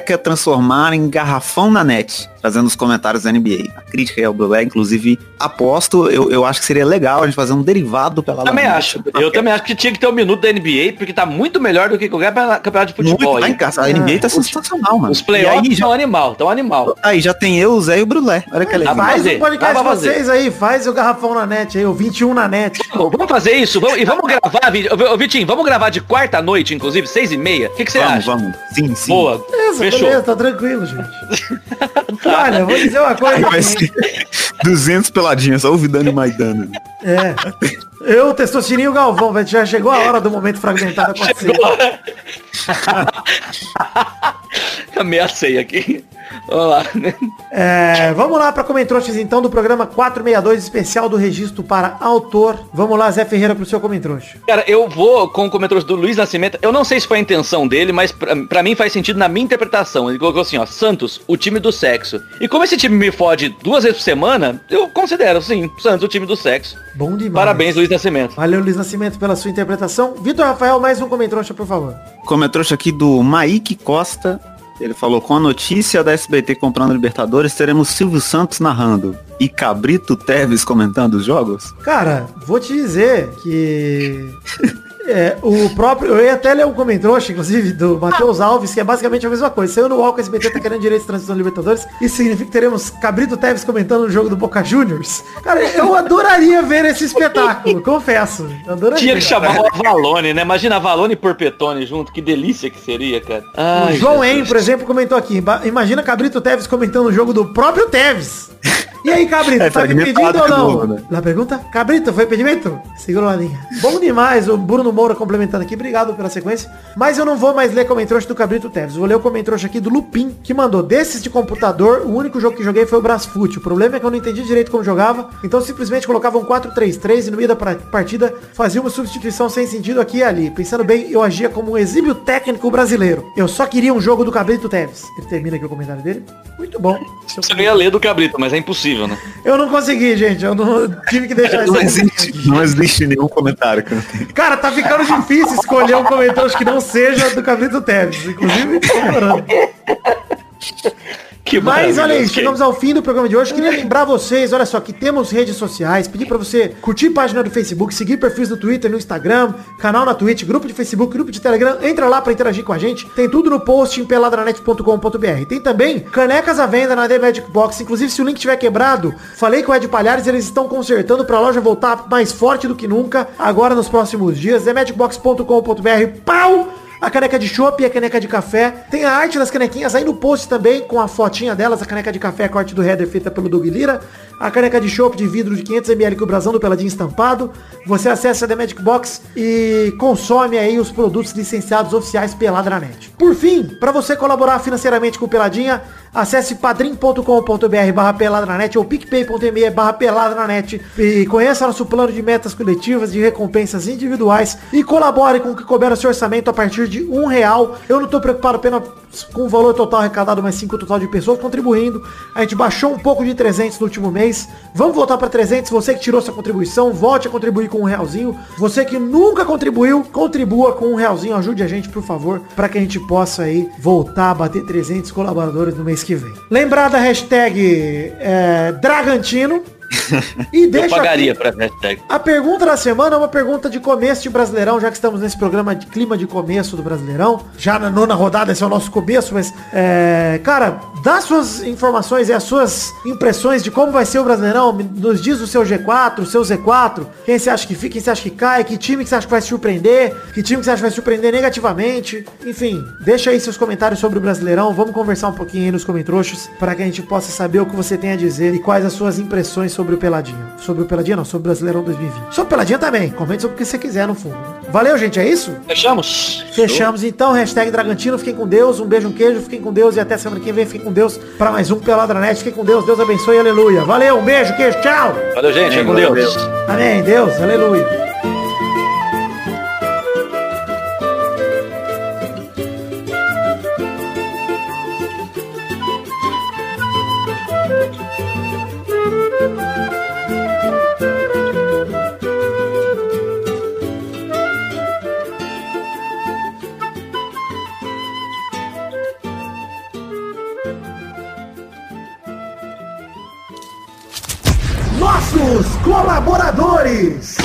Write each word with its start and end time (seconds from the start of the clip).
quer 0.00 0.16
transformar 0.16 0.94
em 0.94 1.08
garrafão 1.08 1.70
na 1.70 1.84
net, 1.84 2.28
fazendo 2.42 2.66
os 2.66 2.74
comentários 2.74 3.22
da 3.22 3.32
NBA. 3.32 3.70
A 3.76 3.82
crítica 3.82 4.20
é 4.20 4.24
ao 4.24 4.34
Brulé, 4.34 4.62
inclusive, 4.64 5.18
aposto, 5.38 6.10
eu, 6.10 6.30
eu 6.30 6.44
acho 6.44 6.60
que 6.60 6.66
seria 6.66 6.84
legal 6.84 7.22
a 7.22 7.26
gente 7.26 7.34
fazer 7.34 7.52
um 7.52 7.62
derivado 7.62 8.22
pela 8.22 8.44
Também 8.44 8.66
acho. 8.66 9.02
Eu 9.14 9.30
também 9.30 9.52
acho 9.52 9.62
que 9.62 9.74
tinha 9.74 9.92
que 9.92 9.98
ter 9.98 10.06
um 10.08 10.12
minuto 10.12 10.40
da 10.42 10.52
NBA, 10.52 10.94
porque 10.98 11.12
tá 11.12 11.24
muito 11.24 11.60
melhor 11.60 11.88
do 11.88 11.96
que 11.96 12.08
qualquer 12.08 12.32
campeonato 12.60 12.86
de 12.86 12.94
futebol 12.94 13.32
Muito, 13.34 13.40
tá 13.40 13.46
aí. 13.46 13.52
em 13.52 13.56
casa. 13.56 13.82
A 13.82 13.88
NBA 13.88 14.18
tá 14.20 14.28
sensacional, 14.28 14.98
mano. 14.98 15.12
Os 15.12 15.22
playoffs 15.22 15.70
aí 15.70 15.74
já, 15.74 15.84
são 15.84 15.92
animal, 15.92 16.34
tão 16.34 16.48
animal. 16.50 16.96
aí 17.02 17.20
já 17.20 17.32
tem 17.32 17.58
eu, 17.58 17.72
o 17.72 17.80
Zé 17.80 18.00
e 18.00 18.02
o 18.02 18.06
Brulé. 18.06 18.44
Olha 18.52 18.66
que 18.66 18.76
legal. 18.76 18.96
Faz 18.96 19.12
fazer, 19.18 19.36
um 19.36 19.38
podcast 19.38 19.76
de 19.76 19.82
pra 19.82 19.94
vocês 19.94 20.28
aí, 20.28 20.50
faz 20.50 20.86
o 20.86 20.92
garrafão 20.92 21.34
na 21.34 21.46
net 21.46 21.78
aí, 21.78 21.86
o 21.86 21.94
21 21.94 22.34
na 22.34 22.48
net. 22.48 22.80
Vamos 22.94 23.28
fazer 23.28 23.52
isso, 23.52 23.80
vamos, 23.80 23.98
e 23.98 24.04
vamos 24.04 24.24
gravar, 24.26 24.72
ô, 25.12 25.16
Vitinho, 25.16 25.46
vamos 25.46 25.64
gravar 25.64 25.90
de 25.90 26.00
quarta 26.00 26.42
noite, 26.42 26.74
inclusive, 26.74 27.06
seis 27.06 27.30
e 27.32 27.36
meia. 27.36 27.68
O 27.68 27.74
que, 27.76 27.84
que 27.84 27.92
você 27.92 27.98
vamos, 27.98 28.14
acha? 28.14 28.26
vamos. 28.26 28.56
Sim, 28.72 28.94
sim. 28.94 29.12
Boa, 29.12 29.44
Beleza, 29.50 29.78
fechou. 29.78 30.00
beleza, 30.00 30.22
tá 30.22 30.36
tranquilo, 30.36 30.86
gente. 30.86 31.08
Olha, 32.32 32.58
eu 32.58 32.66
vou 32.66 32.76
dizer 32.76 33.00
uma 33.00 33.14
coisa. 33.14 33.36
Aí 33.36 33.42
vai 33.42 33.62
ser 33.62 33.92
200 34.64 35.10
peladinhas, 35.10 35.62
só 35.62 35.72
o 35.72 35.76
Vidano 35.76 36.08
e 36.08 36.12
Maidana. 36.12 36.68
É. 37.02 37.34
Eu, 38.04 38.34
Testosterinho 38.34 38.86
e 38.86 38.88
o 38.88 38.92
Galvão, 38.92 39.32
velho, 39.32 39.46
já 39.46 39.64
chegou 39.64 39.90
a 39.90 39.98
hora 39.98 40.20
do 40.20 40.30
momento 40.30 40.58
fragmentado 40.58 41.12
acontecer. 41.16 41.52
Ameacei 44.96 45.58
aqui. 45.58 46.04
Vamos 46.46 46.70
lá. 46.70 46.84
É, 47.50 48.12
vamos 48.14 48.38
lá 48.38 48.52
para 48.52 48.64
Comentrouxas 48.64 49.16
então 49.16 49.42
do 49.42 49.50
programa 49.50 49.86
462 49.86 50.62
especial 50.62 51.08
do 51.08 51.16
registro 51.16 51.62
para 51.62 51.96
autor. 52.00 52.58
Vamos 52.72 52.98
lá, 52.98 53.10
Zé 53.10 53.24
Ferreira, 53.24 53.54
pro 53.54 53.66
seu 53.66 53.80
Comentrouxa. 53.80 54.38
Cara, 54.46 54.64
eu 54.66 54.88
vou 54.88 55.28
com 55.28 55.46
o 55.46 55.50
comentário 55.50 55.84
do 55.84 55.94
Luiz 55.94 56.16
Nascimento. 56.16 56.58
Eu 56.62 56.72
não 56.72 56.84
sei 56.84 57.00
se 57.00 57.06
foi 57.06 57.18
a 57.18 57.20
intenção 57.20 57.68
dele, 57.68 57.92
mas 57.92 58.12
pra 58.48 58.62
mim 58.62 58.74
faz 58.74 58.92
sentido 58.92 59.18
na 59.18 59.28
minha 59.28 59.44
interpretação. 59.44 60.08
Ele 60.08 60.18
colocou 60.18 60.42
assim, 60.42 60.58
ó, 60.58 60.66
Santos, 60.66 61.20
o 61.26 61.36
time 61.36 61.60
do 61.60 61.72
sexo. 61.72 62.20
E 62.40 62.48
como 62.48 62.64
esse 62.64 62.76
time 62.76 62.96
me 62.96 63.10
fode 63.10 63.54
duas 63.62 63.84
vezes 63.84 63.98
por 63.98 64.04
semana, 64.04 64.60
eu 64.70 64.88
considero, 64.88 65.42
sim, 65.42 65.70
Santos, 65.78 66.04
o 66.04 66.08
time 66.08 66.26
do 66.26 66.36
sexo. 66.36 66.76
Bom 66.94 67.16
demais. 67.16 67.34
Parabéns, 67.34 67.76
Luiz 67.76 67.88
Nascimento. 67.92 68.34
Valeu, 68.34 68.60
Luiz 68.60 68.76
Nascimento, 68.76 69.18
pela 69.18 69.36
sua 69.36 69.50
interpretação. 69.50 70.14
Vitor 70.20 70.44
Rafael, 70.44 70.80
mais 70.80 71.00
um 71.00 71.08
Comentrouxa, 71.08 71.54
por 71.54 71.66
favor. 71.66 71.94
Trouxe 72.50 72.74
aqui 72.74 72.90
do 72.90 73.22
Maíque 73.22 73.74
Costa, 73.74 74.40
ele 74.80 74.94
falou, 74.94 75.20
com 75.20 75.36
a 75.36 75.40
notícia 75.40 76.02
da 76.02 76.12
SBT 76.12 76.56
comprando 76.56 76.92
Libertadores, 76.92 77.54
teremos 77.54 77.88
Silvio 77.88 78.20
Santos 78.20 78.58
narrando 78.58 79.16
e 79.38 79.48
Cabrito 79.48 80.16
Teves 80.16 80.64
comentando 80.64 81.14
os 81.14 81.24
jogos? 81.24 81.72
Cara, 81.82 82.26
vou 82.46 82.58
te 82.58 82.72
dizer 82.72 83.30
que... 83.42 84.28
É, 85.06 85.36
o 85.42 85.68
próprio, 85.74 86.14
eu 86.16 86.24
ia 86.24 86.34
até 86.34 86.54
ler 86.54 86.64
um 86.64 86.72
comentrouxa, 86.72 87.32
inclusive, 87.32 87.72
do 87.72 87.98
Matheus 87.98 88.40
Alves, 88.40 88.72
que 88.72 88.80
é 88.80 88.84
basicamente 88.84 89.26
a 89.26 89.30
mesma 89.30 89.50
coisa. 89.50 89.72
Saiu 89.74 89.88
no 89.88 89.96
UOL 89.96 90.12
que 90.14 90.20
a 90.20 90.22
SBT 90.22 90.50
tá 90.50 90.60
querendo 90.60 90.80
direito 90.80 91.00
de 91.02 91.06
transmissão 91.08 91.34
de 91.34 91.38
Libertadores. 91.42 91.86
Isso 92.00 92.16
significa 92.16 92.44
que 92.46 92.50
teremos 92.52 92.88
Cabrito 92.90 93.36
Teves 93.36 93.64
comentando 93.64 94.02
o 94.02 94.10
jogo 94.10 94.28
do 94.28 94.36
Boca 94.36 94.62
Juniors. 94.62 95.24
Cara, 95.42 95.60
eu 95.60 95.94
adoraria 95.96 96.62
ver 96.62 96.84
esse 96.84 97.04
espetáculo, 97.04 97.80
confesso. 97.82 98.48
Eu 98.66 98.72
adoraria. 98.74 98.98
Tinha 99.02 99.14
que 99.16 99.20
chamar 99.22 99.58
o 99.60 99.66
Avalone, 99.66 100.32
né? 100.32 100.42
Imagina 100.42 100.76
Avalone 100.76 101.14
e 101.14 101.16
Porpetone 101.16 101.84
junto, 101.84 102.12
que 102.12 102.20
delícia 102.22 102.70
que 102.70 102.78
seria, 102.78 103.20
cara. 103.20 103.42
Ai, 103.56 103.94
o 103.94 103.96
João 103.98 104.22
Jesus. 104.22 104.38
En, 104.40 104.44
por 104.46 104.56
exemplo, 104.56 104.86
comentou 104.86 105.18
aqui. 105.18 105.40
"Ba- 105.40 105.62
Imagina 105.64 106.02
Cabrito 106.02 106.40
Teves 106.40 106.66
comentando 106.66 107.06
o 107.06 107.12
jogo 107.12 107.32
do 107.32 107.46
próprio 107.52 107.88
Teves. 107.88 108.50
E 109.04 109.10
aí, 109.10 109.26
Cabrito, 109.26 109.62
É, 109.64 109.68
tá 109.70 109.80
foi 109.80 109.90
impedido 109.92 110.20
ou 110.20 110.26
limitado 110.28 110.44
de 110.44 110.50
não? 110.58 110.70
novo, 110.70 110.86
né? 110.86 111.02
Na 111.10 111.20
pergunta? 111.20 111.58
Cabrito, 111.72 112.12
foi 112.12 112.22
impedimento? 112.24 112.78
Segura 112.96 113.30
a 113.30 113.36
linha. 113.36 113.58
Bom 113.80 113.98
demais, 113.98 114.48
o 114.48 114.56
Bruno 114.56 114.91
Moura 114.92 115.14
complementando 115.14 115.64
aqui. 115.64 115.74
Obrigado 115.74 116.14
pela 116.14 116.28
sequência. 116.28 116.70
Mas 116.96 117.18
eu 117.18 117.24
não 117.24 117.36
vou 117.36 117.54
mais 117.54 117.72
ler 117.72 117.86
comentrouxa 117.86 118.28
do 118.28 118.34
Cabrito 118.34 118.68
Teves. 118.70 118.96
Vou 118.96 119.06
ler 119.06 119.14
o 119.16 119.20
comentrouxa 119.20 119.66
aqui 119.66 119.80
do 119.80 119.90
Lupin, 119.90 120.36
que 120.42 120.52
mandou. 120.54 120.82
Desses 120.82 121.22
de 121.22 121.30
computador, 121.30 122.02
o 122.04 122.14
único 122.14 122.40
jogo 122.40 122.56
que 122.56 122.62
joguei 122.62 122.86
foi 122.86 122.98
o 122.98 123.02
Brasfoot. 123.02 123.58
O 123.58 123.60
problema 123.60 123.96
é 123.96 124.00
que 124.00 124.06
eu 124.06 124.10
não 124.10 124.18
entendi 124.18 124.42
direito 124.42 124.70
como 124.70 124.84
jogava. 124.84 125.30
Então 125.42 125.60
simplesmente 125.60 126.06
colocava 126.06 126.38
um 126.38 126.44
4-3-3 126.44 127.28
e 127.28 127.30
no 127.30 127.36
meio 127.36 127.48
da 127.48 127.56
partida 127.56 128.34
fazia 128.54 128.80
uma 128.80 128.90
substituição 128.90 129.48
sem 129.48 129.66
sentido 129.66 130.00
aqui 130.00 130.18
e 130.18 130.22
ali. 130.22 130.50
Pensando 130.50 130.84
bem, 130.84 131.10
eu 131.10 131.22
agia 131.22 131.48
como 131.48 131.72
um 131.72 131.78
exímio 131.78 132.14
técnico 132.14 132.70
brasileiro. 132.70 133.24
Eu 133.36 133.48
só 133.48 133.66
queria 133.66 133.92
um 133.94 134.00
jogo 134.00 134.24
do 134.24 134.32
Cabrito 134.32 134.68
Teves. 134.68 135.04
Ele 135.18 135.26
termina 135.28 135.56
aqui 135.56 135.64
o 135.64 135.68
comentário 135.68 136.02
dele. 136.02 136.24
Muito 136.58 136.78
bom. 136.80 136.98
Você 137.26 137.54
não 137.54 137.62
ia 137.62 137.72
ler 137.72 137.90
do 137.90 137.98
Cabrito, 138.00 138.38
mas 138.38 138.52
é 138.52 138.56
impossível, 138.58 139.06
né? 139.06 139.16
Eu 139.44 139.56
não 139.56 139.68
consegui, 139.68 140.16
gente. 140.16 140.44
Eu 140.44 140.54
não 140.54 140.88
tive 141.08 141.28
que 141.28 141.34
deixar 141.34 141.66
Não 141.66 141.76
isso. 141.80 142.00
existe, 142.00 142.48
não 142.48 142.62
existe 142.62 143.06
nenhum 143.06 143.28
comentário 143.28 143.82
não 143.92 144.02
tenho. 144.02 144.26
Cara, 144.34 144.56
tá 144.56 144.70
ficando 144.70 144.81
difícil 145.04 145.54
escolher 145.54 145.96
um 145.96 146.04
comentário 146.04 146.50
que 146.56 146.64
não 146.64 146.80
seja 146.80 147.30
do 147.30 147.42
Cabrito 147.42 147.80
Teves. 147.80 148.24
Inclusive. 148.26 148.80
Que 151.44 151.60
Mas 151.60 151.98
olha 151.98 152.14
aí, 152.14 152.28
chegamos 152.28 152.60
ao 152.60 152.72
fim 152.72 152.94
do 152.94 153.02
programa 153.02 153.28
de 153.28 153.36
hoje. 153.36 153.52
Queria 153.52 153.70
lembrar 153.70 154.04
vocês, 154.04 154.52
olha 154.52 154.64
só, 154.64 154.80
que 154.80 154.92
temos 154.92 155.30
redes 155.30 155.56
sociais. 155.56 156.06
Pedir 156.06 156.26
pra 156.26 156.38
você 156.38 156.68
curtir 156.80 157.10
página 157.10 157.42
do 157.42 157.50
Facebook, 157.50 157.92
seguir 157.92 158.16
perfis 158.16 158.48
no 158.48 158.56
Twitter, 158.56 158.90
no 158.90 158.96
Instagram, 158.96 159.52
canal 159.78 160.06
na 160.06 160.14
Twitch, 160.14 160.44
grupo 160.44 160.66
de 160.66 160.72
Facebook, 160.72 161.12
grupo 161.12 161.30
de 161.30 161.40
Telegram. 161.40 161.78
Entra 161.82 162.08
lá 162.08 162.22
pra 162.22 162.32
interagir 162.32 162.64
com 162.64 162.72
a 162.72 162.78
gente. 162.78 163.06
Tem 163.10 163.28
tudo 163.28 163.50
no 163.50 163.60
post 163.60 164.00
em 164.00 164.04
peladranet.com.br. 164.04 165.46
Tem 165.48 165.60
também 165.60 166.00
canecas 166.00 166.58
à 166.60 166.66
venda 166.66 166.94
na 166.94 167.08
The 167.08 167.18
Magic 167.18 167.50
Box. 167.50 167.82
Inclusive, 167.82 168.10
se 168.10 168.22
o 168.22 168.24
link 168.24 168.38
tiver 168.38 168.56
quebrado, 168.56 169.12
falei 169.36 169.62
com 169.62 169.72
o 169.72 169.74
Ed 169.74 169.86
Palhares, 169.88 170.26
eles 170.26 170.44
estão 170.44 170.68
consertando 170.68 171.24
pra 171.24 171.40
loja 171.40 171.60
voltar 171.60 172.06
mais 172.08 172.30
forte 172.32 172.68
do 172.68 172.76
que 172.76 172.86
nunca 172.86 173.28
agora 173.38 173.74
nos 173.74 173.88
próximos 173.88 174.38
dias. 174.38 174.64
TheMagicBox.com.br. 174.64 176.20
Pau! 176.24 176.81
A 177.02 177.10
caneca 177.10 177.36
de 177.36 177.48
chopp 177.48 177.82
e 177.82 177.84
a 177.84 177.90
caneca 177.90 178.20
de 178.20 178.28
café. 178.28 178.70
Tem 178.88 179.04
a 179.04 179.10
arte 179.10 179.36
das 179.36 179.50
canequinhas 179.50 179.92
aí 179.92 180.04
no 180.04 180.14
post 180.14 180.48
também, 180.48 180.82
com 180.82 181.00
a 181.00 181.08
fotinha 181.08 181.52
delas, 181.52 181.82
a 181.82 181.84
caneca 181.84 182.12
de 182.12 182.20
café, 182.20 182.46
corte 182.46 182.76
do 182.76 182.82
header 182.82 183.08
feita 183.08 183.28
pelo 183.28 183.48
Doug 183.48 183.64
Lira. 183.64 184.00
A 184.38 184.52
caneca 184.52 184.80
de 184.80 184.88
chopp 184.88 185.16
de 185.16 185.26
vidro 185.26 185.56
de 185.56 185.64
500ml 185.64 186.16
com 186.16 186.22
o 186.22 186.26
brasão 186.28 186.52
do 186.52 186.60
Peladinho 186.60 186.86
estampado. 186.86 187.50
Você 187.84 188.08
acessa 188.08 188.44
a 188.44 188.48
The 188.48 188.54
Magic 188.54 188.80
Box 188.80 189.20
e 189.34 189.92
consome 189.98 190.56
aí 190.56 190.78
os 190.78 190.92
produtos 190.92 191.32
licenciados 191.32 191.92
oficiais 191.92 192.34
Pelada 192.34 192.70
na 192.70 192.78
Net. 192.78 193.10
Por 193.18 193.34
fim, 193.34 193.64
para 193.80 193.90
você 193.90 194.14
colaborar 194.14 194.60
financeiramente 194.60 195.18
com 195.18 195.24
o 195.24 195.28
Peladinha, 195.28 195.82
acesse 196.14 196.56
padrim.com.br 196.56 197.92
barra 197.94 198.12
pelada 198.12 198.46
na 198.46 198.58
net 198.58 198.76
ou 198.76 198.84
picpay.me 198.84 199.70
barra 199.70 199.92
pelada 199.92 200.34
na 200.34 200.46
net 200.46 200.80
e 200.98 201.26
conheça 201.26 201.66
nosso 201.66 201.86
plano 201.86 202.12
de 202.12 202.22
metas 202.22 202.54
coletivas 202.54 203.12
de 203.12 203.20
recompensas 203.20 203.88
individuais 203.88 204.58
e 204.72 204.84
colabore 204.84 205.40
com 205.40 205.50
o 205.50 205.56
que 205.56 205.64
couber 205.64 205.92
o 205.92 205.96
seu 205.96 206.10
orçamento 206.10 206.50
a 206.50 206.52
partir 206.52 206.88
de 206.88 207.02
um 207.04 207.26
real. 207.26 207.78
Eu 207.88 208.00
não 208.00 208.08
tô 208.08 208.20
preocupado 208.20 208.56
apenas 208.56 208.82
com 209.32 209.42
o 209.42 209.48
valor 209.48 209.74
total 209.74 210.00
arrecadado, 210.00 210.42
com 210.42 210.76
o 210.76 210.78
total 210.78 210.98
de 210.98 211.08
pessoas 211.08 211.38
contribuindo. 211.38 212.02
A 212.34 212.40
gente 212.40 212.54
baixou 212.54 212.92
um 212.92 212.98
pouco 212.98 213.24
de 213.24 213.34
300 213.34 213.78
no 213.78 213.86
último 213.86 214.10
mês. 214.10 214.48
Vamos 214.74 214.94
voltar 214.94 215.18
para 215.18 215.28
300. 215.28 215.70
Você 215.70 215.94
que 215.94 216.00
tirou 216.00 216.20
sua 216.20 216.34
contribuição, 216.34 216.92
volte 216.92 217.28
a 217.28 217.30
contribuir 217.30 217.68
com 217.68 217.80
um 217.80 217.84
realzinho. 217.84 218.38
Você 218.58 218.84
que 218.84 218.98
nunca 218.98 219.44
contribuiu, 219.44 220.04
contribua 220.04 220.72
com 220.72 220.86
um 220.86 220.94
realzinho. 220.94 221.36
Ajude 221.36 221.62
a 221.62 221.68
gente, 221.68 221.88
por 221.88 222.02
favor, 222.02 222.40
para 222.56 222.68
que 222.68 222.78
a 222.78 222.80
gente 222.80 222.98
possa 223.06 223.42
aí 223.42 223.68
voltar 223.78 224.30
a 224.30 224.34
bater 224.34 224.64
300 224.64 225.10
colaboradores 225.10 225.76
no 225.76 225.84
mês 225.84 226.02
que 226.02 226.14
vem. 226.14 226.32
Lembrar 226.50 226.88
da 226.88 226.98
hashtag 226.98 228.12
é, 228.18 228.72
Dragantino. 228.72 229.62
E 230.52 230.64
Eu 230.64 230.70
deixa 230.70 230.96
pagaria 230.96 231.32
aqui- 231.32 231.40
pra 231.40 231.50
hashtag. 231.50 232.02
a 232.08 232.18
pergunta 232.18 232.64
da 232.66 232.76
semana 232.76 233.14
é 233.16 233.18
uma 233.18 233.28
pergunta 233.28 233.68
de 233.70 233.78
começo 233.80 234.22
de 234.22 234.28
Brasileirão, 234.30 234.80
já 234.80 234.88
que 234.90 234.96
estamos 234.96 235.20
nesse 235.20 235.36
programa 235.38 235.74
de 235.74 235.86
clima 235.86 236.16
de 236.16 236.26
começo 236.26 236.76
do 236.76 236.82
Brasileirão. 236.82 237.40
Já 237.58 237.78
na 237.78 237.90
nona 237.90 238.14
rodada, 238.14 238.52
esse 238.52 238.62
é 238.62 238.66
o 238.66 238.68
nosso 238.68 238.90
começo, 238.90 239.34
mas, 239.34 239.52
é, 239.72 240.40
cara, 240.42 240.80
dá 241.02 241.20
suas 241.20 241.62
informações 241.62 242.28
e 242.28 242.32
as 242.32 242.42
suas 242.42 242.92
impressões 243.04 243.62
de 243.62 243.70
como 243.70 243.92
vai 243.92 244.04
ser 244.06 244.18
o 244.18 244.24
Brasileirão. 244.24 244.72
Nos 244.72 245.20
diz 245.20 245.40
o 245.40 245.46
seu 245.46 245.62
G4, 245.64 246.20
o 246.20 246.26
seu 246.26 246.42
Z4, 246.42 247.06
quem 247.24 247.38
você 247.38 247.50
acha 247.50 247.66
que 247.66 247.74
fica, 247.74 247.92
quem 247.94 248.00
você 248.02 248.10
acha 248.10 248.22
que 248.22 248.30
cai, 248.30 248.64
que 248.64 248.76
time 248.76 249.02
que 249.04 249.08
você 249.08 249.16
acha 249.16 249.26
que 249.26 249.30
vai 249.30 249.40
surpreender, 249.40 250.14
que 250.34 250.42
time 250.42 250.58
que 250.60 250.64
você 250.64 250.70
acha 250.70 250.76
que 250.78 250.82
vai 250.82 250.90
surpreender 250.90 251.32
negativamente. 251.32 252.24
Enfim, 252.46 252.82
deixa 253.04 253.30
aí 253.30 253.40
seus 253.40 253.56
comentários 253.56 254.00
sobre 254.00 254.18
o 254.18 254.20
Brasileirão. 254.22 254.72
Vamos 254.72 254.92
conversar 254.92 255.28
um 255.28 255.32
pouquinho 255.34 255.64
aí 255.66 255.72
nos 255.72 255.84
comentroxos 255.84 256.48
para 256.58 256.74
que 256.74 256.82
a 256.82 256.84
gente 256.84 257.02
possa 257.02 257.30
saber 257.30 257.60
o 257.60 257.66
que 257.66 257.74
você 257.76 257.96
tem 257.96 258.12
a 258.12 258.16
dizer 258.16 258.54
e 258.54 258.58
quais 258.58 258.84
as 258.84 258.92
suas 258.92 259.18
impressões 259.18 259.72
sobre 259.72 259.81
o 259.90 259.98
Peladinha. 259.98 260.52
Sobre 260.58 260.82
o 260.82 260.86
Peladinha 260.86 261.16
não, 261.16 261.24
sobre 261.24 261.40
o 261.40 261.48
Brasileirão 261.48 261.82
2020. 261.82 262.34
Sobre 262.34 262.42
o 262.42 262.46
Peladinha 262.46 262.78
também. 262.78 263.10
Comente 263.10 263.42
sobre 263.42 263.54
o 263.54 263.58
que 263.58 263.64
você 263.64 263.78
quiser 263.78 264.06
no 264.06 264.14
fundo. 264.14 264.36
Valeu, 264.70 264.96
gente, 264.96 265.18
é 265.18 265.28
isso? 265.28 265.54
Fechamos? 265.66 266.44
Fechamos 266.52 267.04
então, 267.04 267.32
hashtag 267.32 267.70
Dragantino, 267.70 268.18
fiquem 268.18 268.34
com 268.34 268.46
Deus, 268.46 268.80
um 268.80 268.86
beijo, 268.86 269.08
um 269.08 269.12
queijo, 269.12 269.40
fiquem 269.40 269.60
com 269.60 269.72
Deus 269.72 269.96
e 269.96 270.00
até 270.00 270.16
semana 270.16 270.40
que 270.40 270.52
vem, 270.52 270.64
fiquem 270.64 270.80
com 270.80 270.92
Deus 270.92 271.18
para 271.36 271.50
mais 271.50 271.70
um 271.70 271.78
Peladranet, 271.78 272.38
fiquem 272.38 272.52
com 272.52 272.64
Deus, 272.64 272.86
Deus 272.86 272.98
abençoe, 272.98 273.38
aleluia. 273.38 273.82
Valeu, 273.84 274.18
um 274.18 274.24
beijo, 274.24 274.56
queijo, 274.56 274.80
tchau. 274.80 275.14
Valeu, 275.34 275.52
gente. 275.52 275.70
Fiquem 275.70 275.84
com 275.84 275.92
Valeu, 275.92 276.14
Deus. 276.14 276.36
Amém, 276.68 277.02
Deus, 277.02 277.34
aleluia. 277.40 278.11
Colaboradores. 305.92 307.36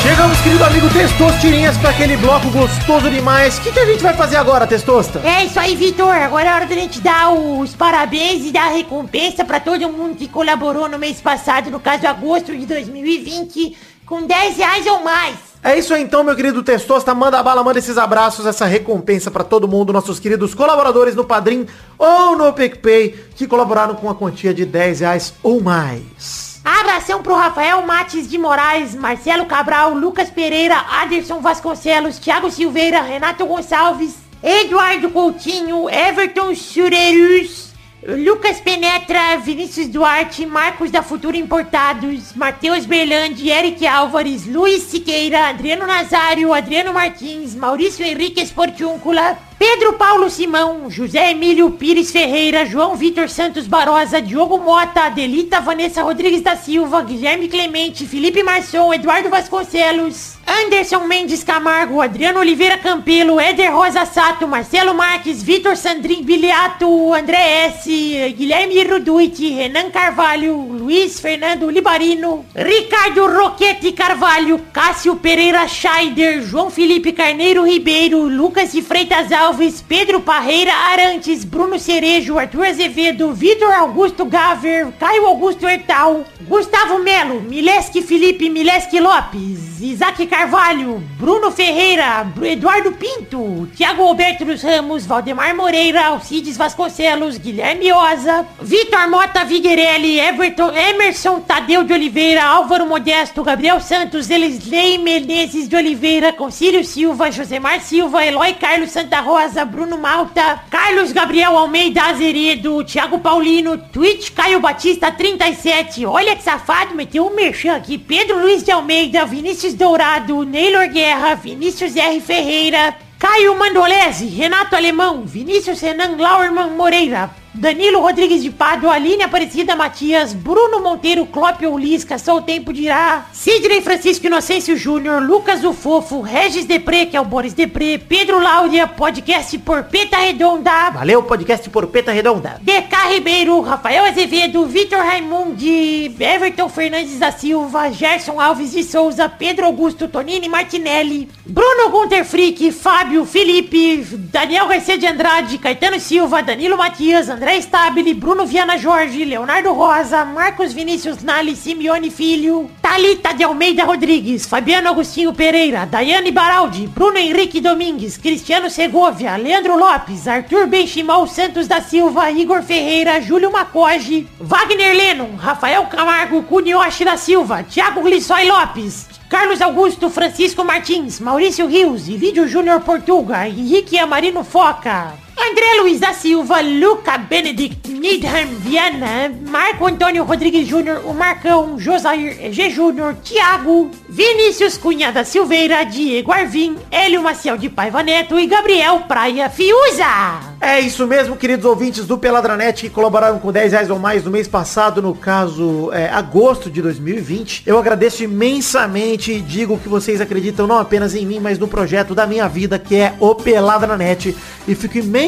Chegamos, 0.00 0.40
querido 0.42 0.64
amigo 0.64 0.88
Testosto 0.90 1.40
Tirinhas, 1.40 1.76
para 1.78 1.90
aquele 1.90 2.16
bloco 2.16 2.48
gostoso 2.50 3.10
demais. 3.10 3.58
O 3.58 3.62
que, 3.62 3.72
que 3.72 3.80
a 3.80 3.86
gente 3.86 4.02
vai 4.02 4.14
fazer 4.14 4.36
agora, 4.36 4.64
Testosta? 4.64 5.20
É 5.24 5.44
isso 5.46 5.58
aí, 5.58 5.74
Vitor. 5.74 6.14
Agora 6.14 6.50
é 6.50 6.54
hora 6.54 6.66
da 6.66 6.74
gente 6.76 7.00
dar 7.00 7.32
os 7.32 7.74
parabéns 7.74 8.46
e 8.46 8.52
dar 8.52 8.68
a 8.68 8.74
recompensa 8.74 9.44
pra 9.44 9.58
todo 9.58 9.88
mundo 9.88 10.14
que 10.14 10.28
colaborou 10.28 10.88
no 10.88 11.00
mês 11.00 11.20
passado, 11.20 11.68
no 11.68 11.80
caso 11.80 12.06
agosto 12.06 12.56
de 12.56 12.64
2020, 12.64 13.76
com 14.06 14.24
10 14.24 14.56
reais 14.56 14.86
ou 14.86 15.02
mais. 15.02 15.53
É 15.64 15.78
isso 15.78 15.94
aí 15.94 16.02
então, 16.02 16.22
meu 16.22 16.36
querido 16.36 16.62
Testosta. 16.62 17.14
Manda 17.14 17.42
bala, 17.42 17.64
manda 17.64 17.78
esses 17.78 17.96
abraços, 17.96 18.44
essa 18.44 18.66
recompensa 18.66 19.30
pra 19.30 19.42
todo 19.42 19.66
mundo, 19.66 19.94
nossos 19.94 20.20
queridos 20.20 20.54
colaboradores 20.54 21.14
no 21.14 21.24
Padrim 21.24 21.66
ou 21.96 22.36
no 22.36 22.52
PicPay, 22.52 23.18
que 23.34 23.46
colaboraram 23.46 23.94
com 23.94 24.10
a 24.10 24.14
quantia 24.14 24.52
de 24.52 24.66
10 24.66 25.00
reais 25.00 25.32
ou 25.42 25.62
mais. 25.62 26.60
Abração 26.62 27.22
pro 27.22 27.34
Rafael 27.34 27.80
Mates 27.80 28.28
de 28.28 28.36
Moraes, 28.36 28.94
Marcelo 28.94 29.46
Cabral, 29.46 29.94
Lucas 29.94 30.28
Pereira, 30.28 30.76
Aderson 31.00 31.40
Vasconcelos, 31.40 32.18
Thiago 32.18 32.50
Silveira, 32.50 33.00
Renato 33.00 33.46
Gonçalves, 33.46 34.16
Eduardo 34.42 35.08
Coutinho, 35.08 35.88
Everton 35.88 36.54
Surerus, 36.54 37.63
Lucas 38.06 38.60
Penetra, 38.60 39.38
Vinícius 39.38 39.88
Duarte, 39.88 40.44
Marcos 40.44 40.90
da 40.90 41.02
Futura 41.02 41.38
Importados, 41.38 42.34
Matheus 42.34 42.84
Berlandi, 42.84 43.50
Eric 43.50 43.86
Álvares, 43.86 44.44
Luiz 44.44 44.82
Siqueira, 44.82 45.48
Adriano 45.48 45.86
Nazário, 45.86 46.52
Adriano 46.52 46.92
Martins, 46.92 47.54
Maurício 47.54 48.04
Henrique 48.04 48.42
Esportiúncula, 48.42 49.38
Pedro 49.66 49.94
Paulo 49.94 50.28
Simão, 50.28 50.90
José 50.90 51.30
Emílio 51.30 51.70
Pires 51.70 52.10
Ferreira, 52.10 52.66
João 52.66 52.96
Vitor 52.96 53.30
Santos 53.30 53.66
Barosa, 53.66 54.20
Diogo 54.20 54.58
Mota, 54.58 55.04
Adelita 55.04 55.58
Vanessa 55.58 56.02
Rodrigues 56.02 56.42
da 56.42 56.54
Silva, 56.54 57.00
Guilherme 57.00 57.48
Clemente, 57.48 58.06
Felipe 58.06 58.42
Marçom, 58.42 58.92
Eduardo 58.92 59.30
Vasconcelos, 59.30 60.34
Anderson 60.46 61.06
Mendes 61.06 61.42
Camargo, 61.42 62.02
Adriano 62.02 62.40
Oliveira 62.40 62.76
Campelo, 62.76 63.40
Éder 63.40 63.72
Rosa 63.72 64.04
Sato, 64.04 64.46
Marcelo 64.46 64.92
Marques, 64.92 65.42
Vitor 65.42 65.78
Sandrin 65.78 66.22
Biliato, 66.22 67.14
André 67.14 67.64
S, 67.64 68.34
Guilherme 68.36 68.84
Ruduit, 68.84 69.48
Renan 69.54 69.90
Carvalho, 69.90 70.54
Luiz 70.54 71.18
Fernando 71.18 71.70
Libarino, 71.70 72.44
Ricardo 72.54 73.26
Roquete 73.26 73.92
Carvalho, 73.92 74.60
Cássio 74.74 75.16
Pereira 75.16 75.66
Scheider, 75.66 76.42
João 76.42 76.68
Felipe 76.68 77.12
Carneiro 77.12 77.64
Ribeiro, 77.64 78.28
Lucas 78.28 78.70
de 78.70 78.82
Freitas 78.82 79.32
Alves, 79.32 79.53
Pedro 79.86 80.20
Parreira 80.20 80.72
Arantes, 80.74 81.44
Bruno 81.44 81.78
Cerejo, 81.78 82.38
Arthur 82.38 82.66
Azevedo, 82.66 83.32
Vitor 83.32 83.72
Augusto 83.72 84.24
Gaver, 84.24 84.92
Caio 84.98 85.26
Augusto 85.26 85.68
Hertal, 85.68 86.24
Gustavo 86.48 86.98
Melo, 86.98 87.40
Mileski 87.40 88.02
Felipe 88.02 88.50
Mileski 88.50 88.98
Lopes, 88.98 89.80
Isaac 89.80 90.26
Carvalho, 90.26 91.00
Bruno 91.18 91.52
Ferreira, 91.52 92.26
Eduardo 92.42 92.92
Pinto, 92.92 93.68
Thiago 93.76 94.08
Alberto 94.08 94.44
dos 94.44 94.62
Ramos, 94.62 95.06
Valdemar 95.06 95.54
Moreira, 95.54 96.06
Alcides 96.06 96.56
Vasconcelos, 96.56 97.38
Guilherme 97.38 97.92
Oza, 97.92 98.46
Vitor 98.60 99.08
Mota 99.08 99.44
Viguerelli, 99.44 100.18
Everton, 100.18 100.74
Emerson 100.76 101.40
Tadeu 101.42 101.84
de 101.84 101.94
Oliveira, 101.94 102.44
Álvaro 102.44 102.86
Modesto, 102.86 103.44
Gabriel 103.44 103.80
Santos, 103.80 104.28
Elisley 104.30 104.98
Menezes 104.98 105.68
de 105.68 105.76
Oliveira, 105.76 106.32
Concílio 106.32 106.82
Silva, 106.84 107.30
Josemar 107.30 107.80
Silva, 107.80 108.24
Eloy 108.24 108.54
Carlos 108.54 108.90
Santa 108.90 109.20
Rosa, 109.20 109.33
Bruno 109.66 109.98
Malta, 109.98 110.62
Carlos 110.70 111.10
Gabriel 111.10 111.56
Almeida 111.56 112.04
Azeredo, 112.04 112.84
Thiago 112.84 113.18
Paulino, 113.18 113.76
Twitch 113.76 114.30
Caio 114.30 114.60
Batista 114.60 115.10
37, 115.10 116.06
olha 116.06 116.36
que 116.36 116.42
safado, 116.42 116.94
meteu 116.94 117.26
um 117.26 117.34
merchan 117.34 117.74
aqui, 117.74 117.98
Pedro 117.98 118.38
Luiz 118.40 118.62
de 118.62 118.70
Almeida, 118.70 119.26
Vinícius 119.26 119.74
Dourado, 119.74 120.44
Neylor 120.44 120.88
Guerra, 120.88 121.34
Vinícius 121.34 121.96
R. 121.96 122.20
Ferreira, 122.20 122.94
Caio 123.18 123.58
Mandolese, 123.58 124.26
Renato 124.26 124.76
Alemão, 124.76 125.24
Vinícius 125.26 125.80
Renan 125.80 126.16
Lauerman 126.16 126.70
Moreira, 126.70 127.28
Danilo 127.54 128.00
Rodrigues 128.00 128.42
de 128.42 128.50
Pádua, 128.50 128.94
Aline 128.94 129.22
Aparecida 129.22 129.76
Matias, 129.76 130.32
Bruno 130.34 130.80
Monteiro, 130.80 131.24
Clópio 131.24 131.78
Lisca, 131.78 132.18
Só 132.18 132.36
o 132.38 132.42
Tempo 132.42 132.72
dirá, 132.72 133.26
Sidney 133.32 133.80
Francisco 133.80 134.26
Inocêncio 134.26 134.76
Júnior, 134.76 135.22
Lucas 135.22 135.62
o 135.62 135.72
Fofo, 135.72 136.20
Regis 136.20 136.64
Depré, 136.64 137.06
que 137.06 137.16
é 137.16 137.20
o 137.20 137.24
Boris 137.24 137.54
Depré, 137.54 137.96
Pedro 137.96 138.40
Láudia, 138.40 138.88
podcast 138.88 139.56
por 139.58 139.84
Peta 139.84 140.16
Redonda, 140.16 140.90
Valeu, 140.90 141.22
podcast 141.22 141.70
por 141.70 141.86
Peta 141.86 142.10
Redonda. 142.10 142.60
DK 142.60 143.12
Ribeiro, 143.12 143.60
Rafael 143.60 144.04
Azevedo, 144.04 144.66
Vitor 144.66 144.98
Raimundi, 144.98 146.12
Everton 146.18 146.68
Fernandes 146.68 147.20
da 147.20 147.30
Silva, 147.30 147.92
Gerson 147.92 148.40
Alves 148.40 148.72
de 148.72 148.82
Souza, 148.82 149.28
Pedro 149.28 149.66
Augusto, 149.66 150.08
Tonini 150.08 150.48
Martinelli, 150.48 151.28
Bruno 151.46 151.88
Gunter 151.90 152.24
Frick, 152.24 152.72
Fábio, 152.72 153.24
Felipe, 153.24 154.04
Daniel 154.32 154.66
Garcia 154.66 154.98
de 154.98 155.06
Andrade, 155.06 155.58
Caetano 155.58 156.00
Silva, 156.00 156.42
Danilo 156.42 156.76
Matias, 156.76 157.28
André 157.28 157.43
Stabile, 157.60 158.14
Bruno 158.14 158.46
Viana 158.46 158.76
Jorge, 158.78 159.24
Leonardo 159.24 159.72
Rosa, 159.72 160.24
Marcos 160.24 160.72
Vinícius 160.72 161.22
Nali, 161.22 161.54
Simeone 161.54 162.10
Filho, 162.10 162.70
Talita 162.80 163.32
de 163.32 163.44
Almeida 163.44 163.84
Rodrigues, 163.84 164.46
Fabiano 164.46 164.88
Agostinho 164.88 165.32
Pereira, 165.32 165.84
Daiane 165.86 166.30
Baraldi, 166.30 166.86
Bruno 166.86 167.18
Henrique 167.18 167.60
Domingues, 167.60 168.16
Cristiano 168.16 168.68
Segovia, 168.70 169.36
Leandro 169.36 169.76
Lopes, 169.76 170.26
Arthur 170.26 170.66
Benchimol 170.66 171.28
Santos 171.28 171.66
da 171.66 171.80
Silva, 171.80 172.30
Igor 172.30 172.62
Ferreira, 172.62 173.20
Júlio 173.20 173.50
Macoge, 173.50 174.26
Wagner 174.40 174.94
Lennon, 174.94 175.36
Rafael 175.36 175.86
Camargo, 175.86 176.42
Cunioche 176.42 177.04
da 177.04 177.16
Silva, 177.16 177.62
Thiago 177.62 178.02
Glissói 178.02 178.46
Lopes, 178.46 179.06
Carlos 179.28 179.60
Augusto 179.60 180.08
Francisco 180.08 180.64
Martins, 180.64 181.20
Maurício 181.20 181.66
Rios, 181.66 182.06
Lídio 182.08 182.48
Júnior 182.48 182.80
Portuga, 182.80 183.46
Henrique 183.48 183.98
Amarino 183.98 184.44
Foca, 184.44 185.23
André 185.36 185.80
Luiz 185.80 185.98
da 185.98 186.12
Silva, 186.12 186.60
Luca 186.60 187.18
Benedict, 187.18 187.90
Needham 187.90 188.46
Viana, 188.60 189.32
Marco 189.48 189.86
Antônio 189.86 190.24
Rodrigues 190.24 190.66
Júnior, 190.66 191.02
o 191.04 191.12
Marcão, 191.12 191.78
Josair 191.78 192.52
G. 192.52 192.70
Júnior, 192.70 193.16
Thiago, 193.22 193.90
Vinícius 194.08 194.78
Cunha 194.78 195.10
da 195.10 195.24
Silveira, 195.24 195.84
Diego 195.84 196.32
Arvim, 196.32 196.76
Hélio 196.90 197.22
Maciel 197.22 197.58
de 197.58 197.68
Paiva 197.68 198.02
Neto 198.02 198.38
e 198.38 198.46
Gabriel 198.46 199.00
Praia 199.08 199.50
Fiuza. 199.50 200.54
É 200.60 200.80
isso 200.80 201.06
mesmo, 201.06 201.36
queridos 201.36 201.64
ouvintes 201.64 202.06
do 202.06 202.16
Peladranet 202.16 202.82
que 202.82 202.90
colaboraram 202.90 203.38
com 203.38 203.52
10 203.52 203.72
reais 203.72 203.90
ou 203.90 203.98
mais 203.98 204.24
no 204.24 204.30
mês 204.30 204.46
passado, 204.48 205.02
no 205.02 205.14
caso, 205.14 205.90
é, 205.92 206.08
agosto 206.08 206.70
de 206.70 206.80
2020. 206.80 207.64
Eu 207.66 207.78
agradeço 207.78 208.22
imensamente 208.22 209.32
e 209.32 209.40
digo 209.40 209.78
que 209.78 209.88
vocês 209.88 210.20
acreditam 210.20 210.66
não 210.66 210.78
apenas 210.78 211.14
em 211.14 211.26
mim, 211.26 211.40
mas 211.40 211.58
no 211.58 211.68
projeto 211.68 212.14
da 212.14 212.26
minha 212.26 212.48
vida, 212.48 212.78
que 212.78 212.96
é 212.96 213.14
o 213.18 213.34
Peladranet. 213.34 214.34
E 214.66 214.74
fico 214.74 214.96
imensamente 214.96 215.23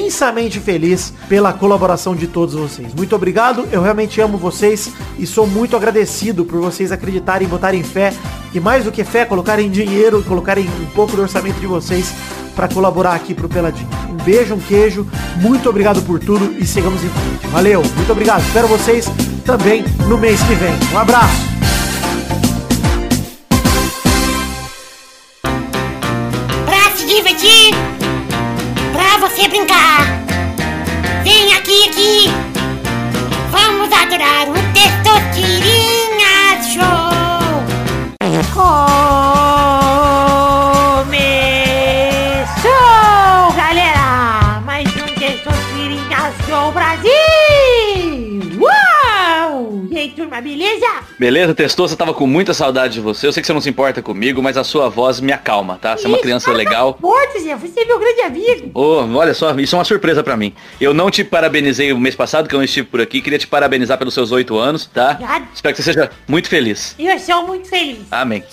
feliz 0.61 1.13
pela 1.29 1.53
colaboração 1.53 2.15
de 2.15 2.27
todos 2.27 2.55
vocês. 2.55 2.95
Muito 2.95 3.17
obrigado, 3.17 3.67
eu 3.73 3.81
realmente 3.81 4.21
amo 4.21 4.37
vocês 4.37 4.93
e 5.19 5.27
sou 5.27 5.47
muito 5.47 5.77
agradecido 5.77 6.45
por 6.45 6.61
vocês 6.61 6.93
acreditarem, 6.93 7.49
botarem 7.49 7.83
fé 7.83 8.13
e 8.53 8.61
mais 8.61 8.85
do 8.85 8.93
que 8.93 9.05
fé, 9.05 9.25
colocarem 9.25 9.71
dinheiro, 9.71 10.23
colocarem 10.23 10.69
um 10.83 10.87
pouco 10.87 11.17
do 11.17 11.23
orçamento 11.23 11.59
de 11.61 11.67
vocês 11.67 12.13
para 12.55 12.69
colaborar 12.69 13.15
aqui 13.15 13.35
pro 13.35 13.49
Peladinho. 13.49 13.89
Um 14.11 14.17
beijo, 14.25 14.55
um 14.55 14.61
queijo, 14.61 15.07
muito 15.37 15.69
obrigado 15.69 16.03
por 16.03 16.19
tudo 16.19 16.55
e 16.59 16.67
sigamos 16.67 17.03
em 17.03 17.09
frente. 17.09 17.47
Valeu, 17.53 17.83
muito 17.97 18.13
obrigado. 18.13 18.43
Espero 18.43 18.69
vocês 18.69 19.07
também 19.45 19.85
no 20.09 20.19
mês 20.19 20.41
que 20.43 20.55
vem. 20.55 20.75
Um 20.93 20.99
abraço. 20.99 21.57
Divertir, 27.07 27.73
você 29.37 29.49
brincar. 29.49 30.01
Vem 31.23 31.53
aqui, 31.55 31.91
aqui. 31.91 32.31
Vamos 33.51 33.93
adorar 33.93 34.49
o 34.49 34.55
Testosterinha 34.73 36.63
Show. 36.73 37.13
Começou, 42.25 42.73
galera. 43.55 44.63
Mais 44.65 44.87
um 44.97 45.07
Testosterinha 45.19 46.33
Show 46.47 46.73
Brasil. 46.73 47.13
Uau! 48.59 49.87
E 49.91 49.99
aí, 49.99 50.11
turma, 50.13 50.41
beleza? 50.41 51.06
Beleza, 51.19 51.55
Testoso, 51.55 51.95
eu 51.95 51.99
tava 51.99 52.13
com 52.13 52.27
muita 52.27 52.53
saudade 52.53 52.95
de 52.95 53.01
você. 53.01 53.27
Eu 53.27 53.33
sei 53.33 53.41
que 53.41 53.47
você 53.47 53.53
não 53.53 53.61
se 53.61 53.71
importa 53.71 54.03
comigo, 54.03 54.43
mas 54.43 54.59
a 54.59 54.65
sua 54.65 54.91
voz 54.91 55.19
me 55.19 55.33
acalma, 55.33 55.79
tá? 55.81 55.97
Você 55.97 56.05
é 56.05 56.09
uma 56.09 56.17
Isso, 56.17 56.23
criança 56.23 56.45
fala 56.47 56.59
legal. 56.59 56.99
Forte, 57.01 57.41
Zé. 57.41 57.57
Você 57.57 57.81
é 57.81 57.85
meu 57.87 57.99
grande 57.99 58.21
amigo. 58.21 58.71
Ô, 58.75 58.99
olha 59.17 59.33
só, 59.33 59.55
isso 59.55 59.75
é 59.75 59.79
uma 59.79 59.85
surpresa 59.85 60.23
pra 60.23 60.37
mim. 60.37 60.55
Eu 60.79 60.93
não 60.93 61.11
te 61.11 61.25
parabenizei 61.25 61.93
o 61.93 61.99
mês 61.99 62.15
passado, 62.15 62.49
que 62.49 62.55
eu 62.55 62.59
não 62.59 62.65
estive 62.65 62.87
por 62.87 63.01
aqui. 63.01 63.23
Queria 63.23 63.39
te 63.39 63.47
parabenizar 63.47 63.97
pelos 63.97 64.13
seus 64.13 64.31
oito 64.31 64.59
anos, 64.59 64.91
tá? 64.93 65.13
Obrigado. 65.13 65.49
Espero 65.55 65.75
que 65.75 65.83
você 65.83 65.95
seja 65.95 66.11
muito 66.29 66.49
feliz. 66.49 66.95
Eu 66.99 67.19
sou 67.19 67.47
muito 67.47 67.69
feliz. 67.69 68.01
Amém. 68.11 68.45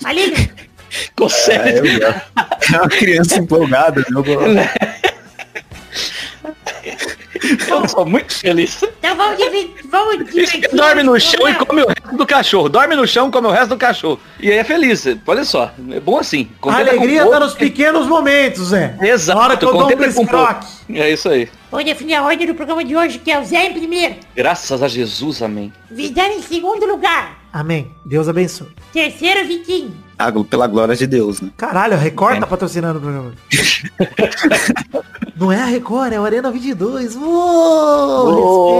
Valeu. 0.00 0.32
Consegue. 1.16 2.04
É 2.04 2.76
uma 2.76 2.88
criança 2.88 3.38
empolgada, 3.38 4.04
meu 4.10 4.22
Eu 7.68 7.88
sou 7.88 8.06
muito 8.06 8.32
feliz. 8.34 8.82
Então 8.98 9.16
vamos 9.16 9.36
dividir. 9.38 9.74
Vamos 9.90 10.30
que 10.30 10.68
dorme 10.68 11.02
no 11.02 11.18
chão 11.18 11.48
e 11.48 11.54
come 11.54 11.82
o 11.82 11.88
resto 11.88 12.16
do 12.16 12.26
cachorro. 12.26 12.68
Dorme 12.68 12.94
no 12.94 13.06
chão, 13.06 13.30
come 13.30 13.48
o 13.48 13.50
resto 13.50 13.70
do 13.70 13.76
cachorro. 13.76 14.20
E 14.40 14.50
aí 14.50 14.58
é 14.58 14.64
feliz. 14.64 15.06
Olha 15.26 15.44
só, 15.44 15.72
é 15.90 16.00
bom 16.00 16.18
assim. 16.18 16.48
A 16.58 16.60
Contenta 16.62 16.84
com 16.84 16.90
alegria 16.90 17.26
tá 17.26 17.40
nos 17.40 17.54
pequenos 17.54 18.06
momentos, 18.06 18.68
Zé. 18.68 18.96
Exato, 19.00 19.38
Na 19.38 19.44
hora 19.44 19.56
que 19.56 19.64
eu 19.64 19.72
dou 19.72 19.92
um 19.92 19.96
biscroque. 19.96 20.66
É 20.90 21.10
isso 21.10 21.28
aí. 21.28 21.48
Vou 21.70 21.82
definir 21.82 22.14
a 22.14 22.22
ordem 22.22 22.46
do 22.46 22.54
programa 22.54 22.84
de 22.84 22.94
hoje, 22.94 23.18
que 23.18 23.30
é 23.30 23.40
o 23.40 23.44
Zé 23.44 23.66
em 23.66 23.72
primeiro. 23.72 24.16
Graças 24.36 24.82
a 24.82 24.88
Jesus, 24.88 25.42
amém. 25.42 25.72
Vidani 25.90 26.36
em 26.36 26.42
segundo 26.42 26.84
lugar. 26.86 27.40
Amém. 27.52 27.90
Deus 28.04 28.28
abençoe. 28.28 28.68
Terceiro, 28.92 29.46
Vitinho. 29.46 29.94
Pela 30.48 30.66
glória 30.66 30.94
de 30.94 31.06
Deus, 31.06 31.40
né? 31.40 31.50
Caralho, 31.56 31.94
a 31.94 31.96
Record 31.96 32.36
É. 32.36 32.40
tá 32.40 32.46
patrocinando 32.46 32.98
o 32.98 33.02
programa. 33.02 33.32
Não 35.36 35.50
é 35.50 35.60
a 35.60 35.64
Record, 35.64 36.12
é 36.12 36.20
o 36.20 36.24
Arena 36.24 36.50
22. 36.50 37.16
Uou, 37.16 38.72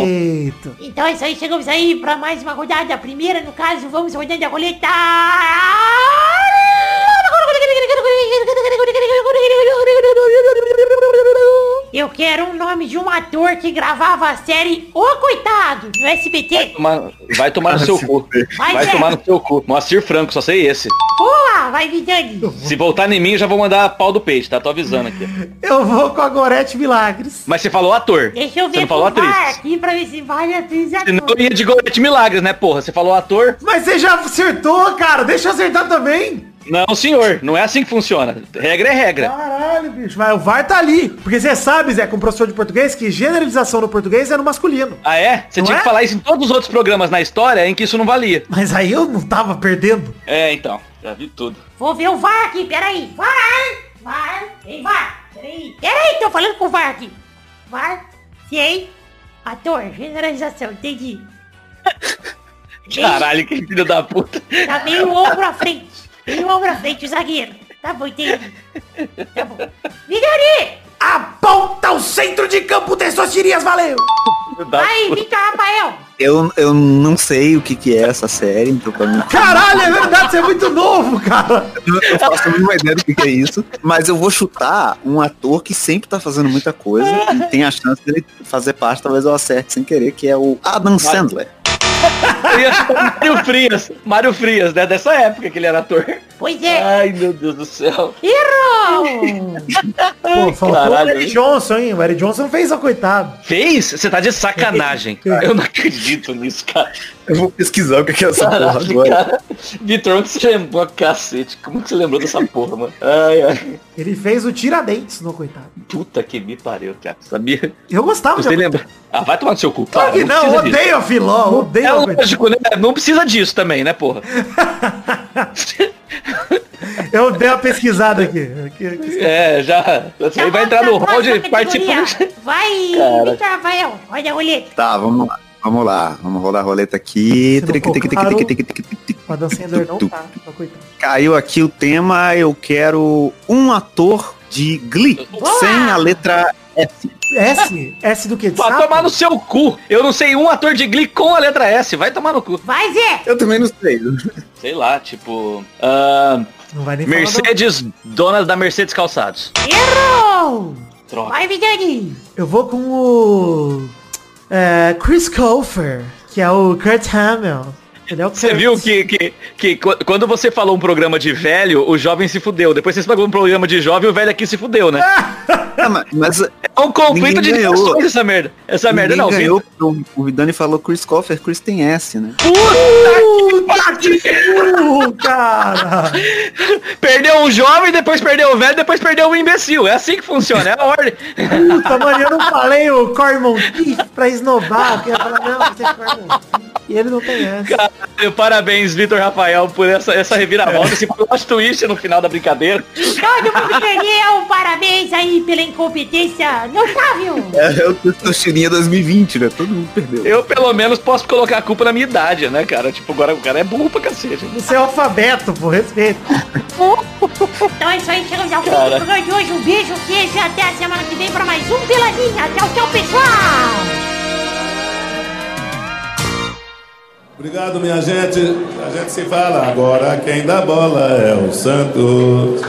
respeito. 0.00 0.76
Então 0.80 1.06
é 1.06 1.12
isso 1.12 1.24
aí, 1.24 1.36
chegamos 1.36 1.68
aí 1.68 1.96
pra 1.96 2.16
mais 2.16 2.42
uma 2.42 2.52
rodada. 2.52 2.94
A 2.94 2.98
primeira, 2.98 3.40
no 3.42 3.52
caso, 3.52 3.88
vamos 3.88 4.14
rodando 4.14 4.44
a 4.44 4.48
roleta. 4.48 4.88
Eu 11.92 12.08
quero 12.08 12.44
um 12.44 12.54
nome 12.56 12.86
de 12.86 12.96
um 12.96 13.08
ator 13.10 13.56
que 13.56 13.72
gravava 13.72 14.28
a 14.30 14.36
série 14.36 14.88
O 14.94 15.16
Coitado, 15.16 15.90
no 15.98 16.06
SBT. 16.06 16.66
Tomar- 16.76 17.10
vai 17.36 17.50
tomar 17.50 17.72
no 17.72 17.78
seu 17.84 17.98
cu. 18.06 18.28
Vai, 18.56 18.72
Vai 18.74 18.90
tomar 18.92 19.10
no 19.10 19.24
seu 19.24 19.40
cu. 19.40 19.64
Moacir 19.66 20.00
Franco, 20.00 20.32
só 20.32 20.40
sei 20.40 20.68
esse. 20.68 20.88
Boa, 21.18 21.70
vai 21.70 21.88
Vidani. 21.88 22.40
Se 22.58 22.76
voltar 22.76 23.10
em 23.10 23.18
mim, 23.20 23.32
eu 23.32 23.38
já 23.38 23.46
vou 23.48 23.58
mandar 23.58 23.88
pau 23.90 24.12
do 24.12 24.20
peixe, 24.20 24.48
tá? 24.48 24.60
Tô 24.60 24.70
avisando 24.70 25.08
aqui. 25.08 25.28
Eu 25.60 25.84
vou 25.84 26.10
com 26.10 26.20
a 26.20 26.28
Gorete 26.28 26.78
Milagres. 26.78 27.42
Mas 27.44 27.60
você 27.60 27.68
falou 27.68 27.92
ator. 27.92 28.30
Deixa 28.30 28.60
eu 28.60 28.66
Você 28.68 28.74
ver 28.76 28.80
não 28.82 28.86
falou 28.88 29.10
vai 29.10 29.26
atriz. 29.26 29.56
aqui 29.58 29.76
pra 29.76 29.92
ver 29.92 30.06
se 30.06 30.20
vai 30.22 30.54
atriz 30.54 30.92
e 30.92 31.00
Senão 31.00 31.24
ator. 31.24 31.36
eu 31.38 31.42
ia 31.44 31.50
de 31.50 31.64
Gorete 31.64 32.00
Milagres, 32.00 32.40
né, 32.40 32.52
porra? 32.52 32.82
Você 32.82 32.92
falou 32.92 33.12
ator? 33.14 33.56
Mas 33.60 33.82
você 33.84 33.98
já 33.98 34.14
acertou, 34.14 34.92
cara. 34.94 35.24
Deixa 35.24 35.48
eu 35.48 35.52
acertar 35.52 35.88
também. 35.88 36.46
Não, 36.66 36.94
senhor. 36.94 37.40
Não 37.42 37.56
é 37.56 37.62
assim 37.62 37.82
que 37.82 37.90
funciona. 37.90 38.36
Regra 38.54 38.88
é 38.88 38.92
regra. 38.92 39.28
Caralho, 39.28 39.90
bicho. 39.92 40.18
Mas 40.18 40.34
o 40.34 40.38
VAR 40.38 40.66
tá 40.66 40.78
ali. 40.78 41.08
Porque 41.08 41.40
você 41.40 41.56
sabe, 41.56 41.92
Zé, 41.94 42.06
como 42.06 42.20
professor 42.20 42.46
de 42.46 42.52
português, 42.52 42.94
que 42.94 43.10
generalização 43.10 43.80
no 43.80 43.88
português 43.88 44.30
é 44.30 44.36
no 44.36 44.44
masculino. 44.44 44.98
Ah, 45.02 45.16
é? 45.16 45.46
Você 45.48 45.60
Não 45.60 45.66
tinha 45.66 45.76
é? 45.76 45.78
que 45.78 45.84
falar 45.84 46.02
isso 46.02 46.14
em 46.14 46.18
todos 46.18 46.46
os 46.46 46.50
outros 46.50 46.70
programas 46.70 47.10
na 47.10 47.20
história 47.20 47.66
em 47.66 47.74
que 47.74 47.84
isso 47.84 47.96
não 47.96 48.04
valia. 48.04 48.44
Mas 48.48 48.74
aí 48.74 48.92
eu 48.92 49.06
não 49.06 49.20
tava 49.20 49.56
perdendo. 49.56 50.14
É, 50.26 50.52
então. 50.52 50.80
Já 51.02 51.14
vi 51.14 51.28
tudo. 51.28 51.56
Vou 51.78 51.94
ver 51.94 52.08
o 52.08 52.18
VAR 52.18 52.46
aqui, 52.46 52.64
peraí. 52.66 53.10
VAR! 53.16 53.30
VAR! 54.02 54.44
Ei, 54.66 54.82
VAR! 54.82 55.24
Peraí. 55.34 55.74
Peraí, 55.80 56.18
tô 56.20 56.30
falando 56.30 56.56
com 56.56 56.66
o 56.66 56.70
VAR 56.70 56.90
aqui. 56.90 57.10
VAR, 57.70 58.04
sei, 58.50 58.90
ator, 59.44 59.82
generalização, 59.96 60.72
entendi. 60.72 61.20
Caralho, 62.94 63.46
que 63.46 63.64
filho 63.64 63.84
da 63.84 64.02
puta. 64.02 64.42
Tá 64.66 64.82
meio 64.84 65.08
ombro 65.10 65.42
à 65.42 65.52
frente. 65.54 66.09
Meio 66.26 66.48
ombro 66.48 66.70
à 66.70 66.76
frente, 66.76 67.06
zagueiro. 67.06 67.54
Tá 67.82 67.92
bom, 67.94 68.06
entendi. 68.06 68.52
Tá 69.34 69.44
bom. 69.44 69.56
Vigari! 70.08 70.78
Aponta 71.00 71.92
o 71.92 72.00
centro 72.00 72.46
de 72.46 72.60
campo, 72.60 72.94
Testostirias, 72.94 73.62
valeu! 73.62 73.96
Vai, 74.68 75.04
puta. 75.08 75.14
Vitor 75.14 75.38
Rafael! 75.38 75.94
Eu, 76.18 76.52
eu 76.58 76.74
não 76.74 77.16
sei 77.16 77.56
o 77.56 77.62
que, 77.62 77.74
que 77.74 77.96
é 77.96 78.02
essa 78.02 78.28
série, 78.28 78.68
então 78.68 78.92
pra 78.92 79.06
mim 79.06 79.22
Caralho, 79.22 79.80
é 79.80 79.90
verdade, 79.90 80.30
você 80.30 80.36
é 80.36 80.42
muito 80.42 80.68
novo, 80.68 81.18
cara. 81.18 81.72
eu 81.86 82.18
faço 82.18 82.46
a 82.46 82.52
mínima 82.52 82.74
ideia 82.74 82.94
do 82.94 83.02
que, 83.02 83.14
que 83.14 83.26
é 83.26 83.30
isso. 83.30 83.64
Mas 83.80 84.10
eu 84.10 84.16
vou 84.16 84.30
chutar 84.30 84.98
um 85.02 85.18
ator 85.18 85.62
que 85.62 85.72
sempre 85.72 86.10
tá 86.10 86.20
fazendo 86.20 86.50
muita 86.50 86.74
coisa 86.74 87.08
e 87.32 87.50
tem 87.50 87.64
a 87.64 87.70
chance 87.70 88.04
dele 88.04 88.22
fazer 88.44 88.74
parte, 88.74 89.02
talvez 89.02 89.24
eu 89.24 89.32
acerte 89.32 89.72
sem 89.72 89.82
querer, 89.82 90.12
que 90.12 90.28
é 90.28 90.36
o 90.36 90.58
Adam 90.62 90.98
Sandler. 90.98 91.48
Eu 92.52 92.60
ia 92.60 92.72
chutar 92.72 93.18
Mário 93.20 93.44
Frias. 93.44 93.92
Mário 94.04 94.32
Frias, 94.32 94.74
né? 94.74 94.86
Dessa 94.86 95.12
época 95.14 95.50
que 95.50 95.58
ele 95.58 95.66
era 95.66 95.78
ator. 95.80 96.04
Pois 96.38 96.62
é. 96.62 96.82
Ai, 96.82 97.12
meu 97.12 97.32
Deus 97.32 97.54
do 97.54 97.64
céu. 97.66 98.14
Errou! 98.22 99.60
Pô, 100.22 100.52
faltou 100.54 100.92
o 100.92 100.98
Eric 100.98 101.24
hein? 101.24 101.28
Johnson, 101.32 101.76
hein? 101.76 101.94
O 101.94 102.02
Eric 102.02 102.18
Johnson 102.18 102.48
fez, 102.48 102.72
ó, 102.72 102.78
coitado. 102.78 103.38
Fez? 103.44 103.90
Você 103.90 104.08
tá 104.08 104.20
de 104.20 104.32
sacanagem. 104.32 105.18
Eu 105.42 105.54
não 105.54 105.62
acredito 105.64 106.34
nisso, 106.34 106.64
cara. 106.64 106.90
Eu 107.28 107.36
vou 107.36 107.50
pesquisar 107.50 108.00
o 108.00 108.04
que, 108.04 108.24
é 108.24 108.28
essa 108.28 108.46
porra 108.46 108.58
Caralho, 108.58 108.90
agora. 108.90 109.10
cara. 109.10 109.40
Vitor, 109.82 110.16
onde 110.16 110.28
você 110.28 110.48
lembrou, 110.48 110.86
cacete? 110.86 111.58
Como 111.58 111.82
que 111.82 111.88
você 111.90 111.94
lembrou 111.94 112.20
dessa 112.20 112.44
porra, 112.46 112.76
mano? 112.76 112.92
Ai, 113.00 113.42
ai. 113.42 113.80
Ele 114.00 114.16
fez 114.16 114.46
o 114.46 114.52
Tiradentes 114.52 115.20
no 115.20 115.34
coitado. 115.34 115.66
Puta 115.86 116.22
que 116.22 116.40
me 116.40 116.56
pariu, 116.56 116.94
cara. 117.02 117.18
Sabia? 117.20 117.70
Eu 117.90 118.02
gostava 118.02 118.42
Você 118.42 118.48
de... 118.48 118.56
lembra? 118.56 118.86
Ah, 119.12 119.22
vai 119.22 119.36
tomar 119.36 119.52
no 119.52 119.58
seu 119.58 119.70
cu. 119.70 119.84
Claro 119.84 120.12
que 120.12 120.24
não, 120.24 120.40
precisa 120.40 120.62
disso. 120.62 120.76
odeio 120.78 120.96
a 120.96 121.02
Filó, 121.02 121.58
odeio 121.58 121.86
É 121.86 121.92
lógico, 121.92 122.48
né? 122.48 122.56
Não 122.78 122.94
precisa 122.94 123.26
disso 123.26 123.54
também, 123.54 123.84
né, 123.84 123.92
porra? 123.92 124.22
Eu 127.12 127.30
dei 127.32 127.48
uma 127.48 127.58
pesquisada 127.58 128.22
aqui. 128.22 128.50
É, 129.20 129.62
já. 129.62 130.06
Você 130.18 130.40
aí 130.40 130.50
vai 130.50 130.64
entrar 130.64 130.82
no 130.82 130.96
hall 130.96 131.20
de 131.20 131.40
participantes. 131.50 132.16
Vai, 132.42 132.92
Cara. 132.96 133.30
Vitor 133.32 133.46
Rafael, 133.46 133.94
olha 134.10 134.30
a 134.30 134.34
roleta. 134.34 134.70
Tá, 134.74 134.96
vamos 134.96 135.28
lá. 135.28 135.38
Vamos 135.62 135.84
lá, 135.84 136.16
vamos 136.22 136.40
rolar 136.40 136.60
a 136.60 136.62
roleta 136.62 136.96
aqui. 136.96 137.60
Se 137.60 137.66
não 137.70 137.80
for 137.82 138.08
claro, 138.08 138.36
O 139.30 139.32
Adam 139.32 139.48
Sandler 139.48 139.86
não 139.86 139.96
tá, 139.96 140.24
ó, 140.46 140.50
coitado. 140.50 140.80
Caiu 140.98 141.36
aqui 141.36 141.62
o 141.62 141.68
tema, 141.68 142.34
eu 142.34 142.52
quero 142.52 143.32
um 143.48 143.70
ator 143.72 144.34
de 144.50 144.78
Glee, 144.78 145.26
Boa! 145.30 145.58
sem 145.60 145.68
a 145.88 145.96
letra 145.96 146.52
F. 146.76 147.10
S? 147.36 147.96
S 148.02 148.26
do 148.28 148.36
que? 148.36 148.50
De 148.50 148.56
Vai 148.56 148.70
sapo? 148.70 148.82
tomar 148.82 149.02
no 149.04 149.08
seu 149.08 149.38
cu. 149.38 149.78
Eu 149.88 150.02
não 150.02 150.10
sei 150.12 150.34
um 150.34 150.48
ator 150.50 150.74
de 150.74 150.84
Glee 150.88 151.06
com 151.06 151.32
a 151.32 151.38
letra 151.38 151.64
S. 151.68 151.94
Vai 151.94 152.10
tomar 152.10 152.32
no 152.32 152.42
cu. 152.42 152.60
Vai, 152.64 152.92
Zé. 152.92 153.20
Eu 153.24 153.38
também 153.38 153.60
não 153.60 153.68
sei. 153.80 154.00
Sei 154.60 154.74
lá, 154.74 154.98
tipo... 154.98 155.64
ah, 155.80 156.44
Não 156.74 156.82
vai 156.82 156.96
nem 156.96 157.06
falar 157.06 157.20
Mercedes, 157.20 157.84
dona 158.02 158.44
da 158.44 158.56
Mercedes 158.56 158.92
Calçados. 158.92 159.52
Errou! 159.64 160.74
Droga. 161.08 161.30
Vai, 161.30 161.46
Vidani. 161.46 162.00
do- 162.00 162.16
Eu 162.36 162.46
vou 162.48 162.66
com 162.66 162.78
o... 162.78 163.88
é, 164.50 164.96
Chris 164.98 165.28
Colfer, 165.28 166.02
que 166.32 166.40
é 166.40 166.50
o 166.50 166.76
Kurt 166.76 167.14
Hamill. 167.14 167.66
Ele 168.10 168.22
é 168.22 168.26
o 168.26 168.30
Você 168.30 168.52
viu 168.54 168.78
que, 168.78 169.04
que, 169.04 169.32
que 169.56 169.76
qu- 169.76 170.04
quando 170.04 170.26
você 170.26 170.50
falou 170.50 170.74
um 170.76 170.78
programa 170.80 171.18
de 171.18 171.32
velho, 171.32 171.88
o 171.88 171.96
jovem 171.96 172.26
se 172.26 172.40
fudeu. 172.40 172.74
Depois 172.74 172.94
você 172.94 173.02
falou 173.02 173.26
um 173.26 173.30
programa 173.30 173.66
de 173.66 173.80
jovem, 173.80 174.10
o 174.10 174.12
velho 174.12 174.30
aqui 174.30 174.46
se 174.46 174.56
fudeu, 174.56 174.90
né? 174.90 175.00
Ah, 175.78 175.88
mas, 176.12 176.40
É 176.42 176.80
um 176.80 176.90
conflito 176.92 177.40
de 177.40 177.50
gerações 177.50 178.04
essa 178.04 178.24
merda. 178.24 178.52
Essa 178.66 178.92
merda 178.92 179.14
não, 179.16 179.30
ganhou, 179.30 179.62
porque 179.78 180.04
o 180.16 180.24
Vidani 180.24 180.52
falou 180.52 180.78
Chris 180.78 181.04
Colfer, 181.04 181.40
Chris 181.40 181.60
tem 181.60 181.84
S, 181.84 182.18
né? 182.18 182.34
Puta 182.38 183.96
que 183.96 184.18
burro, 184.52 185.12
cara! 185.12 186.10
Perdeu 187.00 187.38
um 187.40 187.50
jovem, 187.50 187.92
depois 187.92 188.20
perdeu 188.20 188.52
o 188.54 188.58
velho, 188.58 188.76
depois 188.76 189.00
perdeu 189.00 189.30
o 189.30 189.36
imbecil. 189.36 189.86
É 189.88 189.94
assim 189.94 190.16
que 190.16 190.22
funciona, 190.22 190.70
é 190.70 190.76
a 190.78 190.84
ordem. 190.84 191.12
Puta, 191.12 191.98
mano, 191.98 192.22
eu 192.22 192.30
não 192.30 192.40
falei 192.50 192.90
o 192.90 193.08
Cormon 193.14 193.54
Teeth 193.76 194.06
pra 194.14 194.28
esnobar. 194.28 195.02
Eu 195.06 195.12
ia 195.12 195.18
falar, 195.18 195.40
não, 195.40 195.58
você 195.58 195.84
é 195.84 195.94
Cormon 195.94 196.38
E 196.90 196.98
ele 196.98 197.08
não 197.08 197.20
tem 197.20 197.44
essa. 197.46 197.68
Caralho, 197.68 198.32
parabéns, 198.32 198.94
Vitor 198.94 199.16
Rafael, 199.16 199.68
por 199.68 199.88
essa, 199.88 200.12
essa 200.12 200.34
reviravolta, 200.34 200.92
esse 200.92 201.06
plot 201.06 201.46
twist 201.46 201.86
no 201.86 201.94
final 201.94 202.20
da 202.20 202.28
brincadeira. 202.28 202.84
Todo 202.96 203.44
mundo 203.44 203.80
perdeu. 203.80 204.44
Parabéns 204.48 205.12
aí 205.12 205.40
pela 205.46 205.62
incompetência 205.62 206.66
notável. 206.66 207.48
É, 207.54 207.88
o 207.88 207.94
Testosterinha 207.94 208.68
2020, 208.70 209.38
né? 209.38 209.50
Todo 209.56 209.68
mundo 209.68 209.88
perdeu. 209.94 210.26
Eu, 210.26 210.42
pelo 210.42 210.72
menos, 210.72 210.98
posso 210.98 211.28
colocar 211.28 211.58
a 211.58 211.62
culpa 211.62 211.84
na 211.84 211.92
minha 211.92 212.06
idade, 212.06 212.48
né, 212.48 212.66
cara? 212.66 212.90
Tipo, 212.90 213.12
agora 213.12 213.34
o 213.34 213.40
cara 213.40 213.60
é 213.60 213.64
burro 213.64 213.88
pra 213.88 214.00
cacete. 214.00 214.44
Você 214.46 214.74
é 214.74 214.78
alfabeto, 214.78 215.52
pô, 215.52 215.68
respeito. 215.68 216.18
Então 217.76 217.88
é 217.88 217.98
isso 217.98 218.10
aí, 218.10 218.26
chegamos 218.28 218.52
ao 218.52 218.62
fim 218.64 218.70
do 218.70 218.76
programa 218.76 219.22
de 219.22 219.32
hoje. 219.32 219.52
Um 219.52 219.62
beijo, 219.62 219.94
queijo 220.08 220.36
e 220.36 220.40
até 220.40 220.62
a 220.62 220.72
semana 220.72 221.04
que 221.04 221.14
vem 221.14 221.30
pra 221.30 221.44
mais 221.44 221.62
um 221.70 221.78
Peladinha. 221.86 222.50
Tchau, 222.56 222.68
tchau, 222.74 222.88
pessoal. 222.88 224.19
Obrigado, 227.40 227.80
minha 227.80 228.02
gente. 228.02 228.38
A 228.86 228.90
gente 228.90 229.10
se 229.10 229.22
fala 229.22 229.66
agora. 229.66 230.20
Quem 230.22 230.44
dá 230.44 230.60
bola 230.60 231.08
é 231.12 231.32
o 231.32 231.50
Santos. 231.50 232.60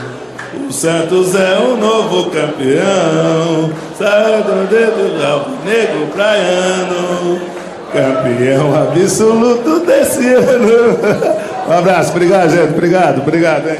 O 0.66 0.72
Santos 0.72 1.34
é 1.34 1.58
o 1.58 1.76
novo 1.76 2.30
campeão. 2.30 3.70
Sai 3.98 4.42
do 4.42 4.66
dedo 4.70 5.10
do 5.18 5.66
negro 5.66 6.06
praiano. 6.14 7.38
Campeão 7.92 8.74
absoluto 8.74 9.80
desse 9.80 10.32
ano. 10.32 11.42
Um 11.68 11.78
abraço, 11.78 12.10
obrigado, 12.10 12.50
gente. 12.50 12.72
Obrigado, 12.72 13.20
obrigado, 13.20 13.68
hein? 13.68 13.78